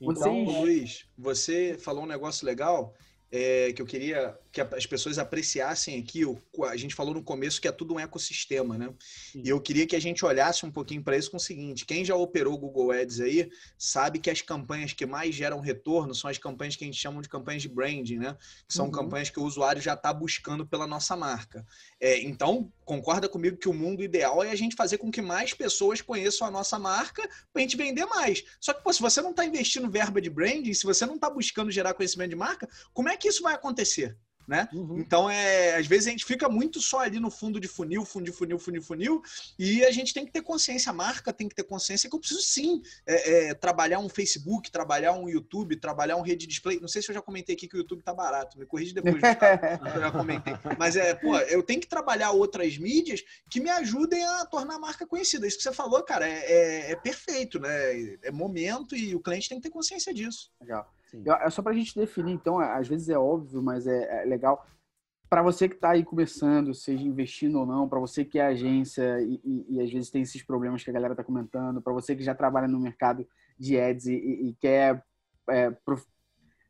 Então, 0.00 0.44
Luiz, 0.44 1.08
você 1.16 1.78
falou 1.78 2.04
um 2.04 2.06
negócio 2.06 2.46
legal. 2.46 2.94
É, 3.30 3.72
que 3.72 3.82
eu 3.82 3.86
queria 3.86 4.38
que 4.52 4.60
as 4.60 4.86
pessoas 4.86 5.18
apreciassem 5.18 5.98
aqui. 5.98 6.22
A 6.64 6.76
gente 6.76 6.94
falou 6.94 7.12
no 7.12 7.22
começo 7.22 7.60
que 7.60 7.68
é 7.68 7.72
tudo 7.72 7.94
um 7.94 8.00
ecossistema, 8.00 8.78
né? 8.78 8.88
Sim. 8.98 9.42
E 9.44 9.48
eu 9.48 9.60
queria 9.60 9.86
que 9.86 9.94
a 9.94 10.00
gente 10.00 10.24
olhasse 10.24 10.64
um 10.64 10.70
pouquinho 10.70 11.02
para 11.02 11.16
isso 11.16 11.30
com 11.30 11.36
o 11.36 11.40
seguinte: 11.40 11.84
quem 11.84 12.04
já 12.04 12.16
operou 12.16 12.56
Google 12.56 12.92
Ads 12.92 13.20
aí 13.20 13.50
sabe 13.76 14.18
que 14.18 14.30
as 14.30 14.40
campanhas 14.40 14.92
que 14.92 15.04
mais 15.04 15.34
geram 15.34 15.60
retorno 15.60 16.14
são 16.14 16.30
as 16.30 16.38
campanhas 16.38 16.76
que 16.76 16.84
a 16.84 16.86
gente 16.86 16.98
chama 16.98 17.20
de 17.20 17.28
campanhas 17.28 17.62
de 17.62 17.68
branding, 17.68 18.18
né? 18.18 18.36
Que 18.66 18.72
são 18.72 18.86
uhum. 18.86 18.92
campanhas 18.92 19.28
que 19.28 19.38
o 19.38 19.44
usuário 19.44 19.82
já 19.82 19.94
está 19.94 20.12
buscando 20.12 20.66
pela 20.66 20.86
nossa 20.86 21.14
marca. 21.16 21.66
É, 22.00 22.20
então, 22.22 22.72
concorda 22.84 23.28
comigo 23.28 23.56
que 23.56 23.68
o 23.68 23.74
mundo 23.74 24.02
ideal 24.02 24.42
é 24.42 24.50
a 24.50 24.56
gente 24.56 24.76
fazer 24.76 24.98
com 24.98 25.10
que 25.10 25.20
mais 25.20 25.52
pessoas 25.52 26.00
conheçam 26.00 26.46
a 26.46 26.50
nossa 26.50 26.78
marca 26.78 27.28
para 27.52 27.60
a 27.60 27.60
gente 27.60 27.76
vender 27.76 28.06
mais. 28.06 28.42
Só 28.60 28.72
que, 28.72 28.82
pô, 28.82 28.92
se 28.92 29.02
você 29.02 29.20
não 29.20 29.30
está 29.30 29.44
investindo 29.44 29.90
verba 29.90 30.20
de 30.20 30.30
branding, 30.30 30.72
se 30.72 30.84
você 30.84 31.04
não 31.04 31.16
está 31.16 31.28
buscando 31.28 31.70
gerar 31.70 31.92
conhecimento 31.92 32.30
de 32.30 32.36
marca, 32.36 32.68
como 32.94 33.08
é 33.08 33.15
que 33.16 33.28
isso 33.28 33.42
vai 33.42 33.54
acontecer? 33.54 34.16
né? 34.46 34.68
Uhum. 34.72 34.98
Então, 34.98 35.28
é, 35.28 35.76
às 35.76 35.86
vezes 35.86 36.06
a 36.06 36.10
gente 36.10 36.24
fica 36.24 36.48
muito 36.48 36.80
só 36.80 37.00
ali 37.00 37.18
no 37.18 37.30
fundo 37.30 37.58
de 37.58 37.66
funil, 37.66 38.04
fundo 38.04 38.24
de 38.24 38.32
funil, 38.32 38.58
funil, 38.58 38.82
funil, 38.82 39.22
e 39.58 39.84
a 39.84 39.90
gente 39.90 40.14
tem 40.14 40.24
que 40.24 40.30
ter 40.30 40.42
consciência, 40.42 40.90
a 40.90 40.94
marca 40.94 41.32
tem 41.32 41.48
que 41.48 41.54
ter 41.54 41.64
consciência 41.64 42.08
que 42.08 42.14
eu 42.14 42.20
preciso 42.20 42.40
sim 42.40 42.80
é, 43.06 43.48
é, 43.48 43.54
trabalhar 43.54 43.98
um 43.98 44.08
Facebook, 44.08 44.70
trabalhar 44.70 45.12
um 45.12 45.28
YouTube, 45.28 45.76
trabalhar 45.76 46.16
um 46.16 46.22
rede 46.22 46.46
display. 46.46 46.78
Não 46.80 46.88
sei 46.88 47.02
se 47.02 47.10
eu 47.10 47.14
já 47.14 47.22
comentei 47.22 47.54
aqui 47.54 47.66
que 47.66 47.76
o 47.76 47.78
YouTube 47.78 48.02
tá 48.02 48.14
barato, 48.14 48.58
me 48.58 48.66
corrige 48.66 48.94
depois, 48.94 49.16
eu 49.94 50.00
já 50.00 50.10
comentei. 50.12 50.54
Mas 50.78 50.96
é, 50.96 51.14
pô, 51.14 51.36
eu 51.38 51.62
tenho 51.62 51.80
que 51.80 51.88
trabalhar 51.88 52.30
outras 52.30 52.78
mídias 52.78 53.22
que 53.50 53.60
me 53.60 53.70
ajudem 53.70 54.24
a 54.24 54.46
tornar 54.46 54.76
a 54.76 54.78
marca 54.78 55.06
conhecida. 55.06 55.46
Isso 55.46 55.56
que 55.56 55.62
você 55.62 55.72
falou, 55.72 56.02
cara, 56.02 56.28
é, 56.28 56.52
é, 56.52 56.90
é 56.92 56.96
perfeito, 56.96 57.58
né? 57.58 58.16
É 58.22 58.30
momento 58.30 58.94
e 58.94 59.14
o 59.14 59.20
cliente 59.20 59.48
tem 59.48 59.58
que 59.58 59.68
ter 59.68 59.72
consciência 59.72 60.14
disso. 60.14 60.50
Legal. 60.60 60.92
É 61.14 61.50
só 61.50 61.62
para 61.62 61.72
a 61.72 61.74
gente 61.74 61.94
definir, 61.94 62.32
então, 62.32 62.60
é, 62.60 62.78
às 62.78 62.88
vezes 62.88 63.08
é 63.08 63.18
óbvio, 63.18 63.62
mas 63.62 63.86
é, 63.86 64.22
é 64.22 64.24
legal. 64.24 64.66
Para 65.28 65.42
você 65.42 65.68
que 65.68 65.74
está 65.74 65.90
aí 65.90 66.04
começando, 66.04 66.72
seja 66.72 67.02
investindo 67.02 67.58
ou 67.58 67.66
não, 67.66 67.88
para 67.88 67.98
você 67.98 68.24
que 68.24 68.38
é 68.38 68.46
agência 68.46 69.20
e, 69.20 69.40
e, 69.44 69.76
e, 69.76 69.80
às 69.80 69.90
vezes 69.90 70.10
tem 70.10 70.22
esses 70.22 70.42
problemas 70.42 70.84
que 70.84 70.90
a 70.90 70.92
galera 70.92 71.14
está 71.14 71.24
comentando, 71.24 71.82
para 71.82 71.92
você 71.92 72.14
que 72.14 72.22
já 72.22 72.34
trabalha 72.34 72.68
no 72.68 72.78
mercado 72.78 73.26
de 73.58 73.78
ads 73.78 74.06
e, 74.06 74.14
e 74.14 74.56
quer 74.60 75.04
é, 75.48 75.70
pro, 75.70 76.00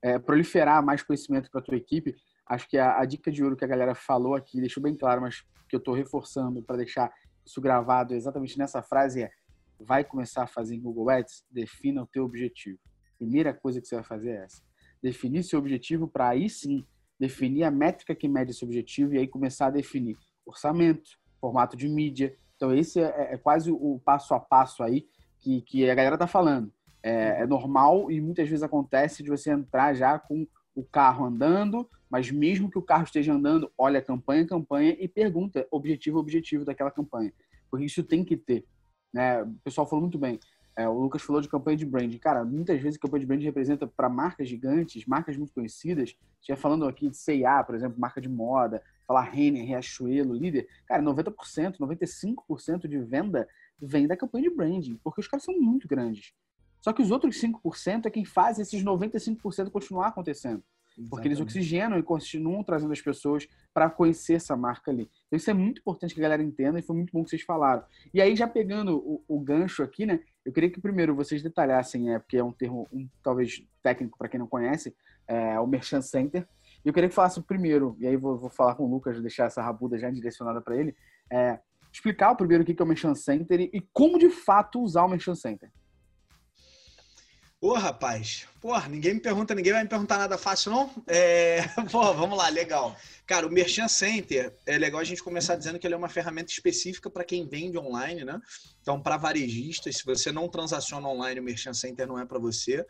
é, 0.03 0.19
proliferar 0.19 0.83
mais 0.83 1.03
conhecimento 1.03 1.51
para 1.51 1.61
a 1.61 1.65
tua 1.65 1.77
equipe, 1.77 2.15
acho 2.47 2.69
que 2.69 2.79
a, 2.79 2.99
a, 2.99 3.05
dica 3.05 3.31
de 3.31 3.45
ouro 3.45 3.57
que 3.57 3.65
a 3.65 3.69
galera 3.69 3.95
falou 3.95 4.35
aqui, 4.35 4.61
deixou 4.61 4.83
bem 4.83 4.95
claro, 4.95 5.21
mas 5.21 5.45
que 5.69 5.77
eu 5.77 5.79
estou 5.79 5.95
reforçando 5.95 6.63
para 6.63 6.77
deixar 6.77 7.13
isso 7.45 7.61
gravado 7.61 8.15
exatamente 8.15 8.59
nessa 8.59 8.83
frase 8.83 9.23
é 9.23 9.31
vai 9.79 10.03
começar 10.03 10.45
a 10.45 10.47
fazer 10.47 10.79
Google 10.79 11.11
Ads, 11.11 11.45
defina 11.51 12.03
o 12.03 12.07
teu 12.07 12.25
objetivo. 12.25 12.79
Primeira 13.19 13.53
coisa 13.53 13.81
que 13.81 13.87
você 13.87 13.95
vai 13.97 14.05
fazer 14.05 14.31
é 14.31 14.45
essa. 14.45 14.63
Definir 15.03 15.43
seu 15.43 15.59
objetivo 15.59 16.09
para 16.09 16.29
aí 16.29 16.49
sim 16.49 16.85
definir 17.19 17.65
a 17.65 17.71
métrica 17.71 18.15
que 18.15 18.29
mede 18.29 18.51
esse 18.51 18.65
objetivo 18.65 19.15
e 19.15 19.19
aí 19.19 19.27
começar 19.27 19.67
a 19.67 19.71
definir 19.71 20.17
orçamento, 20.45 21.11
formato 21.41 21.77
de 21.77 21.89
mídia. 21.89 22.37
Então, 22.57 22.75
esse 22.75 23.01
é, 23.01 23.35
é 23.35 23.39
quase 23.39 23.71
o 23.71 24.01
passo 24.05 24.35
a 24.35 24.41
passo 24.41 24.83
aí 24.83 25.07
que, 25.41 25.63
que 25.63 25.91
a 25.91 25.95
galera 25.95 26.19
tá 26.19 26.27
falando. 26.27 26.73
É, 27.03 27.43
é, 27.43 27.47
normal 27.47 28.11
e 28.11 28.21
muitas 28.21 28.49
vezes 28.49 28.63
acontece 28.63 29.23
de 29.23 29.31
você 29.31 29.51
entrar 29.51 29.95
já 29.95 30.19
com 30.19 30.47
o 30.75 30.83
carro 30.83 31.25
andando, 31.25 31.89
mas 32.11 32.31
mesmo 32.31 32.71
que 32.71 32.79
o 32.79 32.83
carro 32.83 33.05
esteja 33.05 33.33
andando, 33.33 33.71
olha 33.79 34.03
campanha, 34.03 34.47
campanha 34.47 34.97
e 34.99 35.07
pergunta 35.07 35.67
objetivo, 35.71 36.19
objetivo 36.19 36.65
daquela 36.65 36.91
campanha. 36.91 37.33
Porque 37.71 37.87
isso 37.87 38.03
tem 38.03 38.25
que 38.25 38.37
ter. 38.37 38.65
Né? 39.13 39.43
O 39.43 39.55
pessoal 39.65 39.87
falou 39.87 40.03
muito 40.03 40.19
bem. 40.19 40.39
É, 40.77 40.87
o 40.87 40.93
Lucas 40.93 41.23
falou 41.23 41.41
de 41.41 41.49
campanha 41.49 41.77
de 41.77 41.87
branding. 41.87 42.19
Cara, 42.19 42.45
muitas 42.45 42.81
vezes 42.81 42.99
campanha 42.99 43.21
de 43.21 43.27
branding 43.27 43.47
representa 43.47 43.87
para 43.87 44.11
marcas 44.11 44.47
gigantes, 44.47 45.07
marcas 45.07 45.37
muito 45.37 45.55
conhecidas. 45.55 46.15
Já 46.47 46.55
falando 46.55 46.87
aqui 46.87 47.09
de 47.09 47.17
C&A, 47.17 47.65
por 47.65 47.75
exemplo, 47.75 47.99
marca 47.99 48.21
de 48.21 48.29
moda, 48.29 48.83
falar 49.07 49.23
Renner, 49.23 49.65
Riachuelo, 49.65 50.35
líder. 50.35 50.69
Cara, 50.87 51.03
90%, 51.03 51.79
95% 51.79 52.87
de 52.87 52.99
venda 52.99 53.49
vem 53.81 54.07
da 54.07 54.17
campanha 54.17 54.51
de 54.51 54.55
branding, 54.55 55.01
porque 55.03 55.21
os 55.21 55.27
caras 55.27 55.45
são 55.45 55.59
muito 55.59 55.89
grandes. 55.89 56.35
Só 56.83 56.93
que 56.93 57.03
os 57.03 57.11
outros 57.11 57.41
5% 57.41 58.07
é 58.07 58.11
quem 58.11 58.25
faz 58.25 58.59
esses 58.59 58.85
95% 58.85 59.71
continuar 59.71 60.09
acontecendo. 60.09 60.63
Exatamente. 60.97 61.11
Porque 61.11 61.29
eles 61.29 61.41
oxigenam 61.41 61.99
e 61.99 62.03
continuam 62.03 62.63
trazendo 62.63 62.93
as 62.93 63.01
pessoas 63.01 63.49
para 63.73 63.91
conhecer 63.91 64.35
essa 64.35 64.57
marca 64.57 64.91
ali. 64.91 65.11
Então, 65.27 65.37
isso 65.37 65.51
é 65.51 65.55
muito 65.55 65.81
importante 65.81 66.15
que 66.15 66.21
a 66.21 66.23
galera 66.23 66.43
entenda 66.43 66.79
e 66.79 66.83
foi 66.83 66.97
muito 66.97 67.13
bom 67.13 67.23
que 67.23 67.31
vocês 67.31 67.43
falaram. 67.43 67.83
E 68.15 68.21
aí, 68.21 68.35
já 68.35 68.47
pegando 68.47 68.97
o, 68.97 69.23
o 69.29 69.41
gancho 69.41 69.83
aqui, 69.83 70.07
né? 70.07 70.21
Eu 70.47 70.53
queria 70.53 70.71
que 70.71 70.81
primeiro 70.81 71.13
vocês 71.13 71.43
detalhassem, 71.43 72.15
é, 72.15 72.21
porque 72.21 72.37
é 72.37 72.45
um 72.45 72.53
termo 72.53 72.87
um, 72.93 73.09
talvez 73.21 73.67
técnico 73.83 74.17
para 74.17 74.29
quem 74.29 74.39
não 74.39 74.47
conhece, 74.47 74.97
é, 75.27 75.59
o 75.59 75.67
Merchant 75.67 76.03
Center. 76.03 76.47
Eu 76.85 76.93
queria 76.93 77.09
que 77.09 77.15
falasse 77.17 77.43
primeiro, 77.43 77.97
e 77.99 78.07
aí 78.07 78.17
vou, 78.17 78.39
vou 78.39 78.49
falar 78.49 78.77
com 78.77 78.85
o 78.85 78.89
Lucas, 78.89 79.21
deixar 79.21 79.47
essa 79.47 79.61
rabuda 79.61 79.99
já 79.99 80.09
direcionada 80.09 80.61
para 80.61 80.77
ele, 80.77 80.95
é, 81.29 81.59
explicar 81.93 82.31
o 82.31 82.37
primeiro 82.37 82.63
o 82.63 82.67
que 82.67 82.81
é 82.81 82.85
o 82.85 82.87
Merchant 82.87 83.17
Center 83.17 83.61
e, 83.61 83.71
e 83.75 83.81
como 83.93 84.21
de 84.21 84.31
fato 84.31 84.81
usar 84.81 85.05
o 85.05 85.09
Merchant 85.09 85.35
Center. 85.35 85.69
Ô, 87.61 87.73
rapaz, 87.73 88.47
porra, 88.67 88.89
ninguém 88.89 89.15
me 89.15 89.21
pergunta, 89.21 89.55
ninguém 89.55 89.73
vai 89.73 89.85
me 89.85 89.89
perguntar 89.89 90.19
nada 90.19 90.37
fácil, 90.37 90.73
não? 90.73 90.91
É, 91.07 91.61
pô, 91.93 92.13
vamos 92.13 92.37
lá, 92.37 92.49
legal. 92.49 92.97
Cara, 93.25 93.47
o 93.47 93.51
Merchant 93.51 93.89
Center, 93.89 94.53
é 94.67 94.77
legal 94.77 95.01
a 95.01 95.05
gente 95.05 95.23
começar 95.23 95.55
dizendo 95.55 95.79
que 95.79 95.87
ele 95.87 95.95
é 95.95 95.97
uma 95.97 96.09
ferramenta 96.09 96.51
específica 96.51 97.09
para 97.09 97.25
quem 97.25 97.47
vende 97.47 97.79
online, 97.79 98.25
né? 98.25 98.41
Então, 98.83 99.01
para 99.01 99.17
varejistas, 99.17 99.99
se 99.99 100.05
você 100.05 100.33
não 100.33 100.49
transaciona 100.49 101.09
online, 101.09 101.41
o 101.41 101.43
Merchant 101.45 101.75
Center 101.75 102.09
não 102.09 102.19
é 102.19 102.25
para 102.25 102.41
você. 102.41 102.85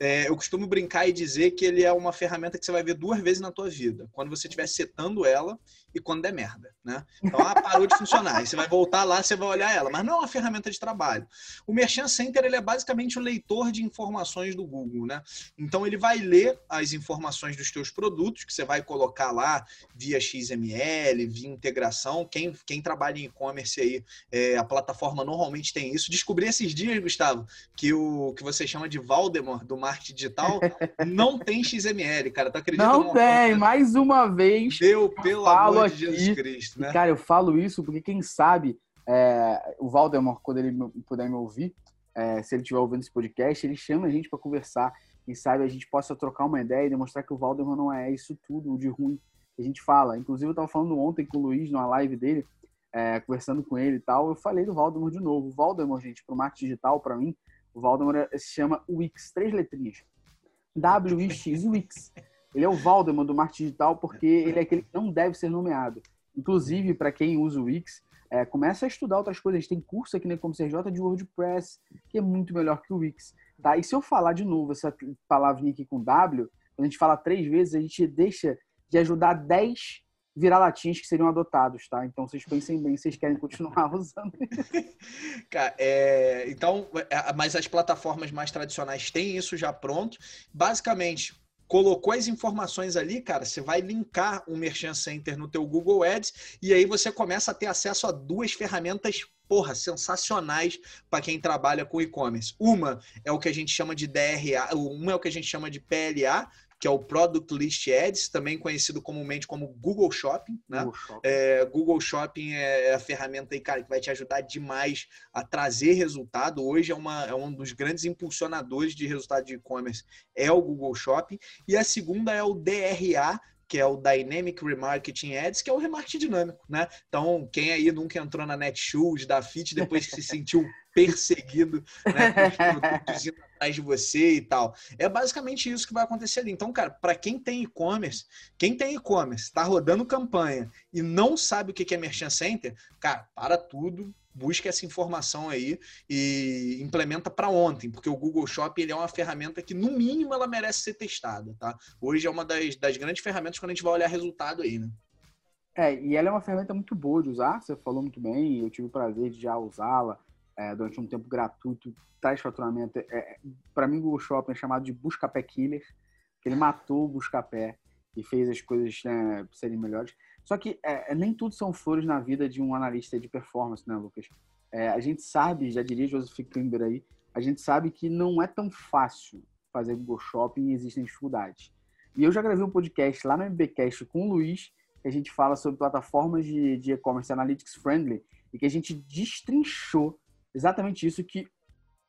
É, 0.00 0.28
eu 0.28 0.34
costumo 0.34 0.66
brincar 0.66 1.06
e 1.06 1.12
dizer 1.12 1.52
que 1.52 1.64
ele 1.64 1.82
é 1.82 1.92
uma 1.92 2.12
ferramenta 2.12 2.58
que 2.58 2.64
você 2.64 2.72
vai 2.72 2.82
ver 2.82 2.94
duas 2.94 3.20
vezes 3.20 3.40
na 3.40 3.52
tua 3.52 3.70
vida. 3.70 4.08
Quando 4.12 4.28
você 4.30 4.46
estiver 4.46 4.66
setando 4.66 5.24
ela 5.24 5.58
e 5.94 6.00
quando 6.00 6.22
der 6.22 6.32
merda, 6.32 6.74
né? 6.84 7.04
Então, 7.22 7.40
ah, 7.40 7.54
parou 7.54 7.86
de 7.86 7.96
funcionar. 7.96 8.38
Aí 8.38 8.46
você 8.46 8.56
vai 8.56 8.66
voltar 8.66 9.04
lá, 9.04 9.22
você 9.22 9.36
vai 9.36 9.48
olhar 9.48 9.74
ela. 9.74 9.90
Mas 9.90 10.04
não 10.04 10.14
é 10.14 10.18
uma 10.20 10.28
ferramenta 10.28 10.70
de 10.70 10.80
trabalho. 10.80 11.26
O 11.66 11.72
Merchant 11.72 12.08
Center, 12.08 12.44
ele 12.44 12.56
é 12.56 12.60
basicamente 12.60 13.18
o 13.18 13.22
leitor 13.22 13.70
de 13.70 13.84
informações 13.84 14.56
do 14.56 14.66
Google, 14.66 15.06
né? 15.06 15.13
Então, 15.58 15.86
ele 15.86 15.96
vai 15.96 16.18
ler 16.18 16.58
as 16.68 16.92
informações 16.92 17.56
dos 17.56 17.70
teus 17.70 17.90
produtos, 17.90 18.44
que 18.44 18.52
você 18.52 18.64
vai 18.64 18.82
colocar 18.82 19.30
lá 19.30 19.64
via 19.94 20.20
XML, 20.20 21.26
via 21.26 21.48
integração. 21.48 22.26
Quem, 22.30 22.52
quem 22.66 22.80
trabalha 22.80 23.18
em 23.18 23.24
e-commerce 23.24 23.80
aí, 23.80 24.04
é, 24.30 24.56
a 24.56 24.64
plataforma 24.64 25.24
normalmente 25.24 25.72
tem 25.72 25.94
isso. 25.94 26.10
Descobri 26.10 26.46
esses 26.46 26.74
dias, 26.74 26.98
Gustavo, 26.98 27.46
que 27.76 27.92
o 27.92 28.34
que 28.34 28.42
você 28.42 28.66
chama 28.66 28.88
de 28.88 28.98
Valdemar, 28.98 29.64
do 29.64 29.76
marketing 29.76 30.14
digital, 30.14 30.60
não 31.06 31.38
tem 31.38 31.62
XML, 31.62 32.30
cara. 32.30 32.50
Tu 32.50 32.58
acredita? 32.58 32.86
Não 32.86 33.12
tem, 33.12 33.54
mais 33.56 33.94
uma 33.94 34.26
vez. 34.26 34.78
Deu, 34.78 35.08
pelo 35.08 35.46
amor 35.46 35.90
de 35.90 35.96
Jesus 35.96 36.34
Cristo, 36.34 36.80
né? 36.80 36.92
Cara, 36.92 37.10
eu 37.10 37.16
falo 37.16 37.58
isso 37.58 37.82
porque 37.82 38.00
quem 38.00 38.22
sabe, 38.22 38.78
é, 39.06 39.76
o 39.78 39.88
Valdemar, 39.88 40.36
quando 40.42 40.58
ele 40.58 40.72
puder 41.06 41.28
me 41.28 41.34
ouvir, 41.34 41.74
é, 42.14 42.42
se 42.42 42.54
ele 42.54 42.62
estiver 42.62 42.78
ouvindo 42.78 43.00
esse 43.00 43.12
podcast, 43.12 43.66
ele 43.66 43.76
chama 43.76 44.06
a 44.06 44.10
gente 44.10 44.28
para 44.28 44.38
conversar. 44.38 44.92
Quem 45.24 45.34
sabe 45.34 45.64
a 45.64 45.68
gente 45.68 45.88
possa 45.88 46.14
trocar 46.14 46.44
uma 46.44 46.60
ideia 46.60 46.86
e 46.86 46.90
demonstrar 46.90 47.24
que 47.24 47.32
o 47.32 47.36
Valdemar 47.36 47.76
não 47.76 47.92
é 47.92 48.10
isso 48.10 48.38
tudo 48.46 48.78
de 48.78 48.88
ruim 48.88 49.18
que 49.56 49.62
a 49.62 49.64
gente 49.64 49.82
fala. 49.82 50.18
Inclusive, 50.18 50.48
eu 50.48 50.52
estava 50.52 50.68
falando 50.68 50.98
ontem 50.98 51.26
com 51.26 51.38
o 51.38 51.42
Luiz 51.42 51.70
numa 51.70 51.86
live 51.86 52.16
dele, 52.16 52.46
é, 52.92 53.20
conversando 53.20 53.62
com 53.62 53.78
ele 53.78 53.96
e 53.96 54.00
tal. 54.00 54.28
Eu 54.28 54.36
falei 54.36 54.64
do 54.64 54.74
Valdemar 54.74 55.10
de 55.10 55.20
novo. 55.20 55.48
O 55.48 55.50
Valdemar, 55.50 56.00
gente, 56.00 56.24
para 56.24 56.34
o 56.34 56.36
marketing 56.36 56.66
digital, 56.66 57.00
para 57.00 57.16
mim, 57.16 57.34
o 57.72 57.80
Valdemar 57.80 58.28
se 58.36 58.52
chama 58.52 58.82
Wix, 58.88 59.32
três 59.32 59.52
letrinhas. 59.52 60.04
W-I-X, 60.76 61.64
Wix. 61.64 62.12
Ele 62.54 62.64
é 62.64 62.68
o 62.68 62.76
Valdemar 62.76 63.24
do 63.24 63.34
marketing 63.34 63.64
digital 63.64 63.96
porque 63.96 64.26
ele 64.26 64.58
é 64.58 64.62
aquele 64.62 64.82
que 64.82 64.94
não 64.94 65.10
deve 65.10 65.34
ser 65.34 65.48
nomeado. 65.48 66.00
Inclusive, 66.36 66.94
para 66.94 67.10
quem 67.10 67.36
usa 67.36 67.60
o 67.60 67.64
Wix, 67.64 68.02
é, 68.34 68.44
começa 68.44 68.84
a 68.84 68.88
estudar 68.88 69.18
outras 69.18 69.38
coisas. 69.38 69.68
Tem 69.68 69.80
curso 69.80 70.16
aqui 70.16 70.26
na 70.26 70.36
Como 70.36 70.52
CJ 70.52 70.90
de 70.90 71.00
WordPress, 71.00 71.78
que 72.08 72.18
é 72.18 72.20
muito 72.20 72.52
melhor 72.52 72.82
que 72.82 72.92
o 72.92 72.96
Wix. 72.96 73.32
Tá? 73.62 73.76
E 73.76 73.84
se 73.84 73.94
eu 73.94 74.02
falar 74.02 74.32
de 74.32 74.44
novo 74.44 74.72
essa 74.72 74.92
palavrinha 75.28 75.70
aqui 75.70 75.86
com 75.86 76.02
W, 76.02 76.48
quando 76.74 76.86
a 76.86 76.88
gente 76.88 76.98
fala 76.98 77.16
três 77.16 77.46
vezes, 77.46 77.76
a 77.76 77.80
gente 77.80 78.04
deixa 78.08 78.58
de 78.88 78.98
ajudar 78.98 79.34
10 79.34 80.02
vira-latinhas 80.36 80.98
que 80.98 81.06
seriam 81.06 81.28
adotados, 81.28 81.86
tá? 81.88 82.04
Então 82.04 82.26
vocês 82.26 82.44
pensem 82.44 82.82
bem, 82.82 82.96
vocês 82.96 83.16
querem 83.16 83.36
continuar 83.36 83.86
usando. 83.94 84.32
Cara, 85.48 85.72
é, 85.78 86.50
então, 86.50 86.88
é, 87.08 87.32
mas 87.34 87.54
as 87.54 87.68
plataformas 87.68 88.32
mais 88.32 88.50
tradicionais 88.50 89.12
têm 89.12 89.36
isso 89.36 89.56
já 89.56 89.72
pronto. 89.72 90.18
Basicamente, 90.52 91.40
colocou 91.74 92.12
as 92.12 92.28
informações 92.28 92.94
ali, 92.94 93.20
cara, 93.20 93.44
você 93.44 93.60
vai 93.60 93.80
linkar 93.80 94.44
o 94.46 94.56
Merchant 94.56 94.94
Center 94.94 95.36
no 95.36 95.48
teu 95.48 95.66
Google 95.66 96.04
Ads 96.04 96.56
e 96.62 96.72
aí 96.72 96.84
você 96.84 97.10
começa 97.10 97.50
a 97.50 97.54
ter 97.54 97.66
acesso 97.66 98.06
a 98.06 98.12
duas 98.12 98.52
ferramentas 98.52 99.24
porra, 99.48 99.74
sensacionais 99.74 100.78
para 101.10 101.20
quem 101.20 101.40
trabalha 101.40 101.84
com 101.84 102.00
e-commerce. 102.00 102.54
Uma 102.60 103.00
é 103.24 103.32
o 103.32 103.40
que 103.40 103.48
a 103.48 103.52
gente 103.52 103.72
chama 103.72 103.92
de 103.92 104.06
DRA, 104.06 104.72
uma 104.72 105.10
é 105.10 105.14
o 105.16 105.18
que 105.18 105.26
a 105.26 105.32
gente 105.32 105.48
chama 105.48 105.68
de 105.68 105.80
PLA, 105.80 106.48
que 106.84 106.88
é 106.88 106.90
o 106.90 106.98
Product 106.98 107.54
List 107.54 107.88
Ads, 107.88 108.28
também 108.28 108.58
conhecido 108.58 109.00
comumente 109.00 109.46
como 109.46 109.68
Google 109.68 110.10
Shopping. 110.12 110.60
Né? 110.68 110.80
Google 110.80 110.94
Shopping, 110.94 111.20
é, 111.22 111.64
Google 111.64 112.00
Shopping 112.00 112.52
é 112.52 112.92
a 112.92 112.98
ferramenta 112.98 113.54
aí, 113.54 113.60
cara, 113.62 113.82
que 113.82 113.88
vai 113.88 114.00
te 114.00 114.10
ajudar 114.10 114.42
demais 114.42 115.08
a 115.32 115.42
trazer 115.42 115.94
resultado. 115.94 116.62
Hoje 116.62 116.92
é, 116.92 116.94
uma, 116.94 117.24
é 117.24 117.34
um 117.34 117.50
dos 117.50 117.72
grandes 117.72 118.04
impulsionadores 118.04 118.94
de 118.94 119.06
resultado 119.06 119.46
de 119.46 119.54
e-commerce, 119.54 120.04
é 120.36 120.52
o 120.52 120.60
Google 120.60 120.94
Shopping. 120.94 121.38
E 121.66 121.74
a 121.74 121.82
segunda 121.82 122.34
é 122.34 122.42
o 122.42 122.52
DRA, 122.52 123.40
que 123.74 123.80
é 123.80 123.84
o 123.84 123.96
Dynamic 123.96 124.64
Remarketing 124.64 125.34
Ads, 125.34 125.60
que 125.60 125.68
é 125.68 125.72
o 125.72 125.78
remarketing 125.78 126.18
dinâmico, 126.18 126.64
né? 126.68 126.86
Então, 127.08 127.48
quem 127.52 127.72
aí 127.72 127.90
nunca 127.90 128.20
entrou 128.20 128.46
na 128.46 128.56
Netshoes, 128.56 129.26
da 129.26 129.42
Fit, 129.42 129.74
depois 129.74 130.06
que 130.06 130.14
se 130.14 130.22
sentiu 130.22 130.64
perseguido, 130.94 131.84
né, 132.06 132.32
indo 132.70 132.78
atrás 132.86 133.74
de 133.74 133.80
você 133.80 134.34
e 134.34 134.40
tal. 134.42 134.76
É 134.96 135.08
basicamente 135.08 135.68
isso 135.68 135.88
que 135.88 135.92
vai 135.92 136.04
acontecer 136.04 136.38
ali. 136.38 136.52
Então, 136.52 136.72
cara, 136.72 136.88
para 136.88 137.16
quem 137.16 137.36
tem 137.36 137.64
e-commerce, 137.64 138.26
quem 138.56 138.76
tem 138.76 138.94
e-commerce, 138.94 139.46
está 139.46 139.64
rodando 139.64 140.06
campanha 140.06 140.70
e 140.92 141.02
não 141.02 141.36
sabe 141.36 141.72
o 141.72 141.74
que 141.74 141.92
é 141.92 141.98
Merchant 141.98 142.30
Center, 142.30 142.76
cara, 143.00 143.28
para 143.34 143.58
tudo, 143.58 144.14
busca 144.34 144.68
essa 144.68 144.84
informação 144.84 145.48
aí 145.48 145.78
e 146.08 146.78
implementa 146.82 147.30
para 147.30 147.48
ontem, 147.48 147.90
porque 147.90 148.08
o 148.08 148.16
Google 148.16 148.46
Shopping 148.46 148.82
ele 148.82 148.92
é 148.92 148.96
uma 148.96 149.08
ferramenta 149.08 149.62
que, 149.62 149.74
no 149.74 149.92
mínimo, 149.92 150.34
ela 150.34 150.46
merece 150.46 150.80
ser 150.80 150.94
testada, 150.94 151.54
tá? 151.58 151.76
Hoje 152.00 152.26
é 152.26 152.30
uma 152.30 152.44
das, 152.44 152.76
das 152.76 152.96
grandes 152.96 153.22
ferramentas 153.22 153.58
quando 153.58 153.70
a 153.70 153.74
gente 153.74 153.84
vai 153.84 153.92
olhar 153.92 154.08
resultado 154.08 154.62
aí, 154.62 154.78
né? 154.78 154.90
É, 155.76 155.94
e 155.94 156.14
ela 156.14 156.28
é 156.28 156.30
uma 156.30 156.40
ferramenta 156.40 156.72
muito 156.72 156.94
boa 156.94 157.22
de 157.22 157.28
usar, 157.28 157.60
você 157.60 157.74
falou 157.76 158.00
muito 158.00 158.20
bem, 158.20 158.60
eu 158.60 158.70
tive 158.70 158.86
o 158.86 158.90
prazer 158.90 159.30
de 159.30 159.40
já 159.40 159.56
usá-la 159.56 160.18
é, 160.56 160.74
durante 160.74 161.00
um 161.00 161.06
tempo 161.06 161.28
gratuito, 161.28 161.94
traz 162.20 162.40
faturamento. 162.40 162.98
É, 162.98 163.38
para 163.74 163.88
mim, 163.88 163.98
o 163.98 164.02
Google 164.02 164.20
Shopping 164.20 164.52
é 164.52 164.54
chamado 164.54 164.84
de 164.84 164.92
Buscapé 164.92 165.42
Killer, 165.42 165.84
que 166.40 166.48
ele 166.48 166.56
matou 166.56 167.04
o 167.04 167.08
Buscapé 167.08 167.76
e 168.16 168.22
fez 168.22 168.48
as 168.48 168.60
coisas 168.60 169.00
né, 169.04 169.46
serem 169.52 169.76
melhores. 169.76 170.14
Só 170.44 170.58
que 170.58 170.78
é, 170.84 171.12
é, 171.12 171.14
nem 171.14 171.32
tudo 171.32 171.54
são 171.54 171.72
flores 171.72 172.04
na 172.04 172.20
vida 172.20 172.48
de 172.48 172.60
um 172.60 172.74
analista 172.74 173.18
de 173.18 173.28
performance, 173.28 173.88
né, 173.88 173.96
Lucas? 173.96 174.28
É, 174.70 174.88
a 174.88 175.00
gente 175.00 175.22
sabe, 175.22 175.70
já 175.70 175.82
diria 175.82 176.06
Joseph 176.06 176.46
Klimber 176.50 176.82
aí, 176.82 177.04
a 177.32 177.40
gente 177.40 177.60
sabe 177.60 177.90
que 177.90 178.08
não 178.08 178.42
é 178.42 178.46
tão 178.46 178.70
fácil 178.70 179.42
fazer 179.72 179.96
Google 179.96 180.18
Shopping 180.18 180.68
e 180.68 180.72
existem 180.74 181.04
dificuldades. 181.04 181.72
E 182.16 182.22
eu 182.22 182.30
já 182.30 182.42
gravei 182.42 182.64
um 182.64 182.70
podcast 182.70 183.26
lá 183.26 183.36
no 183.36 183.44
MBcast 183.44 184.04
com 184.04 184.28
o 184.28 184.32
Luiz, 184.34 184.72
que 185.02 185.08
a 185.08 185.10
gente 185.10 185.32
fala 185.32 185.56
sobre 185.56 185.78
plataformas 185.78 186.44
de 186.44 186.92
e-commerce 186.92 187.32
analytics 187.32 187.74
friendly 187.74 188.22
e 188.52 188.58
que 188.58 188.66
a 188.66 188.70
gente 188.70 188.94
destrinchou 188.94 190.18
exatamente 190.54 191.06
isso 191.06 191.24
que 191.24 191.48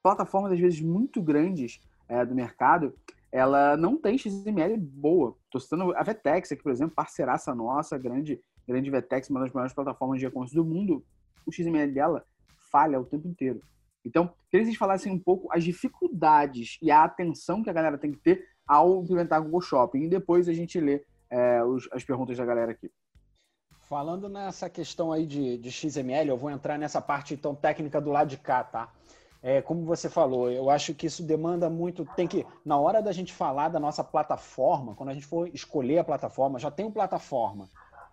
plataformas 0.03 0.51
às 0.51 0.59
vezes 0.59 0.79
muito 0.79 1.21
grandes 1.21 1.81
é, 2.07 2.23
do 2.23 2.35
mercado 2.35 2.93
ela 3.35 3.75
não 3.75 3.97
tem 3.97 4.17
XML 4.17 4.77
boa. 4.77 5.35
Estou 5.43 5.59
citando 5.59 5.93
a 5.97 6.03
Vetex 6.03 6.53
aqui, 6.53 6.63
por 6.63 6.71
exemplo, 6.71 6.95
parceiraça 6.95 7.53
nossa, 7.53 7.97
grande, 7.97 8.39
grande 8.65 8.89
Vetex, 8.89 9.29
uma 9.29 9.41
das 9.41 9.51
maiores 9.51 9.73
plataformas 9.73 10.21
de 10.21 10.25
e-commerce 10.25 10.55
do 10.55 10.63
mundo. 10.63 11.03
O 11.45 11.51
XML 11.51 11.91
dela 11.91 12.25
falha 12.71 12.97
o 12.97 13.03
tempo 13.03 13.27
inteiro. 13.27 13.59
Então, 14.05 14.27
queria 14.49 14.63
que 14.63 14.67
vocês 14.67 14.77
falassem 14.77 15.11
um 15.11 15.19
pouco 15.19 15.49
as 15.51 15.65
dificuldades 15.65 16.77
e 16.81 16.89
a 16.89 17.03
atenção 17.03 17.61
que 17.61 17.69
a 17.69 17.73
galera 17.73 17.97
tem 17.97 18.13
que 18.13 18.19
ter 18.19 18.41
ao 18.65 19.03
implementar 19.03 19.43
Google 19.43 19.59
Shopping. 19.59 20.03
E 20.03 20.09
depois 20.09 20.47
a 20.47 20.53
gente 20.53 20.79
lê 20.79 21.03
é, 21.29 21.61
os, 21.61 21.89
as 21.91 22.05
perguntas 22.05 22.37
da 22.37 22.45
galera 22.45 22.71
aqui. 22.71 22.89
Falando 23.81 24.29
nessa 24.29 24.69
questão 24.69 25.11
aí 25.11 25.25
de, 25.25 25.57
de 25.57 25.71
XML, 25.71 26.29
eu 26.29 26.37
vou 26.37 26.49
entrar 26.49 26.77
nessa 26.77 27.01
parte 27.01 27.33
então 27.33 27.53
técnica 27.53 27.99
do 27.99 28.11
lado 28.11 28.29
de 28.29 28.37
cá, 28.37 28.63
tá? 28.63 28.93
É, 29.45 29.61
como 29.61 29.85
você 29.85 30.09
falou, 30.09 30.49
eu 30.49 30.71
acho 30.71 30.95
que 30.95 31.05
isso 31.05 31.21
demanda 31.21 31.69
muito. 31.69 32.03
Tem 32.15 32.27
que, 32.27 32.43
na 32.65 32.79
hora 32.79 32.99
da 32.99 33.11
gente 33.11 33.31
falar 33.31 33.69
da 33.69 33.79
nossa 33.79 34.03
plataforma, 34.03 34.95
quando 34.95 35.09
a 35.09 35.13
gente 35.13 35.27
for 35.27 35.47
escolher 35.53 35.99
a 35.99 36.03
plataforma, 36.03 36.57
já 36.57 36.71
tenho 36.71 36.91
plataforma, 36.91 37.69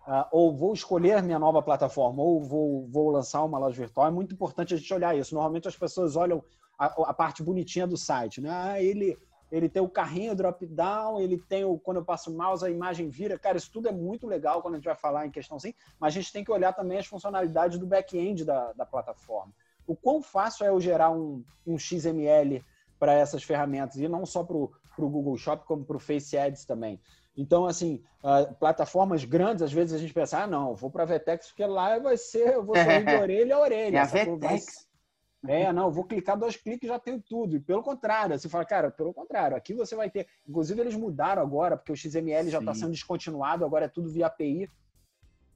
uh, 0.07 0.25
ou 0.31 0.55
vou 0.55 0.75
escolher 0.75 1.23
minha 1.23 1.39
nova 1.39 1.59
plataforma, 1.59 2.21
ou 2.21 2.39
vou, 2.39 2.87
vou 2.87 3.09
lançar 3.09 3.43
uma 3.43 3.57
loja 3.57 3.75
virtual, 3.75 4.05
é 4.05 4.11
muito 4.11 4.35
importante 4.35 4.75
a 4.75 4.77
gente 4.77 4.93
olhar 4.93 5.17
isso. 5.17 5.33
Normalmente 5.33 5.67
as 5.67 5.75
pessoas 5.75 6.15
olham 6.15 6.43
a, 6.77 6.85
a 6.85 7.13
parte 7.15 7.41
bonitinha 7.41 7.87
do 7.87 7.97
site, 7.97 8.39
né? 8.39 8.51
Ah, 8.51 8.79
ele, 8.79 9.17
ele 9.51 9.67
tem 9.67 9.81
o 9.81 9.89
carrinho 9.89 10.35
drop-down, 10.35 11.19
ele 11.19 11.39
tem 11.39 11.65
o. 11.65 11.79
Quando 11.79 11.97
eu 11.97 12.05
passo 12.05 12.31
o 12.31 12.37
mouse, 12.37 12.63
a 12.63 12.69
imagem 12.69 13.09
vira. 13.09 13.39
Cara, 13.39 13.57
isso 13.57 13.71
tudo 13.71 13.89
é 13.89 13.91
muito 13.91 14.27
legal 14.27 14.61
quando 14.61 14.75
a 14.75 14.77
gente 14.77 14.85
vai 14.85 14.95
falar 14.95 15.25
em 15.25 15.31
questão 15.31 15.57
assim, 15.57 15.73
mas 15.99 16.13
a 16.13 16.19
gente 16.19 16.31
tem 16.31 16.43
que 16.43 16.51
olhar 16.51 16.73
também 16.73 16.99
as 16.99 17.07
funcionalidades 17.07 17.79
do 17.79 17.87
back-end 17.87 18.45
da, 18.45 18.71
da 18.73 18.85
plataforma 18.85 19.51
o 19.87 19.95
quão 19.95 20.21
fácil 20.21 20.65
é 20.65 20.69
eu 20.69 20.79
gerar 20.79 21.11
um, 21.11 21.43
um 21.65 21.77
XML 21.77 22.63
para 22.99 23.13
essas 23.13 23.43
ferramentas, 23.43 23.97
e 23.97 24.07
não 24.07 24.25
só 24.25 24.43
para 24.43 24.55
o 24.55 24.69
Google 24.97 25.37
Shop, 25.37 25.65
como 25.65 25.83
para 25.83 25.97
o 25.97 25.99
Face 25.99 26.37
Ads 26.37 26.65
também. 26.65 26.99
Então, 27.35 27.65
assim, 27.65 28.01
uh, 28.23 28.53
plataformas 28.55 29.25
grandes, 29.25 29.63
às 29.63 29.73
vezes 29.73 29.93
a 29.93 29.97
gente 29.97 30.13
pensa, 30.13 30.43
ah, 30.43 30.47
não, 30.47 30.75
vou 30.75 30.89
para 30.89 31.03
a 31.03 31.05
Vetex, 31.05 31.47
porque 31.47 31.65
lá 31.65 31.97
vai 31.99 32.15
ser, 32.15 32.53
eu 32.53 32.63
vou 32.63 32.75
sair 32.75 33.03
de 33.03 33.13
orelha 33.17 33.55
a 33.55 33.59
orelha. 33.59 33.97
É 33.97 33.99
a 33.99 34.05
Vetex. 34.05 34.87
É, 35.45 35.73
não, 35.73 35.91
vou 35.91 36.05
clicar 36.05 36.37
dois 36.37 36.55
cliques 36.55 36.87
já 36.87 36.97
tenho 36.97 37.21
tudo. 37.21 37.57
E 37.57 37.59
pelo 37.59 37.83
contrário, 37.83 38.37
você 38.37 38.47
fala, 38.47 38.63
cara, 38.63 38.89
pelo 38.89 39.13
contrário, 39.13 39.57
aqui 39.57 39.73
você 39.73 39.95
vai 39.95 40.09
ter. 40.09 40.27
Inclusive, 40.47 40.79
eles 40.79 40.95
mudaram 40.95 41.41
agora, 41.41 41.75
porque 41.75 41.91
o 41.91 41.97
XML 41.97 42.49
já 42.49 42.59
está 42.59 42.73
sendo 42.73 42.91
descontinuado, 42.91 43.65
agora 43.65 43.85
é 43.85 43.89
tudo 43.89 44.09
via 44.09 44.27
API, 44.27 44.69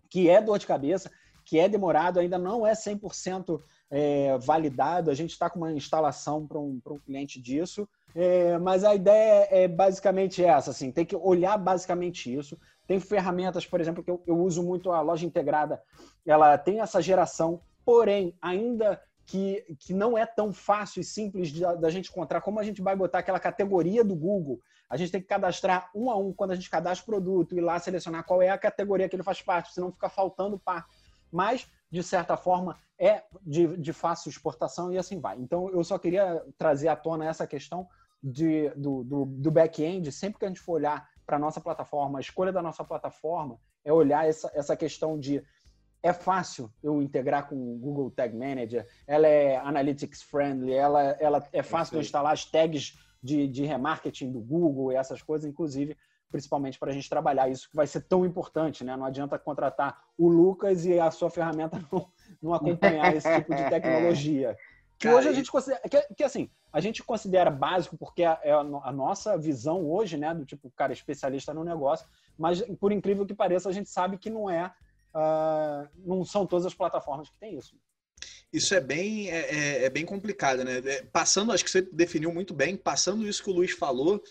que 0.10 0.30
é 0.30 0.42
dor 0.42 0.60
de 0.60 0.68
cabeça, 0.68 1.10
que 1.46 1.58
é 1.58 1.70
demorado, 1.70 2.20
ainda 2.20 2.38
não 2.38 2.68
é 2.68 2.74
100% 2.74 3.62
é, 3.90 4.38
validado. 4.38 5.10
A 5.10 5.14
gente 5.14 5.32
está 5.32 5.50
com 5.50 5.60
uma 5.60 5.72
instalação 5.72 6.46
para 6.46 6.60
um, 6.60 6.82
um 6.86 7.00
cliente 7.00 7.42
disso. 7.42 7.88
É, 8.16 8.58
mas 8.58 8.84
a 8.84 8.96
ideia 8.96 9.48
é 9.52 9.68
basicamente 9.68 10.44
essa, 10.44 10.72
assim, 10.72 10.92
tem 10.92 11.06
que 11.06 11.16
olhar 11.16 11.56
basicamente 11.58 12.34
isso. 12.34 12.58
Tem 12.88 13.00
ferramentas, 13.00 13.66
por 13.66 13.80
exemplo, 13.80 14.04
que 14.04 14.10
eu, 14.10 14.24
eu 14.26 14.40
uso 14.40 14.64
muito 14.64 14.92
a 14.92 15.02
loja 15.02 15.26
integrada, 15.26 15.82
ela 16.26 16.58
tem 16.58 16.80
essa 16.80 17.02
geração, 17.02 17.62
porém, 17.86 18.36
ainda 18.42 19.00
que, 19.26 19.64
que 19.80 19.94
não 19.94 20.18
é 20.18 20.26
tão 20.26 20.54
fácil 20.54 21.02
e 21.02 21.04
simples 21.04 21.52
da 21.52 21.90
gente 21.90 22.10
encontrar, 22.10 22.42
como 22.42 22.60
a 22.60 22.64
gente 22.64 22.82
vai 22.82 22.96
botar 22.96 23.20
aquela 23.20 23.40
categoria 23.40 24.04
do 24.04 24.16
Google. 24.16 24.60
A 24.90 24.96
gente 24.96 25.12
tem 25.12 25.22
que 25.22 25.28
cadastrar 25.28 25.92
um 25.94 26.10
a 26.10 26.18
um 26.18 26.32
quando 26.32 26.52
a 26.52 26.56
gente 26.56 26.70
cadastra 26.70 27.04
o 27.04 27.06
produto 27.06 27.56
e 27.56 27.62
lá 27.62 27.78
selecionar 27.78 28.26
qual 28.26 28.42
é 28.42 28.50
a 28.50 28.58
categoria 28.58 29.10
que 29.10 29.18
ele 29.18 29.24
faz 29.24 29.42
parte, 29.42 29.74
senão 29.74 29.92
fica 29.92 30.08
faltando 30.08 30.58
parte. 30.58 30.90
Mas 31.30 31.68
de 31.90 32.04
certa 32.04 32.36
forma, 32.36 32.78
é 33.00 33.24
de, 33.42 33.78
de 33.78 33.94
fácil 33.94 34.30
exportação 34.30 34.92
e 34.92 34.98
assim 34.98 35.20
vai. 35.20 35.38
Então, 35.40 35.70
eu 35.70 35.84
só 35.84 35.98
queria 35.98 36.44
trazer 36.58 36.88
à 36.88 36.96
tona 36.96 37.26
essa 37.26 37.48
questão 37.48 37.88
de, 38.22 38.70
do, 38.72 39.04
do, 39.04 39.26
do 39.26 39.52
back-end. 39.52 40.12
Sempre 40.12 40.40
que 40.40 40.46
a 40.46 40.48
gente 40.48 40.60
for 40.60 40.74
olhar 40.74 41.10
para 41.26 41.38
a 41.38 41.40
nossa 41.40 41.62
plataforma, 41.62 42.20
a 42.20 42.22
escolha 42.22 42.52
da 42.52 42.62
nossa 42.62 42.84
plataforma 42.84 43.60
é 43.84 43.94
olhar 43.94 44.28
essa, 44.28 44.52
essa 44.54 44.76
questão 44.76 45.20
de 45.20 45.44
é 46.04 46.14
fácil 46.14 46.72
eu 46.82 47.02
integrar 47.02 47.50
com 47.50 47.56
o 47.56 47.78
Google 47.78 48.12
Tag 48.12 48.36
Manager, 48.36 48.88
ela 49.06 49.28
é 49.28 49.58
analytics 49.58 50.22
friendly, 50.22 50.74
ela, 50.74 51.02
ela 51.20 51.46
é 51.52 51.64
fácil 51.64 51.98
de 51.98 52.06
instalar 52.06 52.34
as 52.34 52.46
tags 52.46 52.98
de, 53.22 53.48
de 53.48 53.66
remarketing 53.66 54.32
do 54.32 54.40
Google 54.40 54.92
e 54.92 54.96
essas 54.96 55.22
coisas, 55.22 55.50
inclusive 55.50 55.98
principalmente 56.30 56.78
para 56.78 56.92
a 56.92 56.94
gente 56.94 57.10
trabalhar 57.10 57.50
isso 57.50 57.70
que 57.70 57.76
vai 57.76 57.88
ser 57.88 58.02
tão 58.02 58.26
importante, 58.26 58.84
né? 58.84 58.96
Não 58.96 59.06
adianta 59.06 59.40
contratar 59.40 60.02
o 60.18 60.28
Lucas 60.28 60.86
e 60.86 61.00
a 61.00 61.10
sua 61.12 61.30
ferramenta 61.30 61.80
não, 61.92 62.12
não 62.42 62.54
acompanhar 62.54 63.16
esse 63.16 63.34
tipo 63.36 63.56
de 63.56 63.64
tecnologia. 63.70 64.58
Que 65.00 65.08
hoje 65.08 65.28
a 65.28 65.34
gente 65.34 65.52
considera, 65.52 65.80
que, 65.88 66.16
que, 66.16 66.24
assim, 66.24 66.50
a 66.74 66.80
gente 66.80 67.04
considera 67.04 67.52
básico 67.52 67.96
porque 67.96 68.24
é, 68.24 68.38
é 68.44 68.52
a, 68.52 68.60
a, 68.60 68.92
nossa 68.92 69.38
visão 69.38 69.88
hoje, 69.88 70.18
né, 70.18 70.34
do 70.34 70.44
tipo, 70.44 70.72
cara, 70.72 70.92
especialista 70.92 71.54
no 71.54 71.64
negócio, 71.64 72.08
mas 72.38 72.62
por 72.80 72.92
incrível 72.92 73.26
que 73.26 73.34
pareça, 73.34 73.70
a 73.70 73.72
gente 73.72 73.90
sabe 73.90 74.18
que 74.18 74.30
não 74.30 74.50
é, 74.50 74.74
uh, 75.14 75.88
não 75.98 76.26
são 76.26 76.48
todas 76.48 76.66
as 76.66 76.74
plataformas 76.74 77.30
que 77.30 77.38
têm 77.38 77.56
isso. 77.56 77.76
Isso 78.52 78.74
é 78.74 78.82
bem, 78.82 79.30
é, 79.30 79.40
é, 79.40 79.84
é 79.86 79.90
bem 79.90 80.06
complicado, 80.06 80.64
né? 80.64 80.78
É, 80.84 81.04
passando, 81.04 81.52
acho 81.52 81.64
que 81.64 81.70
você 81.70 81.82
definiu 81.82 82.34
muito 82.34 82.54
bem, 82.54 82.76
passando 82.76 83.28
isso 83.28 83.44
que 83.44 83.52
o 83.52 83.54
Luiz 83.54 83.72
falou, 83.72 84.24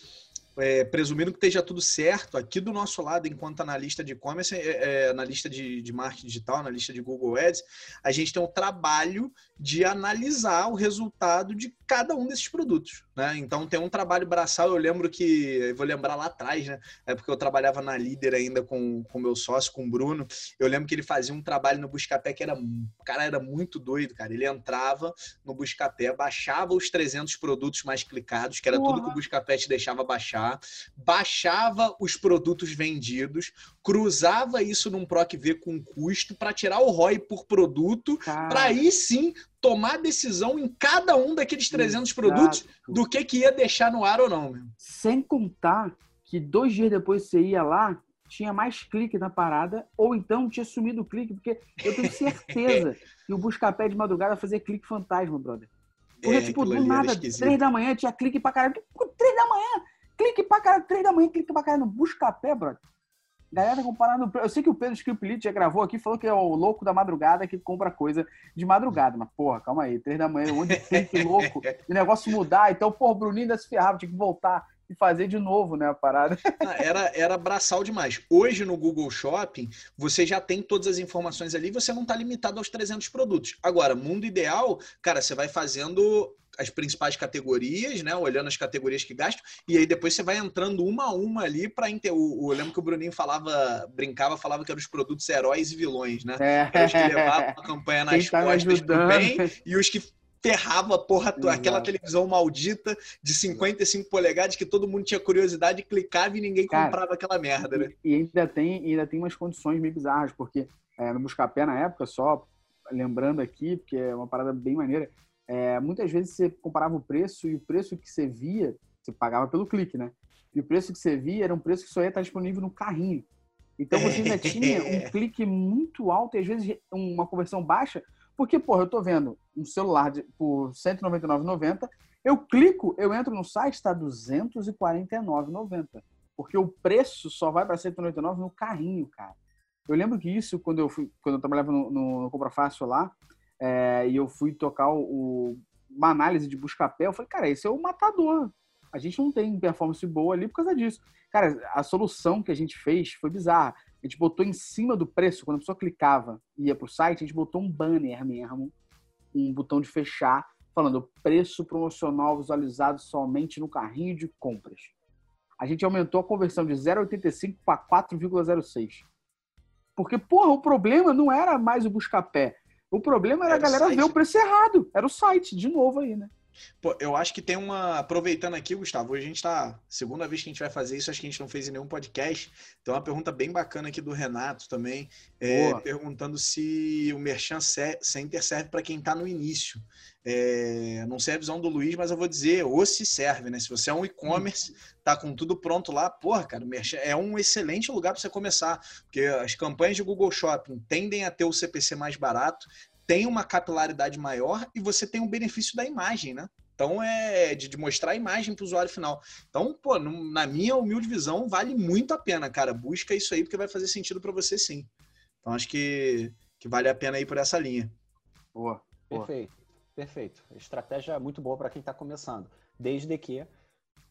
é, 0.56 0.84
presumindo 0.84 1.30
que 1.30 1.36
esteja 1.36 1.62
tudo 1.62 1.80
certo, 1.80 2.36
aqui 2.36 2.60
do 2.60 2.72
nosso 2.72 3.02
lado, 3.02 3.26
enquanto 3.26 3.60
analista 3.60 4.02
de 4.02 4.12
e-commerce, 4.12 4.54
é, 4.54 5.04
é, 5.04 5.08
analista 5.10 5.48
de, 5.48 5.82
de 5.82 5.92
marketing 5.92 6.26
digital, 6.26 6.56
analista 6.56 6.92
de 6.92 7.00
Google 7.00 7.36
Ads, 7.36 7.62
a 8.02 8.10
gente 8.10 8.32
tem 8.32 8.42
o 8.42 8.48
trabalho 8.48 9.32
de 9.58 9.84
analisar 9.84 10.68
o 10.68 10.74
resultado 10.74 11.54
de 11.54 11.74
cada 11.86 12.14
um 12.14 12.26
desses 12.26 12.48
produtos. 12.48 13.05
Né? 13.16 13.38
Então 13.38 13.66
tem 13.66 13.80
um 13.80 13.88
trabalho 13.88 14.26
braçal, 14.26 14.68
eu 14.68 14.76
lembro 14.76 15.08
que, 15.08 15.24
eu 15.24 15.74
vou 15.74 15.86
lembrar 15.86 16.14
lá 16.16 16.26
atrás, 16.26 16.66
né? 16.66 16.78
É 17.06 17.14
porque 17.14 17.30
eu 17.30 17.36
trabalhava 17.36 17.80
na 17.80 17.96
líder 17.96 18.34
ainda 18.34 18.62
com 18.62 19.02
o 19.10 19.18
meu 19.18 19.34
sócio, 19.34 19.72
com 19.72 19.86
o 19.86 19.90
Bruno. 19.90 20.26
Eu 20.60 20.68
lembro 20.68 20.86
que 20.86 20.94
ele 20.94 21.02
fazia 21.02 21.34
um 21.34 21.42
trabalho 21.42 21.80
no 21.80 21.88
Buscapé 21.88 22.34
que 22.34 22.42
era, 22.42 22.54
o 22.54 23.04
cara 23.06 23.24
era 23.24 23.40
muito 23.40 23.78
doido, 23.78 24.14
cara. 24.14 24.34
Ele 24.34 24.46
entrava 24.46 25.14
no 25.42 25.54
Buscapé, 25.54 26.14
baixava 26.14 26.74
os 26.74 26.90
300 26.90 27.36
produtos 27.36 27.84
mais 27.84 28.02
clicados, 28.02 28.60
que 28.60 28.68
era 28.68 28.76
tudo 28.76 29.02
que 29.02 29.08
o 29.08 29.14
Buscapé 29.14 29.56
te 29.56 29.66
deixava 29.66 30.04
baixar, 30.04 30.60
baixava 30.94 31.96
os 31.98 32.18
produtos 32.18 32.74
vendidos, 32.74 33.50
cruzava 33.82 34.62
isso 34.62 34.90
num 34.90 35.06
PROC 35.06 35.38
V 35.38 35.54
com 35.54 35.82
custo 35.82 36.34
para 36.34 36.52
tirar 36.52 36.80
o 36.80 36.90
ROI 36.90 37.18
por 37.18 37.46
produto, 37.46 38.18
para 38.18 38.64
aí 38.64 38.92
sim 38.92 39.32
tomar 39.66 39.98
decisão 39.98 40.58
em 40.58 40.68
cada 40.68 41.16
um 41.16 41.34
daqueles 41.34 41.68
300 41.68 42.10
Exato. 42.10 42.14
produtos 42.14 42.68
do 42.88 43.08
que, 43.08 43.24
que 43.24 43.38
ia 43.38 43.50
deixar 43.50 43.90
no 43.90 44.04
ar 44.04 44.20
ou 44.20 44.30
não. 44.30 44.52
Meu. 44.52 44.62
Sem 44.78 45.20
contar 45.20 45.92
que 46.24 46.38
dois 46.38 46.72
dias 46.72 46.90
depois 46.90 47.28
você 47.28 47.40
ia 47.40 47.64
lá, 47.64 48.00
tinha 48.28 48.52
mais 48.52 48.84
clique 48.84 49.18
na 49.18 49.28
parada, 49.28 49.86
ou 49.96 50.14
então 50.14 50.48
tinha 50.48 50.64
sumido 50.64 51.02
o 51.02 51.04
clique, 51.04 51.34
porque 51.34 51.58
eu 51.84 51.94
tenho 51.94 52.10
certeza 52.12 52.96
que 53.26 53.34
o 53.34 53.38
Buscapé 53.38 53.88
de 53.88 53.96
madrugada 53.96 54.36
fazia 54.36 54.60
clique 54.60 54.86
fantasma, 54.86 55.38
brother. 55.38 55.68
Porque, 56.22 56.36
é, 56.36 56.42
tipo, 56.42 56.64
do 56.64 56.84
nada, 56.84 57.14
três 57.18 57.58
da 57.58 57.70
manhã 57.70 57.94
tinha 57.94 58.12
clique 58.12 58.40
pra 58.40 58.52
caralho. 58.52 58.74
Três 59.18 59.36
da 59.36 59.46
manhã, 59.46 59.84
clique 60.16 60.42
pra 60.44 60.60
caralho, 60.60 60.84
três 60.86 61.02
da 61.02 61.12
manhã, 61.12 61.28
clique 61.28 61.52
pra 61.52 61.62
caralho 61.62 61.84
no 61.84 61.90
Buscapé, 61.90 62.54
brother. 62.54 62.80
Galera 63.56 63.82
comparando. 63.82 64.30
Eu 64.38 64.50
sei 64.50 64.62
que 64.62 64.68
o 64.68 64.74
Pedro 64.74 64.92
Scriplit 64.92 65.42
já 65.42 65.50
gravou 65.50 65.82
aqui, 65.82 65.98
falou 65.98 66.18
que 66.18 66.26
é 66.26 66.32
o 66.32 66.54
louco 66.54 66.84
da 66.84 66.92
madrugada 66.92 67.46
que 67.46 67.56
compra 67.56 67.90
coisa 67.90 68.26
de 68.54 68.66
madrugada. 68.66 69.16
Mas, 69.16 69.30
porra, 69.34 69.62
calma 69.62 69.84
aí, 69.84 69.98
três 69.98 70.18
da 70.18 70.28
manhã, 70.28 70.52
onde 70.52 70.76
clique 70.76 71.22
louco, 71.22 71.62
o 71.88 71.94
negócio 71.94 72.30
mudar. 72.30 72.70
Então, 72.70 72.92
porra, 72.92 73.12
o 73.12 73.14
Bruninho 73.14 73.44
ainda 73.44 73.56
se 73.56 73.66
ferrava, 73.66 73.96
tinha 73.96 74.10
que 74.10 74.16
voltar 74.16 74.66
e 74.90 74.94
fazer 74.94 75.26
de 75.26 75.38
novo, 75.38 75.74
né, 75.74 75.88
a 75.88 75.94
parada. 75.94 76.38
Era, 76.76 77.10
era 77.14 77.38
braçal 77.38 77.82
demais. 77.82 78.20
Hoje 78.28 78.62
no 78.62 78.76
Google 78.76 79.10
Shopping, 79.10 79.70
você 79.96 80.26
já 80.26 80.38
tem 80.38 80.60
todas 80.60 80.86
as 80.86 80.98
informações 80.98 81.54
ali, 81.54 81.70
você 81.70 81.94
não 81.94 82.02
está 82.02 82.14
limitado 82.14 82.58
aos 82.58 82.68
300 82.68 83.08
produtos. 83.08 83.56
Agora, 83.62 83.94
mundo 83.94 84.26
ideal, 84.26 84.78
cara, 85.00 85.22
você 85.22 85.34
vai 85.34 85.48
fazendo 85.48 86.30
as 86.58 86.70
principais 86.70 87.16
categorias, 87.16 88.02
né? 88.02 88.14
Olhando 88.14 88.48
as 88.48 88.56
categorias 88.56 89.04
que 89.04 89.14
gastam, 89.14 89.42
e 89.68 89.76
aí 89.76 89.86
depois 89.86 90.14
você 90.14 90.22
vai 90.22 90.36
entrando 90.36 90.84
uma 90.84 91.04
a 91.04 91.14
uma 91.14 91.42
ali 91.42 91.68
para 91.68 91.86
o, 92.12 92.52
eu 92.52 92.56
lembro 92.56 92.72
que 92.72 92.78
o 92.78 92.82
Bruninho 92.82 93.12
falava, 93.12 93.90
brincava, 93.94 94.36
falava 94.36 94.64
que 94.64 94.70
eram 94.70 94.78
os 94.78 94.86
produtos 94.86 95.28
heróis 95.28 95.72
e 95.72 95.76
vilões, 95.76 96.24
né? 96.24 96.36
É. 96.40 96.84
Os 96.84 96.92
que 96.92 96.98
levavam 96.98 97.50
a 97.50 97.62
campanha 97.62 98.04
nas 98.06 98.28
tá 98.28 98.42
costas 98.42 98.80
bem 98.80 99.36
e 99.64 99.76
os 99.76 99.88
que 99.88 100.02
ferrava 100.42 100.98
porra, 100.98 101.30
Exato. 101.30 101.48
aquela 101.48 101.80
televisão 101.80 102.26
maldita 102.26 102.96
de 103.20 103.34
55 103.34 104.08
polegadas 104.08 104.54
que 104.54 104.64
todo 104.64 104.86
mundo 104.86 105.04
tinha 105.04 105.18
curiosidade, 105.18 105.82
clicava 105.82 106.38
e 106.38 106.40
ninguém 106.40 106.66
Cara, 106.66 106.84
comprava 106.84 107.14
aquela 107.14 107.38
merda, 107.38 107.76
né? 107.76 107.90
E 108.04 108.14
ainda 108.14 108.46
tem, 108.46 108.84
ainda 108.84 109.06
tem 109.06 109.18
umas 109.18 109.34
condições 109.34 109.80
meio 109.80 109.92
bizarras, 109.92 110.32
porque 110.32 110.68
é, 110.98 111.12
no 111.12 111.20
Buscapé, 111.20 111.66
na 111.66 111.80
época, 111.80 112.06
só 112.06 112.46
lembrando 112.92 113.40
aqui, 113.40 113.76
porque 113.76 113.96
é 113.96 114.14
uma 114.14 114.28
parada 114.28 114.52
bem 114.52 114.74
maneira, 114.74 115.10
é, 115.48 115.80
muitas 115.80 116.10
vezes 116.10 116.34
você 116.34 116.50
comparava 116.50 116.96
o 116.96 117.00
preço 117.00 117.48
e 117.48 117.54
o 117.54 117.60
preço 117.60 117.96
que 117.96 118.10
você 118.10 118.26
via, 118.26 118.76
você 119.02 119.12
pagava 119.12 119.48
pelo 119.48 119.66
clique, 119.66 119.96
né? 119.96 120.10
E 120.54 120.60
o 120.60 120.64
preço 120.64 120.92
que 120.92 120.98
você 120.98 121.16
via 121.16 121.44
era 121.44 121.54
um 121.54 121.58
preço 121.58 121.84
que 121.84 121.90
só 121.90 122.02
ia 122.02 122.08
estar 122.08 122.22
disponível 122.22 122.60
no 122.60 122.70
carrinho. 122.70 123.24
Então 123.78 124.00
você 124.00 124.22
ainda 124.22 124.38
tinha 124.38 124.82
um 124.82 125.02
clique 125.10 125.44
muito 125.44 126.10
alto 126.10 126.36
e 126.36 126.40
às 126.40 126.46
vezes 126.46 126.76
uma 126.90 127.26
conversão 127.26 127.62
baixa, 127.62 128.02
porque, 128.36 128.58
porra, 128.58 128.82
eu 128.82 128.88
tô 128.88 129.02
vendo 129.02 129.38
um 129.56 129.64
celular 129.64 130.10
de, 130.10 130.22
por 130.36 130.68
R$ 130.68 130.72
199,90, 130.72 131.88
eu 132.24 132.36
clico, 132.36 132.94
eu 132.98 133.14
entro 133.14 133.34
no 133.34 133.44
site, 133.44 133.74
está 133.74 133.92
R$ 133.92 134.00
249,90. 134.00 136.02
Porque 136.36 136.58
o 136.58 136.68
preço 136.68 137.30
só 137.30 137.50
vai 137.50 137.64
para 137.64 137.76
199 137.76 138.40
no 138.40 138.50
carrinho, 138.50 139.06
cara. 139.06 139.34
Eu 139.88 139.94
lembro 139.94 140.18
que 140.18 140.28
isso, 140.28 140.58
quando 140.58 140.80
eu 140.80 140.88
fui, 140.88 141.10
quando 141.22 141.36
eu 141.36 141.40
trabalhava 141.40 141.70
no, 141.70 141.90
no, 141.90 142.22
no 142.22 142.30
Compra 142.30 142.50
Fácil 142.50 142.86
lá, 142.86 143.10
é, 143.60 144.08
e 144.08 144.16
eu 144.16 144.28
fui 144.28 144.52
tocar 144.52 144.90
o, 144.90 145.58
uma 145.90 146.10
análise 146.10 146.46
de 146.46 146.56
busca-pé, 146.56 147.06
eu 147.06 147.12
falei, 147.12 147.28
cara, 147.28 147.48
esse 147.48 147.66
é 147.66 147.70
o 147.70 147.80
matador. 147.80 148.50
A 148.92 148.98
gente 148.98 149.18
não 149.18 149.32
tem 149.32 149.58
performance 149.58 150.06
boa 150.06 150.34
ali 150.34 150.48
por 150.48 150.54
causa 150.54 150.74
disso. 150.74 151.00
Cara, 151.30 151.58
a 151.74 151.82
solução 151.82 152.42
que 152.42 152.50
a 152.50 152.54
gente 152.54 152.78
fez 152.78 153.12
foi 153.12 153.30
bizarra. 153.30 153.74
A 154.02 154.06
gente 154.06 154.18
botou 154.18 154.44
em 154.44 154.52
cima 154.52 154.96
do 154.96 155.06
preço, 155.06 155.44
quando 155.44 155.56
a 155.56 155.60
pessoa 155.60 155.76
clicava 155.76 156.40
e 156.56 156.66
ia 156.66 156.74
para 156.74 156.84
o 156.84 156.88
site, 156.88 157.24
a 157.24 157.26
gente 157.26 157.34
botou 157.34 157.60
um 157.60 157.70
banner 157.70 158.24
mesmo, 158.24 158.72
um 159.34 159.52
botão 159.52 159.80
de 159.80 159.88
fechar, 159.88 160.46
falando 160.74 161.10
preço 161.22 161.64
promocional 161.64 162.38
visualizado 162.38 163.00
somente 163.00 163.58
no 163.58 163.68
carrinho 163.68 164.16
de 164.16 164.28
compras. 164.38 164.80
A 165.58 165.66
gente 165.66 165.84
aumentou 165.84 166.20
a 166.20 166.24
conversão 166.24 166.64
de 166.66 166.74
0,85 166.74 167.56
para 167.64 167.78
4,06. 167.78 169.04
Porque, 169.94 170.18
porra, 170.18 170.50
o 170.50 170.60
problema 170.60 171.14
não 171.14 171.32
era 171.32 171.58
mais 171.58 171.86
o 171.86 171.90
busca-pé. 171.90 172.56
O 172.90 173.00
problema 173.00 173.44
era, 173.46 173.56
era 173.56 173.66
a 173.66 173.70
galera 173.70 173.94
ver 173.94 174.04
o 174.04 174.12
preço 174.12 174.38
errado. 174.38 174.90
Era 174.94 175.06
o 175.06 175.10
site, 175.10 175.56
de 175.56 175.68
novo 175.68 176.00
aí, 176.00 176.16
né? 176.16 176.28
Pô, 176.80 176.96
eu 177.00 177.16
acho 177.16 177.32
que 177.34 177.42
tem 177.42 177.56
uma. 177.56 177.98
Aproveitando 177.98 178.54
aqui, 178.54 178.74
Gustavo, 178.74 179.12
hoje 179.12 179.24
a 179.24 179.26
gente 179.26 179.42
tá. 179.42 179.78
Segunda 179.88 180.26
vez 180.28 180.42
que 180.42 180.48
a 180.48 180.52
gente 180.52 180.60
vai 180.60 180.70
fazer 180.70 180.96
isso, 180.96 181.10
acho 181.10 181.20
que 181.20 181.26
a 181.26 181.30
gente 181.30 181.40
não 181.40 181.48
fez 181.48 181.68
em 181.68 181.72
nenhum 181.72 181.86
podcast. 181.86 182.50
Então, 182.82 182.94
uma 182.94 183.02
pergunta 183.02 183.32
bem 183.32 183.50
bacana 183.50 183.88
aqui 183.88 184.00
do 184.00 184.12
Renato 184.12 184.68
também, 184.68 185.08
é, 185.40 185.74
perguntando 185.80 186.38
se 186.38 187.10
o 187.14 187.18
Merchan 187.18 187.60
Center 187.60 188.42
serve 188.42 188.70
para 188.70 188.82
quem 188.82 188.98
está 188.98 189.14
no 189.14 189.26
início. 189.26 189.80
É, 190.28 191.06
não 191.06 191.20
sei 191.20 191.34
a 191.34 191.38
visão 191.38 191.60
do 191.60 191.68
Luiz, 191.68 191.94
mas 191.94 192.10
eu 192.10 192.16
vou 192.16 192.26
dizer, 192.26 192.64
ou 192.64 192.84
se 192.84 193.06
serve, 193.06 193.48
né? 193.48 193.60
Se 193.60 193.68
você 193.68 193.90
é 193.90 193.94
um 193.94 194.04
e-commerce, 194.04 194.74
tá 195.04 195.16
com 195.16 195.32
tudo 195.32 195.56
pronto 195.56 195.92
lá, 195.92 196.10
porra, 196.10 196.44
cara, 196.44 196.66
é 197.00 197.14
um 197.14 197.38
excelente 197.38 197.92
lugar 197.92 198.12
para 198.12 198.20
você 198.20 198.28
começar, 198.28 198.80
porque 199.04 199.20
as 199.20 199.54
campanhas 199.54 199.94
de 199.94 200.02
Google 200.02 200.32
Shopping 200.32 200.84
tendem 200.88 201.24
a 201.24 201.30
ter 201.30 201.44
o 201.44 201.52
CPC 201.52 201.94
mais 201.94 202.16
barato, 202.16 202.66
tem 203.06 203.26
uma 203.26 203.44
capilaridade 203.44 204.18
maior 204.18 204.66
e 204.74 204.80
você 204.80 205.06
tem 205.06 205.20
o 205.20 205.28
benefício 205.28 205.76
da 205.76 205.84
imagem, 205.84 206.34
né? 206.34 206.48
Então 206.74 207.02
é 207.02 207.54
de, 207.54 207.68
de 207.68 207.76
mostrar 207.76 208.12
a 208.12 208.16
imagem 208.16 208.54
para 208.54 208.62
o 208.62 208.66
usuário 208.66 208.90
final. 208.90 209.22
Então, 209.48 209.72
pô, 209.72 209.98
no, 209.98 210.30
na 210.30 210.46
minha 210.46 210.76
humilde 210.76 211.08
visão, 211.08 211.48
vale 211.48 211.74
muito 211.74 212.12
a 212.12 212.18
pena, 212.18 212.50
cara. 212.50 212.74
Busca 212.74 213.14
isso 213.14 213.32
aí 213.32 213.42
porque 213.42 213.56
vai 213.56 213.68
fazer 213.68 213.88
sentido 213.88 214.20
para 214.20 214.32
você 214.32 214.58
sim. 214.58 214.86
Então 215.40 215.54
acho 215.54 215.68
que, 215.68 216.32
que 216.58 216.68
vale 216.68 216.88
a 216.88 216.94
pena 216.94 217.18
ir 217.18 217.26
por 217.26 217.38
essa 217.38 217.58
linha. 217.58 217.90
Boa. 218.52 218.82
Perfeito, 219.08 219.54
perfeito. 219.94 220.44
Estratégia 220.54 221.18
muito 221.20 221.40
boa 221.40 221.56
para 221.56 221.70
quem 221.70 221.80
está 221.80 221.94
começando, 221.94 222.50
desde 222.78 223.16
que 223.16 223.46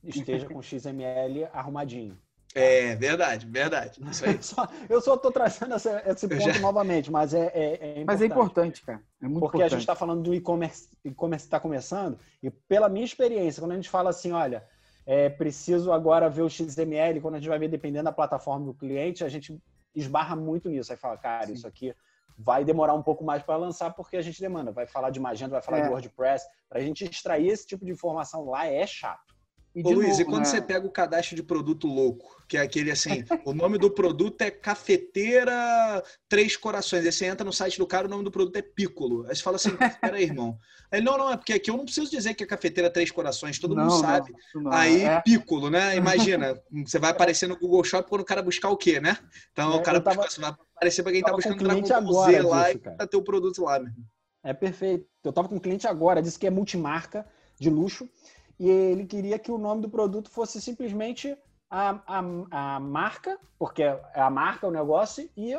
esteja 0.04 0.48
com 0.48 0.62
XML 0.64 1.46
arrumadinho. 1.52 2.18
É, 2.58 2.96
verdade, 2.96 3.46
verdade. 3.46 4.02
Isso 4.10 4.26
aí. 4.26 4.40
eu 4.90 5.02
só 5.02 5.16
estou 5.16 5.30
trazendo 5.30 5.76
esse, 5.76 5.90
esse 6.06 6.26
ponto 6.26 6.54
já... 6.54 6.60
novamente, 6.60 7.12
mas 7.12 7.34
é, 7.34 7.48
é, 7.48 7.50
é, 7.54 8.02
importante. 8.02 8.06
Mas 8.06 8.22
é 8.22 8.26
importante, 8.26 8.82
cara. 8.82 9.02
É 9.22 9.28
muito 9.28 9.40
Porque 9.42 9.58
importante. 9.58 9.66
a 9.66 9.70
gente 9.70 9.80
está 9.82 9.94
falando 9.94 10.24
do 10.24 10.34
e-commerce 10.34 10.88
e-commerce 11.04 11.46
está 11.46 11.60
começando, 11.60 12.18
e 12.42 12.50
pela 12.50 12.88
minha 12.88 13.04
experiência, 13.04 13.62
quando 13.62 13.74
a 13.74 13.76
gente 13.76 13.90
fala 13.90 14.10
assim, 14.10 14.32
olha, 14.32 14.66
é 15.06 15.28
preciso 15.28 15.92
agora 15.92 16.30
ver 16.30 16.44
o 16.44 16.50
XML, 16.50 17.20
quando 17.20 17.36
a 17.36 17.40
gente 17.40 17.50
vai 17.50 17.60
ver, 17.60 17.68
dependendo 17.68 18.06
da 18.06 18.14
plataforma 18.14 18.66
do 18.66 18.74
cliente, 18.74 19.26
a 19.26 19.30
gente 19.30 19.62
esbarra 19.94 20.36
muito 20.36 20.70
nisso. 20.70 20.94
Aí 20.94 20.98
fala, 20.98 21.18
cara, 21.18 21.48
Sim. 21.48 21.54
isso 21.54 21.68
aqui 21.68 21.94
vai 22.38 22.64
demorar 22.64 22.94
um 22.94 23.04
pouco 23.04 23.24
mais 23.24 23.44
para 23.44 23.58
lançar, 23.58 23.94
porque 23.94 24.16
a 24.16 24.22
gente 24.22 24.40
demanda. 24.40 24.72
Vai 24.72 24.88
falar 24.88 25.10
de 25.10 25.20
Magento, 25.20 25.52
vai 25.52 25.62
falar 25.62 25.80
é. 25.80 25.82
de 25.84 25.90
WordPress. 25.90 26.46
Para 26.70 26.80
a 26.80 26.82
gente 26.82 27.04
extrair 27.04 27.48
esse 27.48 27.68
tipo 27.68 27.84
de 27.84 27.92
informação 27.92 28.46
lá 28.46 28.66
é 28.66 28.88
chato. 28.88 29.35
E 29.76 29.84
Ô, 29.86 29.92
Luiz, 29.92 30.12
novo, 30.12 30.22
e 30.22 30.26
quando 30.26 30.40
né? 30.40 30.46
você 30.46 30.62
pega 30.62 30.88
o 30.88 30.90
cadastro 30.90 31.36
de 31.36 31.44
produto 31.44 31.86
louco, 31.86 32.42
que 32.48 32.56
é 32.56 32.62
aquele 32.62 32.92
assim, 32.92 33.26
o 33.44 33.54
nome 33.54 33.78
do 33.78 33.92
produto 33.92 34.42
é 34.42 34.50
Cafeteira 34.50 36.02
Três 36.30 36.56
Corações. 36.56 37.06
Aí 37.06 37.12
você 37.12 37.26
entra 37.26 37.44
no 37.44 37.52
site 37.52 37.78
do 37.78 37.86
cara, 37.86 38.08
o 38.08 38.10
nome 38.10 38.24
do 38.24 38.32
produto 38.32 38.56
é 38.56 38.62
Piccolo. 38.62 39.26
Aí 39.28 39.36
você 39.36 39.44
fala 39.44 39.58
assim, 39.58 39.72
peraí, 40.00 40.24
irmão. 40.24 40.58
Aí, 40.90 41.02
não, 41.02 41.18
não, 41.18 41.30
é 41.30 41.36
porque 41.36 41.52
aqui 41.52 41.70
eu 41.70 41.76
não 41.76 41.84
preciso 41.84 42.10
dizer 42.10 42.34
que 42.36 42.44
é 42.46 42.48
Cafeteira 42.48 42.90
Três 42.90 43.12
Corações, 43.12 43.60
todo 43.60 43.76
não, 43.76 43.84
mundo 43.84 44.00
sabe. 44.00 44.34
Não, 44.54 44.62
não, 44.62 44.72
Aí, 44.72 45.04
é. 45.04 45.20
Piccolo, 45.20 45.70
né? 45.70 45.98
Imagina, 45.98 46.58
você 46.86 46.98
vai 46.98 47.12
aparecer 47.12 47.50
no 47.50 47.58
Google 47.58 47.84
Shop 47.84 48.08
quando 48.08 48.22
o 48.22 48.26
cara 48.26 48.42
buscar 48.42 48.70
o 48.70 48.78
quê, 48.78 49.02
né? 49.02 49.18
Então, 49.52 49.74
é, 49.74 49.76
o 49.76 49.82
cara 49.82 50.00
tava, 50.00 50.24
busca, 50.24 50.40
vai 50.40 50.52
aparecer 50.78 51.04
para 51.04 51.12
quem 51.12 51.22
tá 51.22 51.34
buscando 51.34 51.62
Dragon 51.62 52.04
Ball 52.06 52.26
Z 52.26 52.42
lá 52.44 52.72
disso, 52.72 52.78
e 52.78 52.98
tá 52.98 53.06
ter 53.06 53.18
o 53.18 53.24
produto 53.24 53.62
lá, 53.62 53.78
mesmo. 53.78 54.06
É 54.42 54.54
perfeito. 54.54 55.06
Eu 55.22 55.34
tava 55.34 55.50
com 55.50 55.56
um 55.56 55.60
cliente 55.60 55.86
agora, 55.86 56.22
disse 56.22 56.40
que 56.40 56.48
é 56.48 56.50
multimarca 56.50 57.26
de 57.60 57.70
luxo 57.70 58.08
e 58.60 58.70
ele 58.70 59.06
queria 59.06 59.38
que 59.38 59.52
o 59.52 59.58
nome 59.58 59.82
do 59.82 59.90
produto 59.90 60.30
fosse 60.30 60.62
simplesmente 60.62 61.38
a, 61.70 62.00
a, 62.08 62.76
a 62.76 62.80
marca, 62.80 63.38
porque 63.60 63.84
é 63.84 64.00
a 64.16 64.30
marca, 64.30 64.68
o 64.68 64.72
negócio, 64.72 65.30
e 65.36 65.58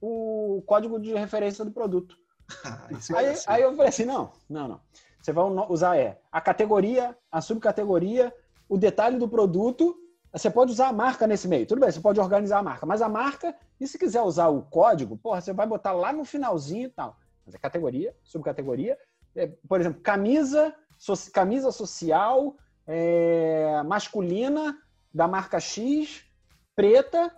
o 0.00 0.62
código 0.66 0.98
de 0.98 1.12
referência 1.14 1.64
do 1.64 1.70
produto. 1.70 2.16
Ah, 2.64 2.88
aí, 3.16 3.26
é 3.26 3.30
assim. 3.30 3.44
aí 3.46 3.62
eu 3.62 3.74
falei 3.74 3.88
assim, 3.88 4.04
não, 4.04 4.32
não, 4.48 4.68
não. 4.68 4.80
Você 5.20 5.32
vai 5.32 5.44
usar 5.68 5.98
é 5.98 6.18
a 6.32 6.40
categoria, 6.40 7.16
a 7.30 7.40
subcategoria, 7.40 8.32
o 8.68 8.78
detalhe 8.78 9.18
do 9.18 9.28
produto. 9.28 9.96
Você 10.32 10.50
pode 10.50 10.72
usar 10.72 10.88
a 10.88 10.92
marca 10.92 11.26
nesse 11.26 11.48
meio. 11.48 11.66
Tudo 11.66 11.80
bem, 11.80 11.90
você 11.90 12.00
pode 12.00 12.20
organizar 12.20 12.58
a 12.58 12.62
marca. 12.62 12.86
Mas 12.86 13.02
a 13.02 13.08
marca, 13.08 13.54
e 13.80 13.86
se 13.86 13.98
quiser 13.98 14.22
usar 14.22 14.48
o 14.48 14.62
código, 14.62 15.16
porra, 15.16 15.40
você 15.40 15.52
vai 15.52 15.66
botar 15.66 15.92
lá 15.92 16.12
no 16.12 16.24
finalzinho 16.24 16.86
e 16.86 16.90
tal. 16.90 17.16
Mas 17.44 17.54
é 17.54 17.58
categoria, 17.58 18.14
subcategoria. 18.22 18.96
É, 19.34 19.46
por 19.68 19.80
exemplo, 19.80 20.00
camisa 20.00 20.74
so, 20.98 21.14
camisa 21.32 21.70
social 21.70 22.56
é, 22.86 23.82
masculina 23.84 24.76
da 25.12 25.28
marca 25.28 25.60
X, 25.60 26.24
preta 26.74 27.30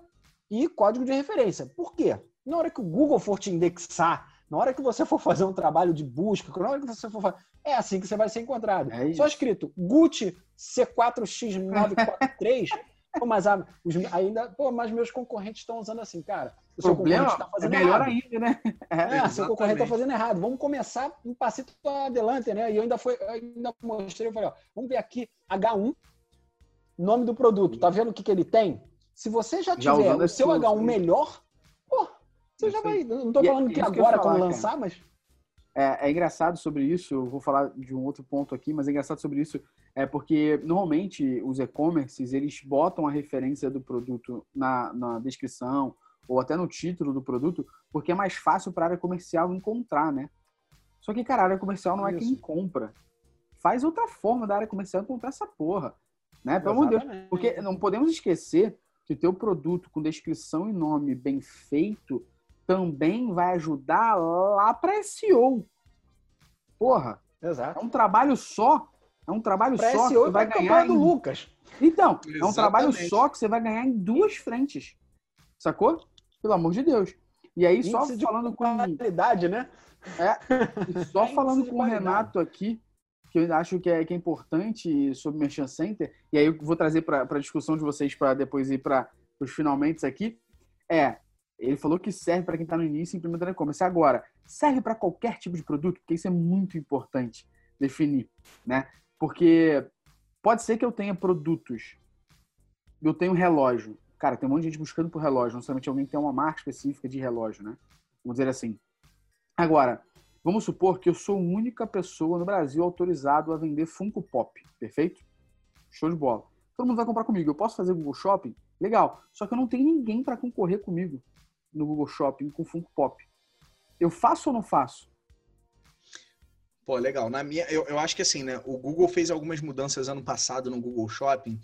e 0.51 0.69
código 0.69 1.05
de 1.05 1.13
referência. 1.13 1.67
Por 1.67 1.95
quê? 1.95 2.19
Na 2.45 2.57
hora 2.57 2.71
que 2.71 2.81
o 2.81 2.85
Google 2.85 3.19
for 3.19 3.39
te 3.39 3.51
indexar, 3.51 4.27
na 4.51 4.59
hora 4.59 4.75
que 4.75 4.83
você 4.83 5.05
for 5.05 5.21
fazer 5.21 5.45
um 5.45 5.53
trabalho 5.53 5.95
de 5.95 6.05
busca, 6.05 6.53
na 6.59 6.71
hora 6.71 6.81
que 6.81 6.87
você 6.87 7.11
for 7.11 7.21
fazer, 7.21 7.37
é 7.65 7.75
assim 7.75 8.01
que 8.01 8.07
você 8.07 8.17
vai 8.17 8.29
ser 8.29 8.41
encontrado. 8.41 8.93
É 8.93 9.13
Só 9.13 9.27
escrito 9.27 9.73
Gucci 9.77 10.37
C4X943 10.59 12.69
Pô, 13.19 13.27
mas 13.27 13.47
a, 13.47 13.67
os, 13.85 13.97
ainda, 14.13 14.49
pô, 14.51 14.71
mas 14.71 14.91
meus 14.91 15.11
concorrentes 15.11 15.63
estão 15.63 15.79
usando 15.79 16.01
assim, 16.01 16.23
cara. 16.23 16.55
O 16.77 16.83
seu 16.83 16.95
Problema, 16.95 17.25
concorrente 17.25 17.43
está 17.43 17.51
fazendo 17.51 17.75
é 17.75 17.79
melhor 17.79 18.01
errado. 18.01 18.09
ainda, 18.09 18.39
né? 18.39 18.61
É, 18.89 19.17
é 19.19 19.29
seu 19.29 19.47
concorrente 19.47 19.75
está 19.83 19.87
fazendo 19.87 20.13
errado. 20.13 20.41
Vamos 20.41 20.59
começar 20.59 21.13
um 21.25 21.35
passito 21.35 21.73
adelante, 21.85 22.55
né? 22.55 22.73
E 22.73 22.77
eu 22.77 22.83
ainda, 22.83 22.97
foi, 22.97 23.17
eu 23.21 23.31
ainda 23.31 23.75
mostrei, 23.83 24.29
eu 24.29 24.33
falei, 24.33 24.49
ó, 24.49 24.53
vamos 24.75 24.89
ver 24.89 24.97
aqui 24.97 25.29
H1, 25.51 25.95
nome 26.97 27.25
do 27.25 27.35
produto, 27.35 27.79
tá 27.79 27.91
vendo 27.91 28.11
o 28.11 28.15
que, 28.15 28.23
que 28.23 28.31
ele 28.31 28.45
tem? 28.45 28.83
Se 29.15 29.29
você 29.29 29.63
já 29.63 29.75
Já 29.77 29.93
tiver 29.93 30.11
usando 30.11 30.23
o 30.23 30.29
seu 30.29 30.47
tool, 30.47 30.59
H1 30.61 30.79
sim. 30.79 30.85
melhor, 30.85 31.43
pô, 31.89 32.09
você 32.57 32.71
já 32.71 32.81
vai. 32.81 33.05
Não 33.05 33.33
tô 33.33 33.43
E 33.43 33.49
é 33.49 33.53
falando 33.53 33.73
que 33.73 33.81
agora, 33.81 34.19
quando 34.19 34.35
falar, 34.35 34.47
lançar, 34.47 34.79
mas. 34.79 35.03
É, 35.81 36.09
é 36.09 36.11
engraçado 36.11 36.59
sobre 36.59 36.85
isso, 36.85 37.15
eu 37.15 37.27
vou 37.27 37.41
falar 37.41 37.71
de 37.75 37.95
um 37.95 38.05
outro 38.05 38.23
ponto 38.23 38.55
aqui, 38.55 38.71
mas 38.71 38.87
é 38.87 38.91
engraçado 38.91 39.19
sobre 39.19 39.41
isso, 39.41 39.59
é 39.95 40.05
porque 40.05 40.61
normalmente 40.63 41.41
os 41.43 41.59
e-commerces, 41.59 42.35
eles 42.35 42.61
botam 42.63 43.07
a 43.07 43.11
referência 43.11 43.71
do 43.71 43.81
produto 43.81 44.47
na, 44.55 44.93
na 44.93 45.19
descrição 45.19 45.97
ou 46.29 46.39
até 46.39 46.55
no 46.55 46.67
título 46.67 47.15
do 47.15 47.23
produto, 47.23 47.67
porque 47.91 48.13
é 48.13 48.15
mais 48.15 48.35
fácil 48.35 48.73
para 48.73 48.85
a 48.85 48.89
área 48.89 48.99
comercial 48.99 49.55
encontrar, 49.55 50.13
né? 50.13 50.29
Só 51.01 51.15
que, 51.15 51.25
cara, 51.25 51.43
a 51.43 51.45
área 51.47 51.59
comercial 51.59 51.97
não 51.97 52.07
é 52.07 52.13
quem 52.13 52.37
compra. 52.37 52.93
Faz 53.59 53.83
outra 53.83 54.07
forma 54.07 54.47
da 54.47 54.57
área 54.57 54.67
comercial 54.67 55.03
encontrar 55.03 55.31
essa 55.31 55.47
porra, 55.47 55.95
né? 56.45 56.61
Pelo 56.61 56.73
amor 56.73 56.91
de 56.91 56.99
Deus. 56.99 57.27
Porque 57.31 57.59
não 57.63 57.75
podemos 57.75 58.11
esquecer 58.11 58.79
que 59.07 59.15
o 59.15 59.17
teu 59.17 59.33
produto 59.33 59.91
com 59.91 60.03
descrição 60.03 60.69
e 60.69 60.73
nome 60.73 61.15
bem 61.15 61.41
feito 61.41 62.25
também 62.71 63.35
vai 63.35 63.55
ajudar 63.57 64.15
lá 64.15 64.73
para 64.73 65.03
SEO. 65.03 65.67
Porra, 66.79 67.21
é 67.43 67.49
Exato. 67.49 67.85
um 67.85 67.89
trabalho 67.89 68.37
só. 68.37 68.89
É 69.27 69.33
um 69.33 69.41
trabalho 69.41 69.77
Pra 69.77 69.91
só 69.91 70.03
que 70.05 70.09
SEO 70.11 70.23
você 70.23 70.29
e 70.29 70.33
vai 70.33 70.47
pra 70.47 70.59
ganhar. 70.61 70.87
do 70.87 70.95
Em... 70.95 70.97
Lucas. 70.97 71.49
Então, 71.81 72.21
é 72.41 72.45
um 72.45 72.53
trabalho 72.53 72.91
Exatamente. 72.91 73.11
só 73.11 73.29
que 73.29 73.39
você 73.39 73.49
vai 73.49 73.61
ganhar 73.61 73.85
em 73.85 73.93
duas 73.93 74.37
frentes. 74.37 74.97
Sacou? 75.59 76.01
Pelo 76.41 76.55
amor 76.55 76.73
de 76.73 76.85
Deus. 76.85 77.13
E 77.57 77.67
aí, 77.67 77.83
só 77.83 78.05
Índice 78.05 78.21
falando 78.21 78.55
com. 78.55 78.77
qualidade, 78.77 79.49
né? 79.49 79.69
E 80.89 81.05
só 81.11 81.23
Índice 81.23 81.35
falando 81.35 81.67
com 81.67 81.81
o. 81.81 81.83
Renato 81.83 82.39
aqui, 82.39 82.81
que 83.33 83.41
eu 83.41 83.53
acho 83.53 83.81
que 83.81 83.91
é, 83.91 84.05
que 84.05 84.15
é 84.15 84.17
importante 84.17 85.13
sobre 85.17 85.39
o 85.39 85.41
Merchant 85.41 85.67
Center, 85.69 86.15
e 86.33 86.39
aí 86.39 86.47
eu 86.47 86.57
vou 86.61 86.77
trazer 86.77 87.03
para 87.03 87.23
a 87.23 87.39
discussão 87.41 87.77
de 87.77 87.83
vocês 87.83 88.15
para 88.15 88.33
depois 88.33 88.71
ir 88.71 88.79
para 88.79 89.11
os 89.41 89.51
finalmente 89.51 90.07
aqui, 90.07 90.39
é, 90.89 91.19
ele 91.61 91.77
falou 91.77 91.99
que 91.99 92.11
serve 92.11 92.45
para 92.45 92.57
quem 92.57 92.65
está 92.65 92.77
no 92.77 92.83
início 92.83 93.17
implementando 93.17 93.51
e-commerce. 93.51 93.85
Agora, 93.85 94.25
serve 94.47 94.81
para 94.81 94.95
qualquer 94.95 95.39
tipo 95.39 95.57
de 95.57 95.63
produto? 95.63 96.01
Porque 96.01 96.15
isso 96.15 96.27
é 96.27 96.31
muito 96.31 96.79
importante 96.79 97.47
definir, 97.79 98.29
né? 98.67 98.89
Porque 99.19 99.87
pode 100.43 100.63
ser 100.63 100.79
que 100.79 100.85
eu 100.85 100.91
tenha 100.91 101.15
produtos, 101.15 101.99
eu 103.03 103.13
tenho 103.13 103.35
relógio. 103.35 103.99
Cara, 104.19 104.37
tem 104.37 104.49
um 104.49 104.53
monte 104.53 104.63
de 104.63 104.69
gente 104.69 104.79
buscando 104.79 105.11
por 105.11 105.21
relógio, 105.21 105.55
não 105.55 105.63
somente 105.63 105.89
alguém 105.89 106.07
que 106.07 106.11
tem 106.11 106.21
uma 106.21 106.33
marca 106.33 106.61
específica 106.61 107.09
de 107.09 107.19
relógio, 107.19 107.63
né? 107.63 107.77
Vamos 108.25 108.37
dizer 108.37 108.49
assim. 108.49 108.79
Agora, 109.57 110.03
vamos 110.43 110.65
supor 110.65 110.99
que 110.99 111.11
eu 111.11 111.15
sou 111.15 111.37
a 111.37 111.41
única 111.41 111.87
pessoa 111.87 112.39
no 112.39 112.45
Brasil 112.45 112.83
autorizado 112.83 113.53
a 113.53 113.59
vender 113.59 113.85
Funko 113.85 114.23
Pop, 114.23 114.63
perfeito? 114.79 115.23
Show 115.91 116.09
de 116.09 116.17
bola. 116.17 116.43
Todo 116.75 116.87
mundo 116.87 116.97
vai 116.97 117.05
comprar 117.05 117.25
comigo. 117.25 117.51
Eu 117.51 117.55
posso 117.55 117.77
fazer 117.77 117.93
Google 117.93 118.15
Shopping? 118.15 118.55
Legal. 118.81 119.23
Só 119.33 119.47
que 119.47 119.53
eu 119.53 119.59
não 119.59 119.67
tenho 119.67 119.85
ninguém 119.85 120.23
para 120.23 120.37
concorrer 120.37 120.81
comigo 120.81 121.23
no 121.73 121.87
Google 121.87 122.07
Shopping 122.07 122.51
com 122.51 122.65
Funko 122.65 122.91
Pop. 122.95 123.23
Eu 123.99 124.11
faço 124.11 124.51
ou 124.51 124.55
não 124.55 124.63
faço? 124.63 125.11
Pô, 126.85 126.97
legal. 126.97 127.31
Na 127.31 127.45
minha, 127.45 127.65
eu, 127.67 127.85
eu 127.87 127.99
acho 127.99 128.17
que 128.17 128.23
assim, 128.23 128.43
né? 128.43 128.61
O 128.65 128.79
Google 128.79 129.09
fez 129.09 129.31
algumas 129.31 129.61
mudanças 129.61 130.09
ano 130.09 130.23
passado 130.23 130.71
no 130.71 130.81
Google 130.81 131.09
Shopping 131.09 131.61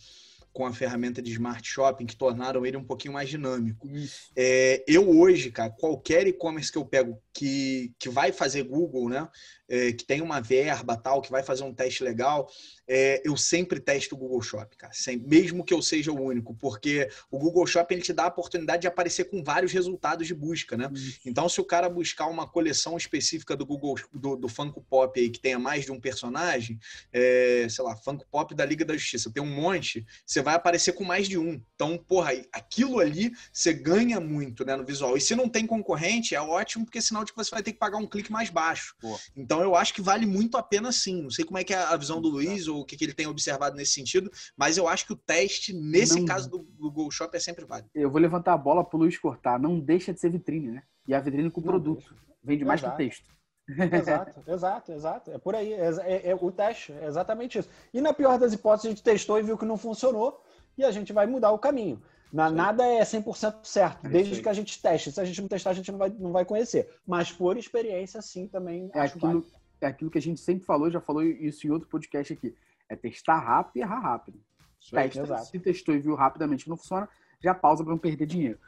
com 0.52 0.64
a 0.64 0.72
ferramenta 0.72 1.20
de 1.20 1.32
Smart 1.32 1.68
Shopping 1.68 2.06
que 2.06 2.16
tornaram 2.16 2.64
ele 2.64 2.78
um 2.78 2.84
pouquinho 2.84 3.12
mais 3.12 3.28
dinâmico. 3.28 3.86
É, 4.34 4.82
eu 4.86 5.06
hoje, 5.18 5.50
cara, 5.50 5.70
qualquer 5.70 6.26
e-commerce 6.26 6.72
que 6.72 6.78
eu 6.78 6.84
pego 6.86 7.22
que, 7.36 7.92
que 7.98 8.08
vai 8.08 8.32
fazer 8.32 8.62
Google, 8.62 9.08
né? 9.08 9.28
é, 9.68 9.92
que 9.92 10.04
tem 10.04 10.20
uma 10.20 10.40
verba 10.40 10.96
tal, 10.96 11.20
que 11.20 11.30
vai 11.30 11.42
fazer 11.42 11.64
um 11.64 11.74
teste 11.74 12.04
legal, 12.04 12.50
é, 12.88 13.20
eu 13.24 13.36
sempre 13.36 13.80
testo 13.80 14.14
o 14.14 14.18
Google 14.18 14.40
Shopping, 14.40 14.76
cara. 14.76 14.92
Sempre, 14.92 15.28
mesmo 15.28 15.64
que 15.64 15.74
eu 15.74 15.82
seja 15.82 16.12
o 16.12 16.20
único, 16.20 16.54
porque 16.54 17.08
o 17.30 17.38
Google 17.38 17.66
Shopping 17.66 17.96
ele 17.96 18.02
te 18.02 18.12
dá 18.12 18.24
a 18.24 18.28
oportunidade 18.28 18.82
de 18.82 18.86
aparecer 18.86 19.24
com 19.24 19.42
vários 19.42 19.72
resultados 19.72 20.26
de 20.26 20.34
busca, 20.34 20.76
né? 20.76 20.88
Então, 21.24 21.48
se 21.48 21.60
o 21.60 21.64
cara 21.64 21.88
buscar 21.88 22.26
uma 22.26 22.46
coleção 22.46 22.96
específica 22.96 23.56
do 23.56 23.66
Google, 23.66 23.96
do, 24.12 24.36
do 24.36 24.48
Funko 24.48 24.80
Pop 24.80 25.18
aí, 25.18 25.28
que 25.28 25.40
tenha 25.40 25.58
mais 25.58 25.84
de 25.84 25.92
um 25.92 26.00
personagem, 26.00 26.78
é, 27.12 27.66
sei 27.68 27.84
lá, 27.84 27.96
Funko 27.96 28.26
Pop 28.30 28.54
da 28.54 28.64
Liga 28.64 28.84
da 28.84 28.96
Justiça, 28.96 29.32
tem 29.32 29.42
um 29.42 29.46
monte, 29.46 30.06
você 30.24 30.40
vai 30.40 30.54
aparecer 30.54 30.92
com 30.92 31.04
mais 31.04 31.28
de 31.28 31.36
um. 31.36 31.60
Então, 31.74 31.98
porra, 31.98 32.32
aquilo 32.52 33.00
ali 33.00 33.32
você 33.52 33.72
ganha 33.72 34.20
muito 34.20 34.64
né, 34.64 34.76
no 34.76 34.84
visual. 34.84 35.16
E 35.16 35.20
se 35.20 35.34
não 35.34 35.48
tem 35.48 35.66
concorrente, 35.66 36.34
é 36.34 36.40
ótimo, 36.40 36.84
porque 36.84 37.00
sinal 37.00 37.24
de 37.26 37.32
que 37.32 37.36
você 37.36 37.50
vai 37.50 37.62
ter 37.62 37.72
que 37.72 37.78
pagar 37.78 37.98
um 37.98 38.06
clique 38.06 38.32
mais 38.32 38.48
baixo. 38.48 38.94
Pô. 39.00 39.18
Então, 39.36 39.60
eu 39.60 39.76
acho 39.76 39.92
que 39.92 40.00
vale 40.00 40.24
muito 40.24 40.56
a 40.56 40.62
pena 40.62 40.90
sim. 40.92 41.22
Não 41.22 41.30
sei 41.30 41.44
como 41.44 41.58
é 41.58 41.64
que 41.64 41.74
é 41.74 41.78
a 41.78 41.96
visão 41.96 42.20
do 42.20 42.28
Luiz 42.28 42.66
ou 42.68 42.80
o 42.80 42.84
que, 42.84 42.96
que 42.96 43.04
ele 43.04 43.12
tem 43.14 43.26
observado 43.26 43.76
nesse 43.76 43.92
sentido, 43.92 44.30
mas 44.56 44.78
eu 44.78 44.88
acho 44.88 45.06
que 45.06 45.12
o 45.12 45.16
teste, 45.16 45.72
nesse 45.74 46.18
Não. 46.20 46.24
caso 46.24 46.48
do 46.48 46.62
Google 46.62 47.10
Shop, 47.10 47.36
é 47.36 47.40
sempre 47.40 47.64
válido. 47.64 47.90
Eu 47.94 48.10
vou 48.10 48.20
levantar 48.20 48.54
a 48.54 48.58
bola 48.58 48.82
pro 48.84 48.98
Luiz 48.98 49.18
cortar. 49.18 49.58
Não 49.58 49.78
deixa 49.78 50.14
de 50.14 50.20
ser 50.20 50.30
vitrine, 50.30 50.70
né? 50.70 50.82
E 51.06 51.14
a 51.14 51.20
vitrine 51.20 51.50
com 51.50 51.60
o 51.60 51.64
produto. 51.64 52.14
Vende 52.42 52.64
mais 52.64 52.80
que 52.80 52.86
o 52.86 52.88
Exato. 52.88 52.98
texto. 52.98 53.36
Exato, 53.68 54.42
exato, 54.46 54.92
exato. 54.92 55.30
É 55.32 55.38
por 55.38 55.54
aí. 55.54 55.72
É, 55.72 55.88
é- 56.02 56.30
é 56.30 56.34
o 56.40 56.50
teste, 56.52 56.92
é 56.92 57.06
exatamente 57.06 57.58
isso. 57.58 57.68
E 57.92 58.00
na 58.00 58.12
pior 58.14 58.38
das 58.38 58.52
hipóteses, 58.52 58.86
a 58.86 58.88
gente 58.90 59.02
testou 59.02 59.38
e 59.38 59.42
viu 59.42 59.58
que 59.58 59.64
não 59.64 59.76
funcionou 59.76 60.40
e 60.78 60.84
a 60.84 60.90
gente 60.90 61.12
vai 61.12 61.26
mudar 61.26 61.50
o 61.50 61.58
caminho. 61.58 62.00
Na, 62.32 62.50
nada 62.50 62.84
é 62.84 63.00
100% 63.02 63.64
certo, 63.64 64.06
É 64.06 64.08
desde 64.08 64.42
que 64.42 64.48
a 64.48 64.52
gente 64.52 64.80
teste. 64.80 65.12
Se 65.12 65.20
a 65.20 65.24
gente 65.24 65.40
não 65.40 65.48
testar, 65.48 65.70
a 65.70 65.74
gente 65.74 65.90
não 65.90 65.98
vai, 65.98 66.10
não 66.10 66.32
vai 66.32 66.44
conhecer. 66.44 66.88
Mas 67.06 67.30
por 67.30 67.56
experiência, 67.56 68.20
sim, 68.20 68.46
também 68.48 68.90
É 68.92 69.00
acho 69.00 69.18
válido. 69.18 69.46
aquilo, 69.46 69.60
é 69.80 69.86
aquilo 69.86 70.10
que 70.10 70.18
a 70.18 70.22
gente 70.22 70.40
sempre 70.40 70.64
falou, 70.64 70.90
já 70.90 71.00
falou 71.00 71.22
isso 71.22 71.66
em 71.66 71.70
outro 71.70 71.88
podcast 71.88 72.32
aqui. 72.32 72.54
É 72.88 72.96
testar 72.96 73.38
rápido 73.38 73.76
e 73.76 73.80
errar 73.80 74.00
rápido. 74.00 74.40
Isso. 74.80 74.90
Testa, 74.90 75.38
se 75.38 75.58
testou 75.58 75.94
e 75.94 75.98
viu 75.98 76.14
rapidamente 76.14 76.64
que 76.64 76.70
não 76.70 76.76
funciona, 76.76 77.08
já 77.42 77.54
pausa 77.54 77.82
para 77.82 77.92
não 77.92 77.98
perder 77.98 78.26
dinheiro. 78.26 78.58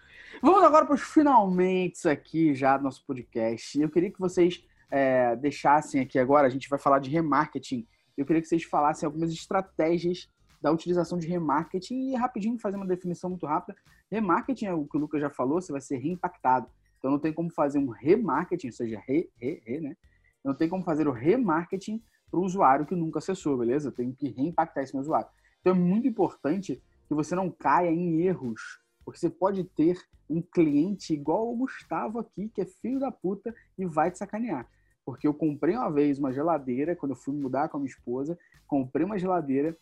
Vamos 0.42 0.62
agora 0.62 0.86
para 0.86 0.94
os 0.94 1.02
finalmente 1.02 2.08
aqui 2.08 2.54
já 2.54 2.76
do 2.76 2.84
nosso 2.84 3.04
podcast. 3.04 3.80
Eu 3.80 3.88
queria 3.88 4.10
que 4.10 4.18
vocês 4.18 4.64
é, 4.90 5.36
deixassem 5.36 6.00
aqui 6.00 6.18
agora, 6.18 6.46
a 6.46 6.50
gente 6.50 6.68
vai 6.68 6.78
falar 6.78 6.98
de 6.98 7.10
remarketing. 7.10 7.86
Eu 8.16 8.24
queria 8.26 8.42
que 8.42 8.48
vocês 8.48 8.64
falassem 8.64 9.06
algumas 9.06 9.32
estratégias 9.32 10.28
da 10.60 10.72
utilização 10.72 11.18
de 11.18 11.26
remarketing 11.26 12.10
e 12.10 12.14
rapidinho 12.16 12.58
fazer 12.58 12.76
uma 12.76 12.86
definição 12.86 13.30
muito 13.30 13.46
rápida. 13.46 13.78
Remarketing 14.10 14.66
é 14.66 14.74
o 14.74 14.86
que 14.86 14.96
o 14.96 15.00
Lucas 15.00 15.20
já 15.20 15.30
falou, 15.30 15.60
você 15.60 15.72
vai 15.72 15.80
ser 15.80 15.98
reimpactado. 15.98 16.68
Então 16.98 17.10
não 17.10 17.18
tem 17.18 17.32
como 17.32 17.50
fazer 17.50 17.78
um 17.78 17.88
remarketing, 17.88 18.68
ou 18.68 18.72
seja, 18.72 19.02
re, 19.06 19.30
re, 19.36 19.62
re, 19.64 19.80
né? 19.80 19.96
Não 20.44 20.54
tem 20.54 20.68
como 20.68 20.82
fazer 20.82 21.06
o 21.06 21.12
remarketing 21.12 22.02
para 22.30 22.40
o 22.40 22.44
usuário 22.44 22.86
que 22.86 22.94
nunca 22.94 23.18
acessou, 23.18 23.58
beleza? 23.58 23.92
Tenho 23.92 24.14
que 24.14 24.28
reimpactar 24.28 24.82
esse 24.82 24.94
meu 24.94 25.02
usuário. 25.02 25.28
Então 25.60 25.72
é 25.72 25.78
muito 25.78 26.06
importante 26.08 26.82
que 27.06 27.14
você 27.14 27.34
não 27.34 27.50
caia 27.50 27.90
em 27.90 28.20
erros, 28.22 28.80
porque 29.04 29.18
você 29.18 29.30
pode 29.30 29.64
ter 29.64 29.98
um 30.28 30.42
cliente 30.42 31.14
igual 31.14 31.50
o 31.50 31.56
Gustavo 31.56 32.18
aqui, 32.18 32.48
que 32.48 32.60
é 32.60 32.66
filho 32.66 33.00
da 33.00 33.10
puta 33.10 33.54
e 33.78 33.86
vai 33.86 34.10
te 34.10 34.18
sacanear. 34.18 34.68
Porque 35.04 35.26
eu 35.26 35.32
comprei 35.32 35.74
uma 35.74 35.90
vez 35.90 36.18
uma 36.18 36.32
geladeira, 36.32 36.94
quando 36.94 37.12
eu 37.12 37.16
fui 37.16 37.34
mudar 37.34 37.68
com 37.68 37.78
a 37.78 37.80
minha 37.80 37.90
esposa, 37.90 38.38
comprei 38.66 39.06
uma 39.06 39.18
geladeira, 39.18 39.74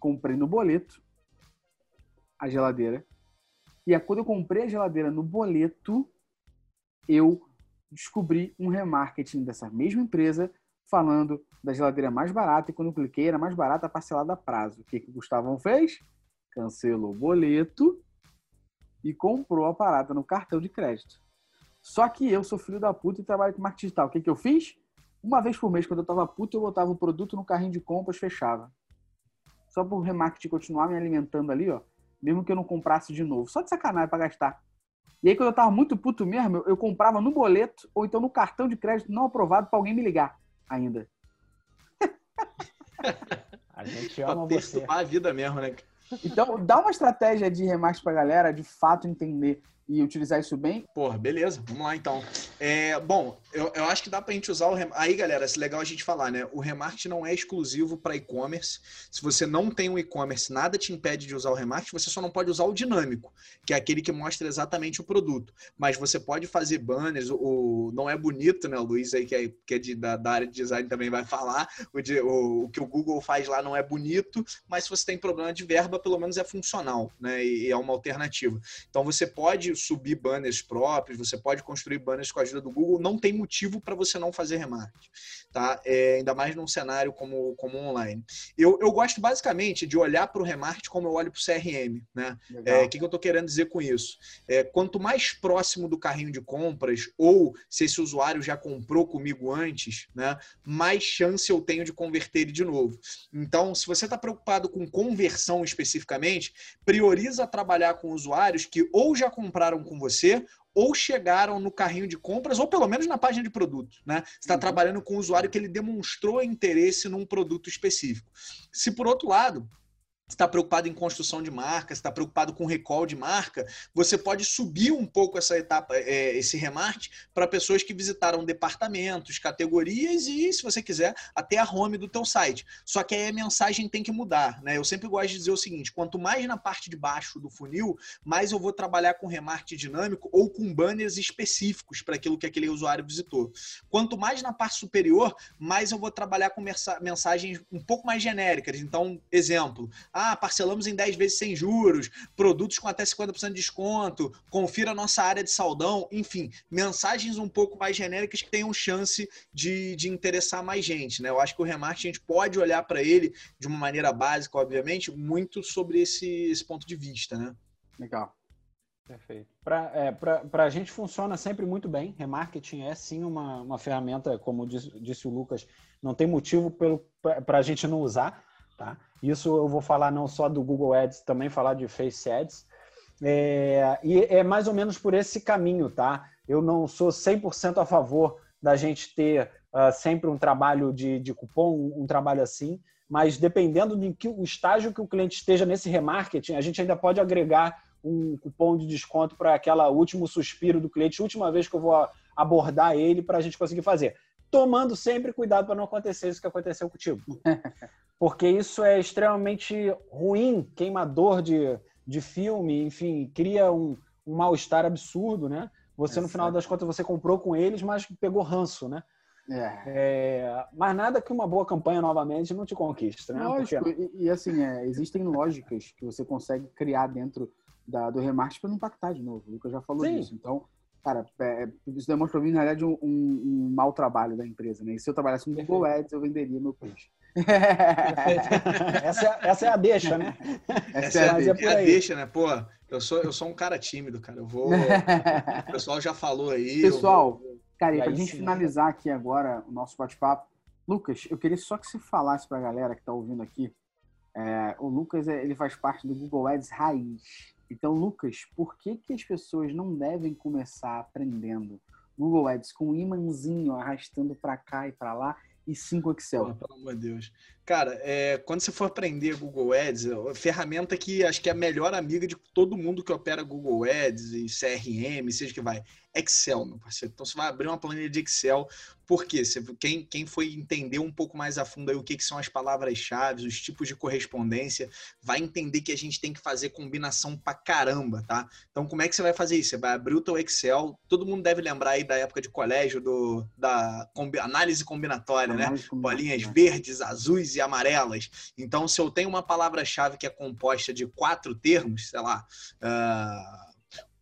comprei 0.00 0.34
no 0.34 0.46
boleto 0.46 1.00
a 2.38 2.48
geladeira. 2.48 3.06
E 3.86 3.98
quando 4.00 4.20
eu 4.20 4.24
comprei 4.24 4.64
a 4.64 4.68
geladeira 4.68 5.10
no 5.10 5.22
boleto, 5.22 6.10
eu 7.06 7.40
descobri 7.90 8.54
um 8.58 8.68
remarketing 8.68 9.44
dessa 9.44 9.68
mesma 9.68 10.02
empresa 10.02 10.50
falando 10.88 11.44
da 11.62 11.72
geladeira 11.72 12.10
mais 12.10 12.32
barata 12.32 12.70
e 12.70 12.74
quando 12.74 12.88
eu 12.88 12.94
cliquei 12.94 13.28
era 13.28 13.38
mais 13.38 13.54
barata 13.54 13.88
parcelada 13.88 14.32
a 14.32 14.36
prazo. 14.36 14.80
O 14.80 14.84
que, 14.84 15.00
que 15.00 15.10
o 15.10 15.12
Gustavão 15.12 15.58
fez? 15.58 16.00
Cancelou 16.52 17.12
o 17.12 17.18
boleto 17.18 18.02
e 19.04 19.14
comprou 19.14 19.66
a 19.66 19.74
parada 19.74 20.14
no 20.14 20.24
cartão 20.24 20.60
de 20.60 20.68
crédito. 20.68 21.20
Só 21.82 22.08
que 22.08 22.30
eu 22.30 22.42
sou 22.44 22.58
filho 22.58 22.80
da 22.80 22.92
puta 22.92 23.20
e 23.20 23.24
trabalho 23.24 23.54
com 23.54 23.62
marketing 23.62 23.86
digital. 23.86 24.06
O 24.06 24.10
que, 24.10 24.20
que 24.20 24.30
eu 24.30 24.36
fiz? 24.36 24.74
Uma 25.22 25.40
vez 25.40 25.56
por 25.56 25.70
mês, 25.70 25.86
quando 25.86 26.00
eu 26.00 26.06
tava 26.06 26.26
puto, 26.26 26.56
eu 26.56 26.60
botava 26.62 26.90
o 26.90 26.96
produto 26.96 27.36
no 27.36 27.44
carrinho 27.44 27.72
de 27.72 27.80
compras, 27.80 28.16
fechava. 28.16 28.72
Só 29.70 29.84
por 29.84 30.00
remarketing 30.00 30.48
continuar 30.48 30.88
me 30.88 30.96
alimentando 30.96 31.50
ali, 31.52 31.70
ó. 31.70 31.80
Mesmo 32.22 32.44
que 32.44 32.52
eu 32.52 32.56
não 32.56 32.64
comprasse 32.64 33.12
de 33.14 33.24
novo. 33.24 33.48
Só 33.48 33.62
de 33.62 33.70
sacanagem 33.70 34.08
pra 34.10 34.18
gastar. 34.18 34.60
E 35.22 35.28
aí, 35.28 35.36
quando 35.36 35.48
eu 35.48 35.54
tava 35.54 35.70
muito 35.70 35.96
puto 35.96 36.26
mesmo, 36.26 36.58
eu, 36.58 36.64
eu 36.68 36.76
comprava 36.76 37.20
no 37.20 37.30
boleto 37.30 37.88
ou 37.94 38.04
então 38.04 38.20
no 38.20 38.28
cartão 38.28 38.68
de 38.68 38.76
crédito 38.76 39.12
não 39.12 39.24
aprovado 39.26 39.68
pra 39.68 39.78
alguém 39.78 39.94
me 39.94 40.02
ligar 40.02 40.36
ainda. 40.68 41.06
A 43.74 43.84
gente 43.84 44.14
Pra 44.22 44.32
ama 44.32 44.46
você. 44.46 44.54
perturbar 44.56 44.98
a 44.98 45.02
vida 45.02 45.32
mesmo, 45.32 45.60
né? 45.60 45.74
Então, 46.24 46.62
dá 46.64 46.80
uma 46.80 46.90
estratégia 46.90 47.50
de 47.50 47.64
remarketing 47.64 48.04
pra 48.04 48.12
galera, 48.12 48.52
de 48.52 48.62
fato 48.62 49.06
entender 49.08 49.62
e 49.90 50.02
utilizar 50.02 50.38
isso 50.38 50.56
bem? 50.56 50.84
Porra, 50.94 51.18
beleza, 51.18 51.60
vamos 51.66 51.82
lá 51.82 51.96
então. 51.96 52.22
É, 52.60 52.98
bom, 53.00 53.40
eu, 53.52 53.72
eu 53.74 53.84
acho 53.86 54.04
que 54.04 54.10
dá 54.10 54.22
para 54.22 54.30
a 54.30 54.34
gente 54.34 54.50
usar 54.50 54.66
o 54.68 54.74
remarketing. 54.74 55.10
Aí, 55.10 55.16
galera, 55.16 55.44
é 55.44 55.58
legal 55.58 55.80
a 55.80 55.84
gente 55.84 56.04
falar, 56.04 56.30
né? 56.30 56.46
O 56.52 56.60
remarketing 56.60 57.08
não 57.08 57.26
é 57.26 57.34
exclusivo 57.34 57.96
para 57.96 58.14
e-commerce. 58.14 58.78
Se 59.10 59.20
você 59.20 59.46
não 59.46 59.68
tem 59.68 59.90
um 59.90 59.98
e-commerce, 59.98 60.52
nada 60.52 60.78
te 60.78 60.92
impede 60.92 61.26
de 61.26 61.34
usar 61.34 61.50
o 61.50 61.54
remarketing, 61.54 61.98
você 61.98 62.08
só 62.08 62.20
não 62.20 62.30
pode 62.30 62.50
usar 62.50 62.64
o 62.64 62.72
dinâmico, 62.72 63.32
que 63.66 63.74
é 63.74 63.76
aquele 63.76 64.00
que 64.00 64.12
mostra 64.12 64.46
exatamente 64.46 65.00
o 65.00 65.04
produto. 65.04 65.52
Mas 65.76 65.96
você 65.96 66.20
pode 66.20 66.46
fazer 66.46 66.78
banners, 66.78 67.28
o, 67.28 67.90
não 67.92 68.08
é 68.08 68.16
bonito, 68.16 68.68
né? 68.68 68.78
O 68.78 68.84
Luiz 68.84 69.12
aí, 69.12 69.26
que 69.26 69.34
é, 69.34 69.52
que 69.66 69.74
é 69.74 69.78
de, 69.78 69.96
da, 69.96 70.16
da, 70.16 70.30
área 70.30 70.46
de 70.46 70.54
design 70.54 70.88
também 70.88 71.10
vai 71.10 71.24
falar. 71.24 71.68
O, 71.92 72.00
de, 72.00 72.20
o, 72.20 72.64
o, 72.64 72.68
que 72.68 72.80
o 72.80 72.86
Google 72.86 73.20
faz 73.20 73.48
lá 73.48 73.60
não 73.60 73.76
é 73.76 73.82
bonito, 73.82 74.44
mas 74.68 74.84
se 74.84 74.90
você 74.90 75.04
tem 75.04 75.18
problema 75.18 75.52
de 75.52 75.64
verba, 75.64 75.98
pelo 75.98 76.18
menos 76.18 76.36
é 76.36 76.44
funcional, 76.44 77.10
né? 77.20 77.44
E, 77.44 77.66
e 77.66 77.70
é 77.70 77.76
uma 77.76 77.92
alternativa. 77.92 78.60
Então 78.88 79.02
você 79.02 79.26
pode 79.26 79.79
subir 79.80 80.16
banners 80.16 80.62
próprios, 80.62 81.18
você 81.18 81.36
pode 81.36 81.62
construir 81.62 81.98
banners 81.98 82.30
com 82.30 82.40
a 82.40 82.42
ajuda 82.42 82.60
do 82.60 82.70
Google, 82.70 83.00
não 83.00 83.18
tem 83.18 83.32
motivo 83.32 83.80
para 83.80 83.94
você 83.94 84.18
não 84.18 84.32
fazer 84.32 84.56
remarketing, 84.56 85.08
tá? 85.52 85.80
É, 85.84 86.16
ainda 86.16 86.34
mais 86.34 86.54
num 86.54 86.66
cenário 86.66 87.12
como, 87.12 87.54
como 87.56 87.78
online. 87.78 88.24
Eu, 88.56 88.78
eu 88.80 88.92
gosto 88.92 89.20
basicamente 89.20 89.86
de 89.86 89.96
olhar 89.96 90.26
para 90.28 90.42
o 90.42 90.44
remarketing 90.44 90.90
como 90.90 91.08
eu 91.08 91.12
olho 91.12 91.30
para 91.30 91.38
o 91.38 91.44
CRM, 91.44 92.02
né? 92.14 92.38
O 92.50 92.62
é, 92.64 92.88
que, 92.88 92.98
que 92.98 93.04
eu 93.04 93.06
estou 93.06 93.20
querendo 93.20 93.46
dizer 93.46 93.66
com 93.66 93.80
isso? 93.80 94.18
É, 94.48 94.62
quanto 94.62 95.00
mais 95.00 95.32
próximo 95.32 95.88
do 95.88 95.98
carrinho 95.98 96.32
de 96.32 96.40
compras, 96.40 97.10
ou 97.16 97.54
se 97.68 97.84
esse 97.84 98.00
usuário 98.00 98.42
já 98.42 98.56
comprou 98.56 99.06
comigo 99.06 99.52
antes, 99.52 100.08
né? 100.14 100.38
Mais 100.64 101.02
chance 101.02 101.50
eu 101.50 101.60
tenho 101.60 101.84
de 101.84 101.92
converter 101.92 102.40
ele 102.40 102.52
de 102.52 102.64
novo. 102.64 102.98
Então, 103.32 103.74
se 103.74 103.86
você 103.86 104.04
está 104.04 104.18
preocupado 104.18 104.68
com 104.68 104.86
conversão 104.88 105.64
especificamente, 105.64 106.52
prioriza 106.84 107.46
trabalhar 107.46 107.94
com 107.94 108.12
usuários 108.12 108.64
que 108.64 108.88
ou 108.92 109.14
já 109.14 109.30
compraram 109.30 109.69
com 109.78 109.98
você 109.98 110.44
ou 110.74 110.94
chegaram 110.94 111.58
no 111.58 111.70
carrinho 111.70 112.06
de 112.06 112.16
compras, 112.16 112.58
ou 112.58 112.66
pelo 112.66 112.86
menos 112.86 113.06
na 113.06 113.18
página 113.18 113.42
de 113.42 113.50
produto. 113.50 113.98
Né? 114.06 114.22
Você 114.24 114.38
está 114.40 114.54
uhum. 114.54 114.60
trabalhando 114.60 115.02
com 115.02 115.14
um 115.14 115.18
usuário 115.18 115.50
que 115.50 115.58
ele 115.58 115.68
demonstrou 115.68 116.42
interesse 116.42 117.08
num 117.08 117.26
produto 117.26 117.68
específico. 117.68 118.30
Se 118.72 118.92
por 118.92 119.06
outro 119.06 119.28
lado, 119.28 119.68
está 120.30 120.46
preocupado 120.48 120.88
em 120.88 120.94
construção 120.94 121.42
de 121.42 121.50
marca, 121.50 121.92
está 121.92 122.10
preocupado 122.10 122.54
com 122.54 122.64
recall 122.64 123.04
de 123.04 123.16
marca, 123.16 123.66
você 123.94 124.16
pode 124.16 124.44
subir 124.44 124.92
um 124.92 125.06
pouco 125.06 125.36
essa 125.38 125.58
etapa, 125.58 125.96
é, 125.96 126.36
esse 126.36 126.56
remate 126.56 127.10
para 127.34 127.46
pessoas 127.46 127.82
que 127.82 127.92
visitaram 127.92 128.44
departamentos, 128.44 129.38
categorias 129.38 130.26
e, 130.26 130.52
se 130.52 130.62
você 130.62 130.82
quiser, 130.82 131.14
até 131.34 131.58
a 131.58 131.64
home 131.64 131.98
do 131.98 132.08
teu 132.08 132.24
site. 132.24 132.64
Só 132.84 133.02
que 133.02 133.14
aí 133.14 133.28
a 133.28 133.32
mensagem 133.32 133.88
tem 133.88 134.02
que 134.02 134.12
mudar, 134.12 134.62
né? 134.62 134.76
Eu 134.76 134.84
sempre 134.84 135.08
gosto 135.08 135.28
de 135.28 135.38
dizer 135.38 135.50
o 135.50 135.56
seguinte: 135.56 135.92
quanto 135.92 136.18
mais 136.18 136.46
na 136.46 136.56
parte 136.56 136.88
de 136.88 136.96
baixo 136.96 137.38
do 137.40 137.50
funil, 137.50 137.98
mais 138.24 138.52
eu 138.52 138.58
vou 138.58 138.72
trabalhar 138.72 139.14
com 139.14 139.26
remate 139.26 139.76
dinâmico 139.76 140.28
ou 140.32 140.48
com 140.48 140.72
banners 140.72 141.16
específicos 141.16 142.02
para 142.02 142.14
aquilo 142.14 142.38
que 142.38 142.46
aquele 142.46 142.68
usuário 142.68 143.04
visitou. 143.04 143.52
Quanto 143.88 144.16
mais 144.16 144.42
na 144.42 144.52
parte 144.52 144.78
superior, 144.78 145.34
mais 145.58 145.90
eu 145.90 145.98
vou 145.98 146.10
trabalhar 146.10 146.50
com 146.50 146.62
mensagens 147.00 147.60
um 147.72 147.80
pouco 147.80 148.06
mais 148.06 148.22
genéricas. 148.22 148.78
Então, 148.78 149.20
exemplo, 149.30 149.90
ah, 150.20 150.36
parcelamos 150.36 150.86
em 150.86 150.94
10 150.94 151.16
vezes 151.16 151.38
sem 151.38 151.56
juros, 151.56 152.10
produtos 152.36 152.78
com 152.78 152.88
até 152.88 153.04
50% 153.04 153.48
de 153.48 153.54
desconto, 153.54 154.32
confira 154.50 154.90
a 154.90 154.94
nossa 154.94 155.22
área 155.22 155.42
de 155.42 155.50
saldão, 155.50 156.08
enfim, 156.12 156.50
mensagens 156.70 157.38
um 157.38 157.48
pouco 157.48 157.78
mais 157.78 157.96
genéricas 157.96 158.42
que 158.42 158.50
tenham 158.50 158.72
chance 158.72 159.28
de, 159.52 159.96
de 159.96 160.08
interessar 160.08 160.62
mais 160.62 160.84
gente, 160.84 161.22
né? 161.22 161.28
Eu 161.30 161.40
acho 161.40 161.54
que 161.54 161.62
o 161.62 161.64
remarketing 161.64 162.08
a 162.08 162.12
gente 162.12 162.20
pode 162.20 162.58
olhar 162.58 162.82
para 162.82 163.02
ele 163.02 163.34
de 163.58 163.66
uma 163.66 163.78
maneira 163.78 164.12
básica, 164.12 164.58
obviamente, 164.58 165.10
muito 165.10 165.62
sobre 165.62 166.00
esse, 166.00 166.26
esse 166.26 166.64
ponto 166.64 166.86
de 166.86 166.96
vista, 166.96 167.36
né? 167.36 167.54
Legal. 167.98 168.34
Perfeito. 169.10 169.48
Para 169.64 169.90
é, 169.92 170.62
a 170.62 170.70
gente 170.70 170.92
funciona 170.92 171.36
sempre 171.36 171.66
muito 171.66 171.88
bem. 171.88 172.14
Remarketing 172.16 172.82
é 172.82 172.94
sim 172.94 173.24
uma, 173.24 173.60
uma 173.60 173.76
ferramenta, 173.76 174.38
como 174.38 174.64
disse, 174.64 174.88
disse 175.00 175.26
o 175.26 175.30
Lucas, 175.30 175.66
não 176.00 176.14
tem 176.14 176.28
motivo 176.28 176.70
para 177.44 177.58
a 177.58 177.62
gente 177.62 177.88
não 177.88 178.00
usar. 178.00 178.44
Tá? 178.76 178.96
Isso 179.22 179.48
eu 179.56 179.68
vou 179.68 179.80
falar 179.80 180.10
não 180.10 180.26
só 180.26 180.48
do 180.48 180.62
Google 180.62 180.94
Ads, 180.94 181.20
também 181.20 181.48
falar 181.48 181.74
de 181.74 181.86
Face 181.88 182.30
Ads. 182.30 182.66
É, 183.22 183.98
e 184.02 184.24
é 184.24 184.42
mais 184.42 184.66
ou 184.66 184.74
menos 184.74 184.98
por 184.98 185.12
esse 185.12 185.40
caminho, 185.40 185.90
tá? 185.90 186.28
Eu 186.48 186.62
não 186.62 186.86
sou 186.88 187.08
100% 187.08 187.78
a 187.78 187.84
favor 187.84 188.38
da 188.62 188.76
gente 188.76 189.14
ter 189.14 189.50
uh, 189.72 189.92
sempre 189.92 190.28
um 190.28 190.38
trabalho 190.38 190.92
de, 190.92 191.18
de 191.18 191.34
cupom, 191.34 191.92
um, 191.96 192.06
trabalho 192.06 192.42
assim, 192.42 192.80
mas 193.08 193.36
dependendo 193.36 193.96
do 193.96 194.16
o 194.36 194.42
estágio 194.42 194.92
que 194.92 195.00
o 195.00 195.06
cliente 195.06 195.36
esteja 195.36 195.66
nesse 195.66 195.90
remarketing, 195.90 196.54
a 196.54 196.60
gente 196.60 196.80
ainda 196.80 196.96
pode 196.96 197.20
agregar 197.20 197.82
um 198.02 198.38
cupom 198.38 198.76
de 198.76 198.86
desconto 198.86 199.36
para 199.36 199.54
aquela 199.54 199.88
último 199.90 200.26
suspiro 200.26 200.80
do 200.80 200.88
cliente, 200.88 201.22
última 201.22 201.52
vez 201.52 201.68
que 201.68 201.76
eu 201.76 201.80
vou 201.80 202.08
abordar 202.34 202.96
ele 202.96 203.20
para 203.20 203.38
a 203.38 203.40
gente 203.40 203.58
conseguir 203.58 203.82
fazer 203.82 204.16
tomando 204.50 204.96
sempre 204.96 205.32
cuidado 205.32 205.66
para 205.66 205.74
não 205.74 205.84
acontecer 205.84 206.28
isso 206.28 206.40
que 206.40 206.46
aconteceu 206.46 206.90
contigo. 206.90 207.20
Porque 208.20 208.46
isso 208.46 208.84
é 208.84 209.00
extremamente 209.00 209.74
ruim, 210.12 210.70
queimador 210.76 211.40
de, 211.40 211.80
de 212.06 212.20
filme, 212.20 212.84
enfim, 212.84 213.32
cria 213.34 213.72
um, 213.72 213.96
um 214.26 214.36
mal-estar 214.36 214.84
absurdo, 214.84 215.48
né? 215.48 215.70
Você, 215.96 216.18
é 216.18 216.22
no 216.22 216.28
final 216.28 216.52
das 216.52 216.66
contas, 216.66 216.86
você 216.86 217.02
comprou 217.02 217.38
com 217.38 217.56
eles, 217.56 217.80
mas 217.80 218.04
pegou 218.20 218.42
ranço, 218.42 218.90
né? 218.90 219.02
É. 219.50 219.82
É, 219.86 220.66
mas 220.74 220.94
nada 220.94 221.22
que 221.22 221.32
uma 221.32 221.48
boa 221.48 221.64
campanha 221.64 222.02
novamente 222.02 222.52
não 222.52 222.66
te 222.66 222.74
conquista, 222.74 223.32
né? 223.32 223.42
Lógico, 223.42 223.84
Porque... 223.84 224.10
e, 224.14 224.24
e, 224.24 224.30
assim, 224.30 224.62
é, 224.62 224.86
existem 224.86 225.24
lógicas 225.24 225.90
que 225.96 226.04
você 226.04 226.22
consegue 226.22 226.66
criar 226.76 227.06
dentro 227.06 227.50
da, 227.88 228.10
do 228.10 228.20
remarketing 228.20 228.60
para 228.60 228.68
não 228.68 228.76
impactar 228.76 229.14
de 229.14 229.22
novo. 229.22 229.44
O 229.48 229.52
Lucas 229.52 229.72
já 229.72 229.80
falou 229.80 230.04
Sim. 230.04 230.16
disso. 230.16 230.34
Então, 230.34 230.66
Cara, 231.02 231.24
é, 231.40 231.68
isso 231.86 232.06
demonstra 232.06 232.38
para 232.38 232.46
mim, 232.46 232.52
na 232.52 232.60
verdade, 232.60 232.84
um, 232.84 232.98
um, 233.00 233.42
um, 233.44 233.72
mau 233.74 233.92
trabalho 233.92 234.36
da 234.36 234.46
empresa, 234.46 234.84
né? 234.84 234.94
E 234.94 234.98
se 234.98 235.08
eu 235.08 235.14
trabalhasse 235.14 235.46
com 235.46 235.54
Google 235.54 235.86
Ads, 235.86 236.12
eu 236.12 236.20
venderia 236.20 236.60
meu 236.60 236.74
peixe. 236.74 237.08
essa, 239.02 239.24
é, 239.24 239.48
essa 239.48 239.66
é 239.66 239.68
a 239.70 239.76
deixa, 239.76 240.18
né? 240.18 240.36
Essa, 240.92 241.20
essa 241.20 241.20
é, 241.20 241.30
a, 241.30 241.40
é, 241.40 241.64
é 241.64 241.72
a 241.72 241.84
deixa, 241.84 242.16
né? 242.16 242.26
Pô, 242.26 242.48
eu 242.90 243.00
sou, 243.00 243.22
eu 243.22 243.32
sou 243.32 243.48
um 243.48 243.54
cara 243.54 243.78
tímido, 243.78 244.20
cara. 244.20 244.38
Eu 244.38 244.46
vou. 244.46 244.70
o 245.68 245.72
pessoal 245.72 246.00
já 246.00 246.12
falou 246.12 246.50
aí. 246.50 246.82
Pessoal, 246.82 247.38
vou... 247.38 247.60
cara, 247.78 247.96
e 247.96 248.02
pra 248.02 248.10
gente 248.10 248.32
sim, 248.32 248.38
finalizar 248.38 248.88
aqui 248.88 249.08
agora 249.08 249.62
o 249.68 249.72
nosso 249.72 249.96
bate-papo, 249.96 250.48
Lucas, 250.86 251.28
eu 251.30 251.38
queria 251.38 251.56
só 251.56 251.78
que 251.78 251.86
você 251.86 251.98
falasse 251.98 252.48
pra 252.48 252.60
galera 252.60 252.96
que 252.96 253.02
tá 253.02 253.12
ouvindo 253.12 253.42
aqui. 253.42 253.72
É, 254.34 254.74
o 254.78 254.88
Lucas, 254.88 255.28
ele 255.28 255.54
faz 255.54 255.76
parte 255.76 256.06
do 256.06 256.14
Google 256.14 256.48
Ads 256.48 256.70
Raiz. 256.70 257.22
Então, 257.70 257.92
Lucas, 257.94 258.46
por 258.56 258.76
que, 258.76 258.96
que 258.96 259.12
as 259.12 259.22
pessoas 259.22 259.72
não 259.72 259.94
devem 259.94 260.34
começar 260.34 260.98
aprendendo 260.98 261.80
Google 262.18 262.48
Ads 262.48 262.72
com 262.72 262.90
um 262.90 262.94
imãzinho 262.94 263.72
arrastando 263.72 264.34
para 264.34 264.56
cá 264.56 264.88
e 264.88 264.92
para 264.92 265.14
lá 265.14 265.36
e 265.66 265.74
cinco 265.74 266.10
Excel? 266.10 266.54
Pelo 266.56 266.80
amor 266.80 266.96
de 266.96 267.08
Deus. 267.08 267.32
Cara, 267.64 268.00
é, 268.02 268.38
quando 268.38 268.60
você 268.60 268.72
for 268.72 268.86
aprender 268.86 269.36
Google 269.36 269.72
Ads, 269.72 270.06
é 270.06 270.34
ferramenta 270.34 270.96
que 270.96 271.24
acho 271.24 271.40
que 271.40 271.48
é 271.48 271.52
a 271.52 271.54
melhor 271.54 271.94
amiga 271.94 272.26
de 272.26 272.36
todo 272.52 272.76
mundo 272.76 273.04
que 273.04 273.12
opera 273.12 273.42
Google 273.42 273.84
Ads 273.84 274.32
e 274.32 274.46
CRM, 274.46 275.30
seja 275.30 275.54
que 275.54 275.60
vai. 275.60 275.82
Excel, 276.14 276.64
meu 276.64 276.78
parceiro. 276.78 277.12
Então 277.12 277.24
você 277.24 277.36
vai 277.36 277.48
abrir 277.48 277.68
uma 277.68 277.78
planilha 277.78 278.10
de 278.10 278.20
Excel, 278.20 278.68
porque 279.06 279.44
você, 279.44 279.62
quem, 279.78 280.04
quem 280.04 280.26
foi 280.26 280.52
entender 280.52 280.98
um 280.98 281.10
pouco 281.10 281.36
mais 281.36 281.58
a 281.58 281.64
fundo 281.64 281.90
aí 281.90 281.96
o 281.96 282.02
que, 282.02 282.16
que 282.16 282.24
são 282.24 282.38
as 282.38 282.48
palavras-chave, 282.48 283.46
os 283.46 283.60
tipos 283.60 283.88
de 283.88 283.96
correspondência, 283.96 284.88
vai 285.22 285.38
entender 285.38 285.80
que 285.80 285.92
a 285.92 285.96
gente 285.96 286.20
tem 286.20 286.32
que 286.32 286.40
fazer 286.40 286.70
combinação 286.70 287.36
pra 287.36 287.54
caramba, 287.54 288.24
tá? 288.26 288.48
Então, 288.70 288.86
como 288.86 289.02
é 289.02 289.08
que 289.08 289.14
você 289.14 289.22
vai 289.22 289.32
fazer 289.32 289.56
isso? 289.56 289.70
Você 289.70 289.78
vai 289.78 289.92
abrir 289.92 290.14
o 290.14 290.20
teu 290.20 290.38
Excel, 290.38 290.98
todo 291.08 291.26
mundo 291.26 291.42
deve 291.42 291.62
lembrar 291.62 291.90
aí 291.90 292.04
da 292.04 292.16
época 292.16 292.40
de 292.40 292.48
colégio, 292.48 293.00
do, 293.00 293.46
da 293.56 294.08
combi, 294.14 294.38
análise 294.38 294.84
combinatória, 294.84 295.54
né? 295.54 295.64
análise 295.64 295.84
né? 295.84 295.88
Combinatória. 295.88 296.16
Bolinhas 296.16 296.42
verdes, 296.42 297.00
azuis 297.00 297.49
e 297.56 297.60
amarelas. 297.60 298.52
Então, 298.56 298.86
se 298.86 299.00
eu 299.00 299.10
tenho 299.10 299.28
uma 299.28 299.42
palavra-chave 299.42 300.16
que 300.16 300.26
é 300.26 300.30
composta 300.30 300.92
de 300.92 301.06
quatro 301.06 301.54
termos, 301.54 302.08
sei 302.10 302.20
lá, 302.20 302.46
uh, 302.82 303.70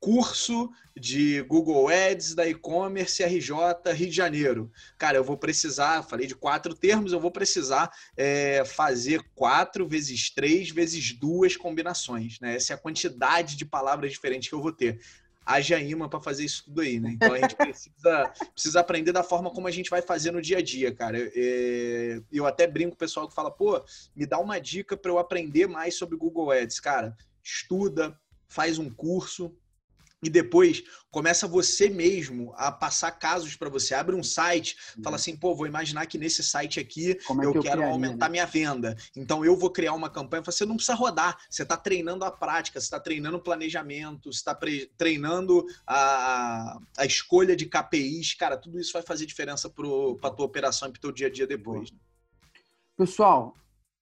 curso 0.00 0.70
de 0.96 1.42
Google 1.42 1.88
Ads 1.88 2.34
da 2.34 2.46
e-commerce 2.48 3.22
RJ 3.22 3.52
Rio 3.92 4.08
de 4.08 4.16
Janeiro. 4.16 4.70
Cara, 4.96 5.16
eu 5.16 5.24
vou 5.24 5.36
precisar, 5.36 6.02
falei 6.02 6.26
de 6.26 6.34
quatro 6.34 6.74
termos, 6.74 7.12
eu 7.12 7.20
vou 7.20 7.30
precisar 7.30 7.90
é, 8.16 8.64
fazer 8.64 9.22
quatro 9.34 9.86
vezes 9.86 10.30
três 10.30 10.70
vezes 10.70 11.12
duas 11.12 11.56
combinações. 11.56 12.38
Né? 12.40 12.56
Essa 12.56 12.72
é 12.72 12.74
a 12.74 12.78
quantidade 12.78 13.56
de 13.56 13.64
palavras 13.64 14.10
diferentes 14.10 14.48
que 14.48 14.54
eu 14.54 14.62
vou 14.62 14.72
ter 14.72 15.00
haja 15.48 15.80
imã 15.80 16.08
para 16.08 16.20
fazer 16.20 16.44
isso 16.44 16.66
tudo 16.66 16.82
aí, 16.82 17.00
né? 17.00 17.12
Então 17.12 17.32
a 17.32 17.38
gente 17.38 17.56
precisa, 17.56 18.32
precisa 18.52 18.80
aprender 18.80 19.12
da 19.12 19.22
forma 19.22 19.50
como 19.50 19.66
a 19.66 19.70
gente 19.70 19.88
vai 19.88 20.02
fazer 20.02 20.30
no 20.30 20.42
dia 20.42 20.58
a 20.58 20.62
dia, 20.62 20.94
cara. 20.94 21.18
É, 21.34 22.20
eu 22.30 22.46
até 22.46 22.66
brinco 22.66 22.90
com 22.90 22.96
o 22.96 22.98
pessoal 22.98 23.26
que 23.26 23.34
fala, 23.34 23.50
pô, 23.50 23.82
me 24.14 24.26
dá 24.26 24.38
uma 24.38 24.60
dica 24.60 24.94
para 24.94 25.10
eu 25.10 25.18
aprender 25.18 25.66
mais 25.66 25.94
sobre 25.94 26.18
Google 26.18 26.50
Ads. 26.50 26.80
Cara, 26.80 27.16
estuda, 27.42 28.14
faz 28.46 28.78
um 28.78 28.90
curso, 28.90 29.56
e 30.22 30.28
depois 30.28 30.82
começa 31.10 31.46
você 31.46 31.88
mesmo 31.88 32.52
a 32.56 32.70
passar 32.72 33.12
casos 33.12 33.56
para 33.56 33.68
você. 33.68 33.94
Abre 33.94 34.14
um 34.14 34.22
site, 34.22 34.76
uhum. 34.96 35.02
fala 35.02 35.16
assim, 35.16 35.36
pô, 35.36 35.54
vou 35.54 35.66
imaginar 35.66 36.06
que 36.06 36.18
nesse 36.18 36.42
site 36.42 36.80
aqui 36.80 37.12
é 37.12 37.12
eu, 37.12 37.52
que 37.52 37.58
eu, 37.58 37.62
quero 37.62 37.62
criaria, 37.62 37.86
aumentar 37.86 38.26
né? 38.26 38.32
minha 38.32 38.46
venda. 38.46 38.96
Então 39.16 39.44
eu 39.44 39.56
vou 39.56 39.70
criar 39.70 39.94
uma 39.94 40.10
campanha. 40.10 40.42
Você 40.42 40.66
não 40.66 40.76
precisa 40.76 40.96
rodar, 40.96 41.38
você 41.48 41.62
está 41.62 41.76
treinando 41.76 42.24
a 42.24 42.30
prática, 42.30 42.80
você 42.80 42.86
está 42.86 43.00
treinando 43.00 43.36
o 43.36 43.42
planejamento, 43.42 44.32
você 44.32 44.38
está 44.38 44.58
treinando 44.96 45.64
a, 45.86 46.78
a 46.96 47.06
escolha 47.06 47.54
de 47.54 47.66
KPIs. 47.66 48.34
Cara, 48.34 48.56
tudo 48.56 48.80
isso 48.80 48.92
vai 48.92 49.02
fazer 49.02 49.24
diferença 49.24 49.70
para 49.70 49.86
a 50.28 50.30
tua 50.30 50.46
operação 50.46 50.88
e 50.88 50.92
para 50.92 50.98
o 50.98 51.02
teu 51.02 51.12
dia 51.12 51.28
a 51.28 51.30
dia 51.30 51.46
depois. 51.46 51.90
Né? 51.92 51.98
Pessoal, 52.96 53.54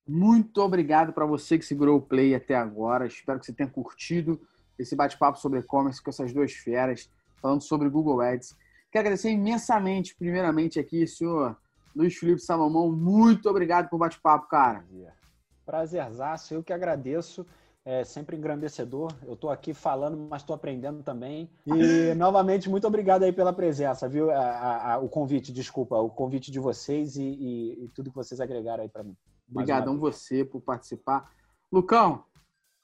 muito 0.09 0.63
obrigado 0.63 1.13
para 1.13 1.27
você 1.27 1.59
que 1.59 1.65
segurou 1.65 1.99
o 1.99 2.03
play 2.03 2.35
até 2.35 2.55
agora. 2.55 3.07
Espero 3.07 3.39
que 3.39 3.47
você 3.47 3.53
tenha 3.53 3.69
curtido 3.69 4.41
esse 4.79 4.95
bate-papo 4.97 5.39
sobre 5.39 5.61
e-commerce 5.61 6.03
com 6.03 6.11
essas 6.11 6.33
duas 6.33 6.53
feras, 6.53 7.11
falando 7.41 7.63
sobre 7.63 7.89
Google 7.89 8.21
Ads. 8.21 8.57
Quero 8.91 9.07
agradecer 9.07 9.31
imensamente, 9.31 10.15
primeiramente 10.17 10.79
aqui, 10.79 11.07
senhor 11.07 11.57
Luiz 11.97 12.15
Felipe 12.17 12.41
Salomão. 12.41 12.93
Muito 12.93 13.49
obrigado 13.49 13.89
pelo 13.89 13.99
bate-papo, 13.99 14.49
cara. 14.49 14.85
Prazerzaço, 15.65 16.53
eu 16.53 16.63
que 16.63 16.73
agradeço. 16.73 17.47
É 17.85 18.05
sempre 18.05 18.37
engrandecedor. 18.37 19.13
Eu 19.25 19.35
estou 19.35 19.49
aqui 19.49 19.73
falando, 19.73 20.17
mas 20.29 20.43
estou 20.43 20.55
aprendendo 20.55 21.03
também. 21.03 21.49
E, 21.65 22.15
novamente, 22.17 22.69
muito 22.69 22.87
obrigado 22.87 23.23
aí 23.23 23.33
pela 23.33 23.53
presença, 23.53 24.09
viu? 24.09 24.31
A, 24.31 24.35
a, 24.35 24.93
a, 24.95 24.99
o 24.99 25.09
convite, 25.09 25.53
desculpa, 25.53 25.97
o 25.97 26.11
convite 26.11 26.51
de 26.51 26.59
vocês 26.59 27.17
e, 27.17 27.23
e, 27.23 27.85
e 27.85 27.89
tudo 27.95 28.11
que 28.11 28.17
vocês 28.17 28.41
agregaram 28.41 28.83
aí 28.83 28.89
para 28.89 29.05
mim. 29.05 29.17
Obrigadão 29.49 29.99
você 29.99 30.45
por 30.45 30.61
participar. 30.61 31.31
Lucão, 31.71 32.25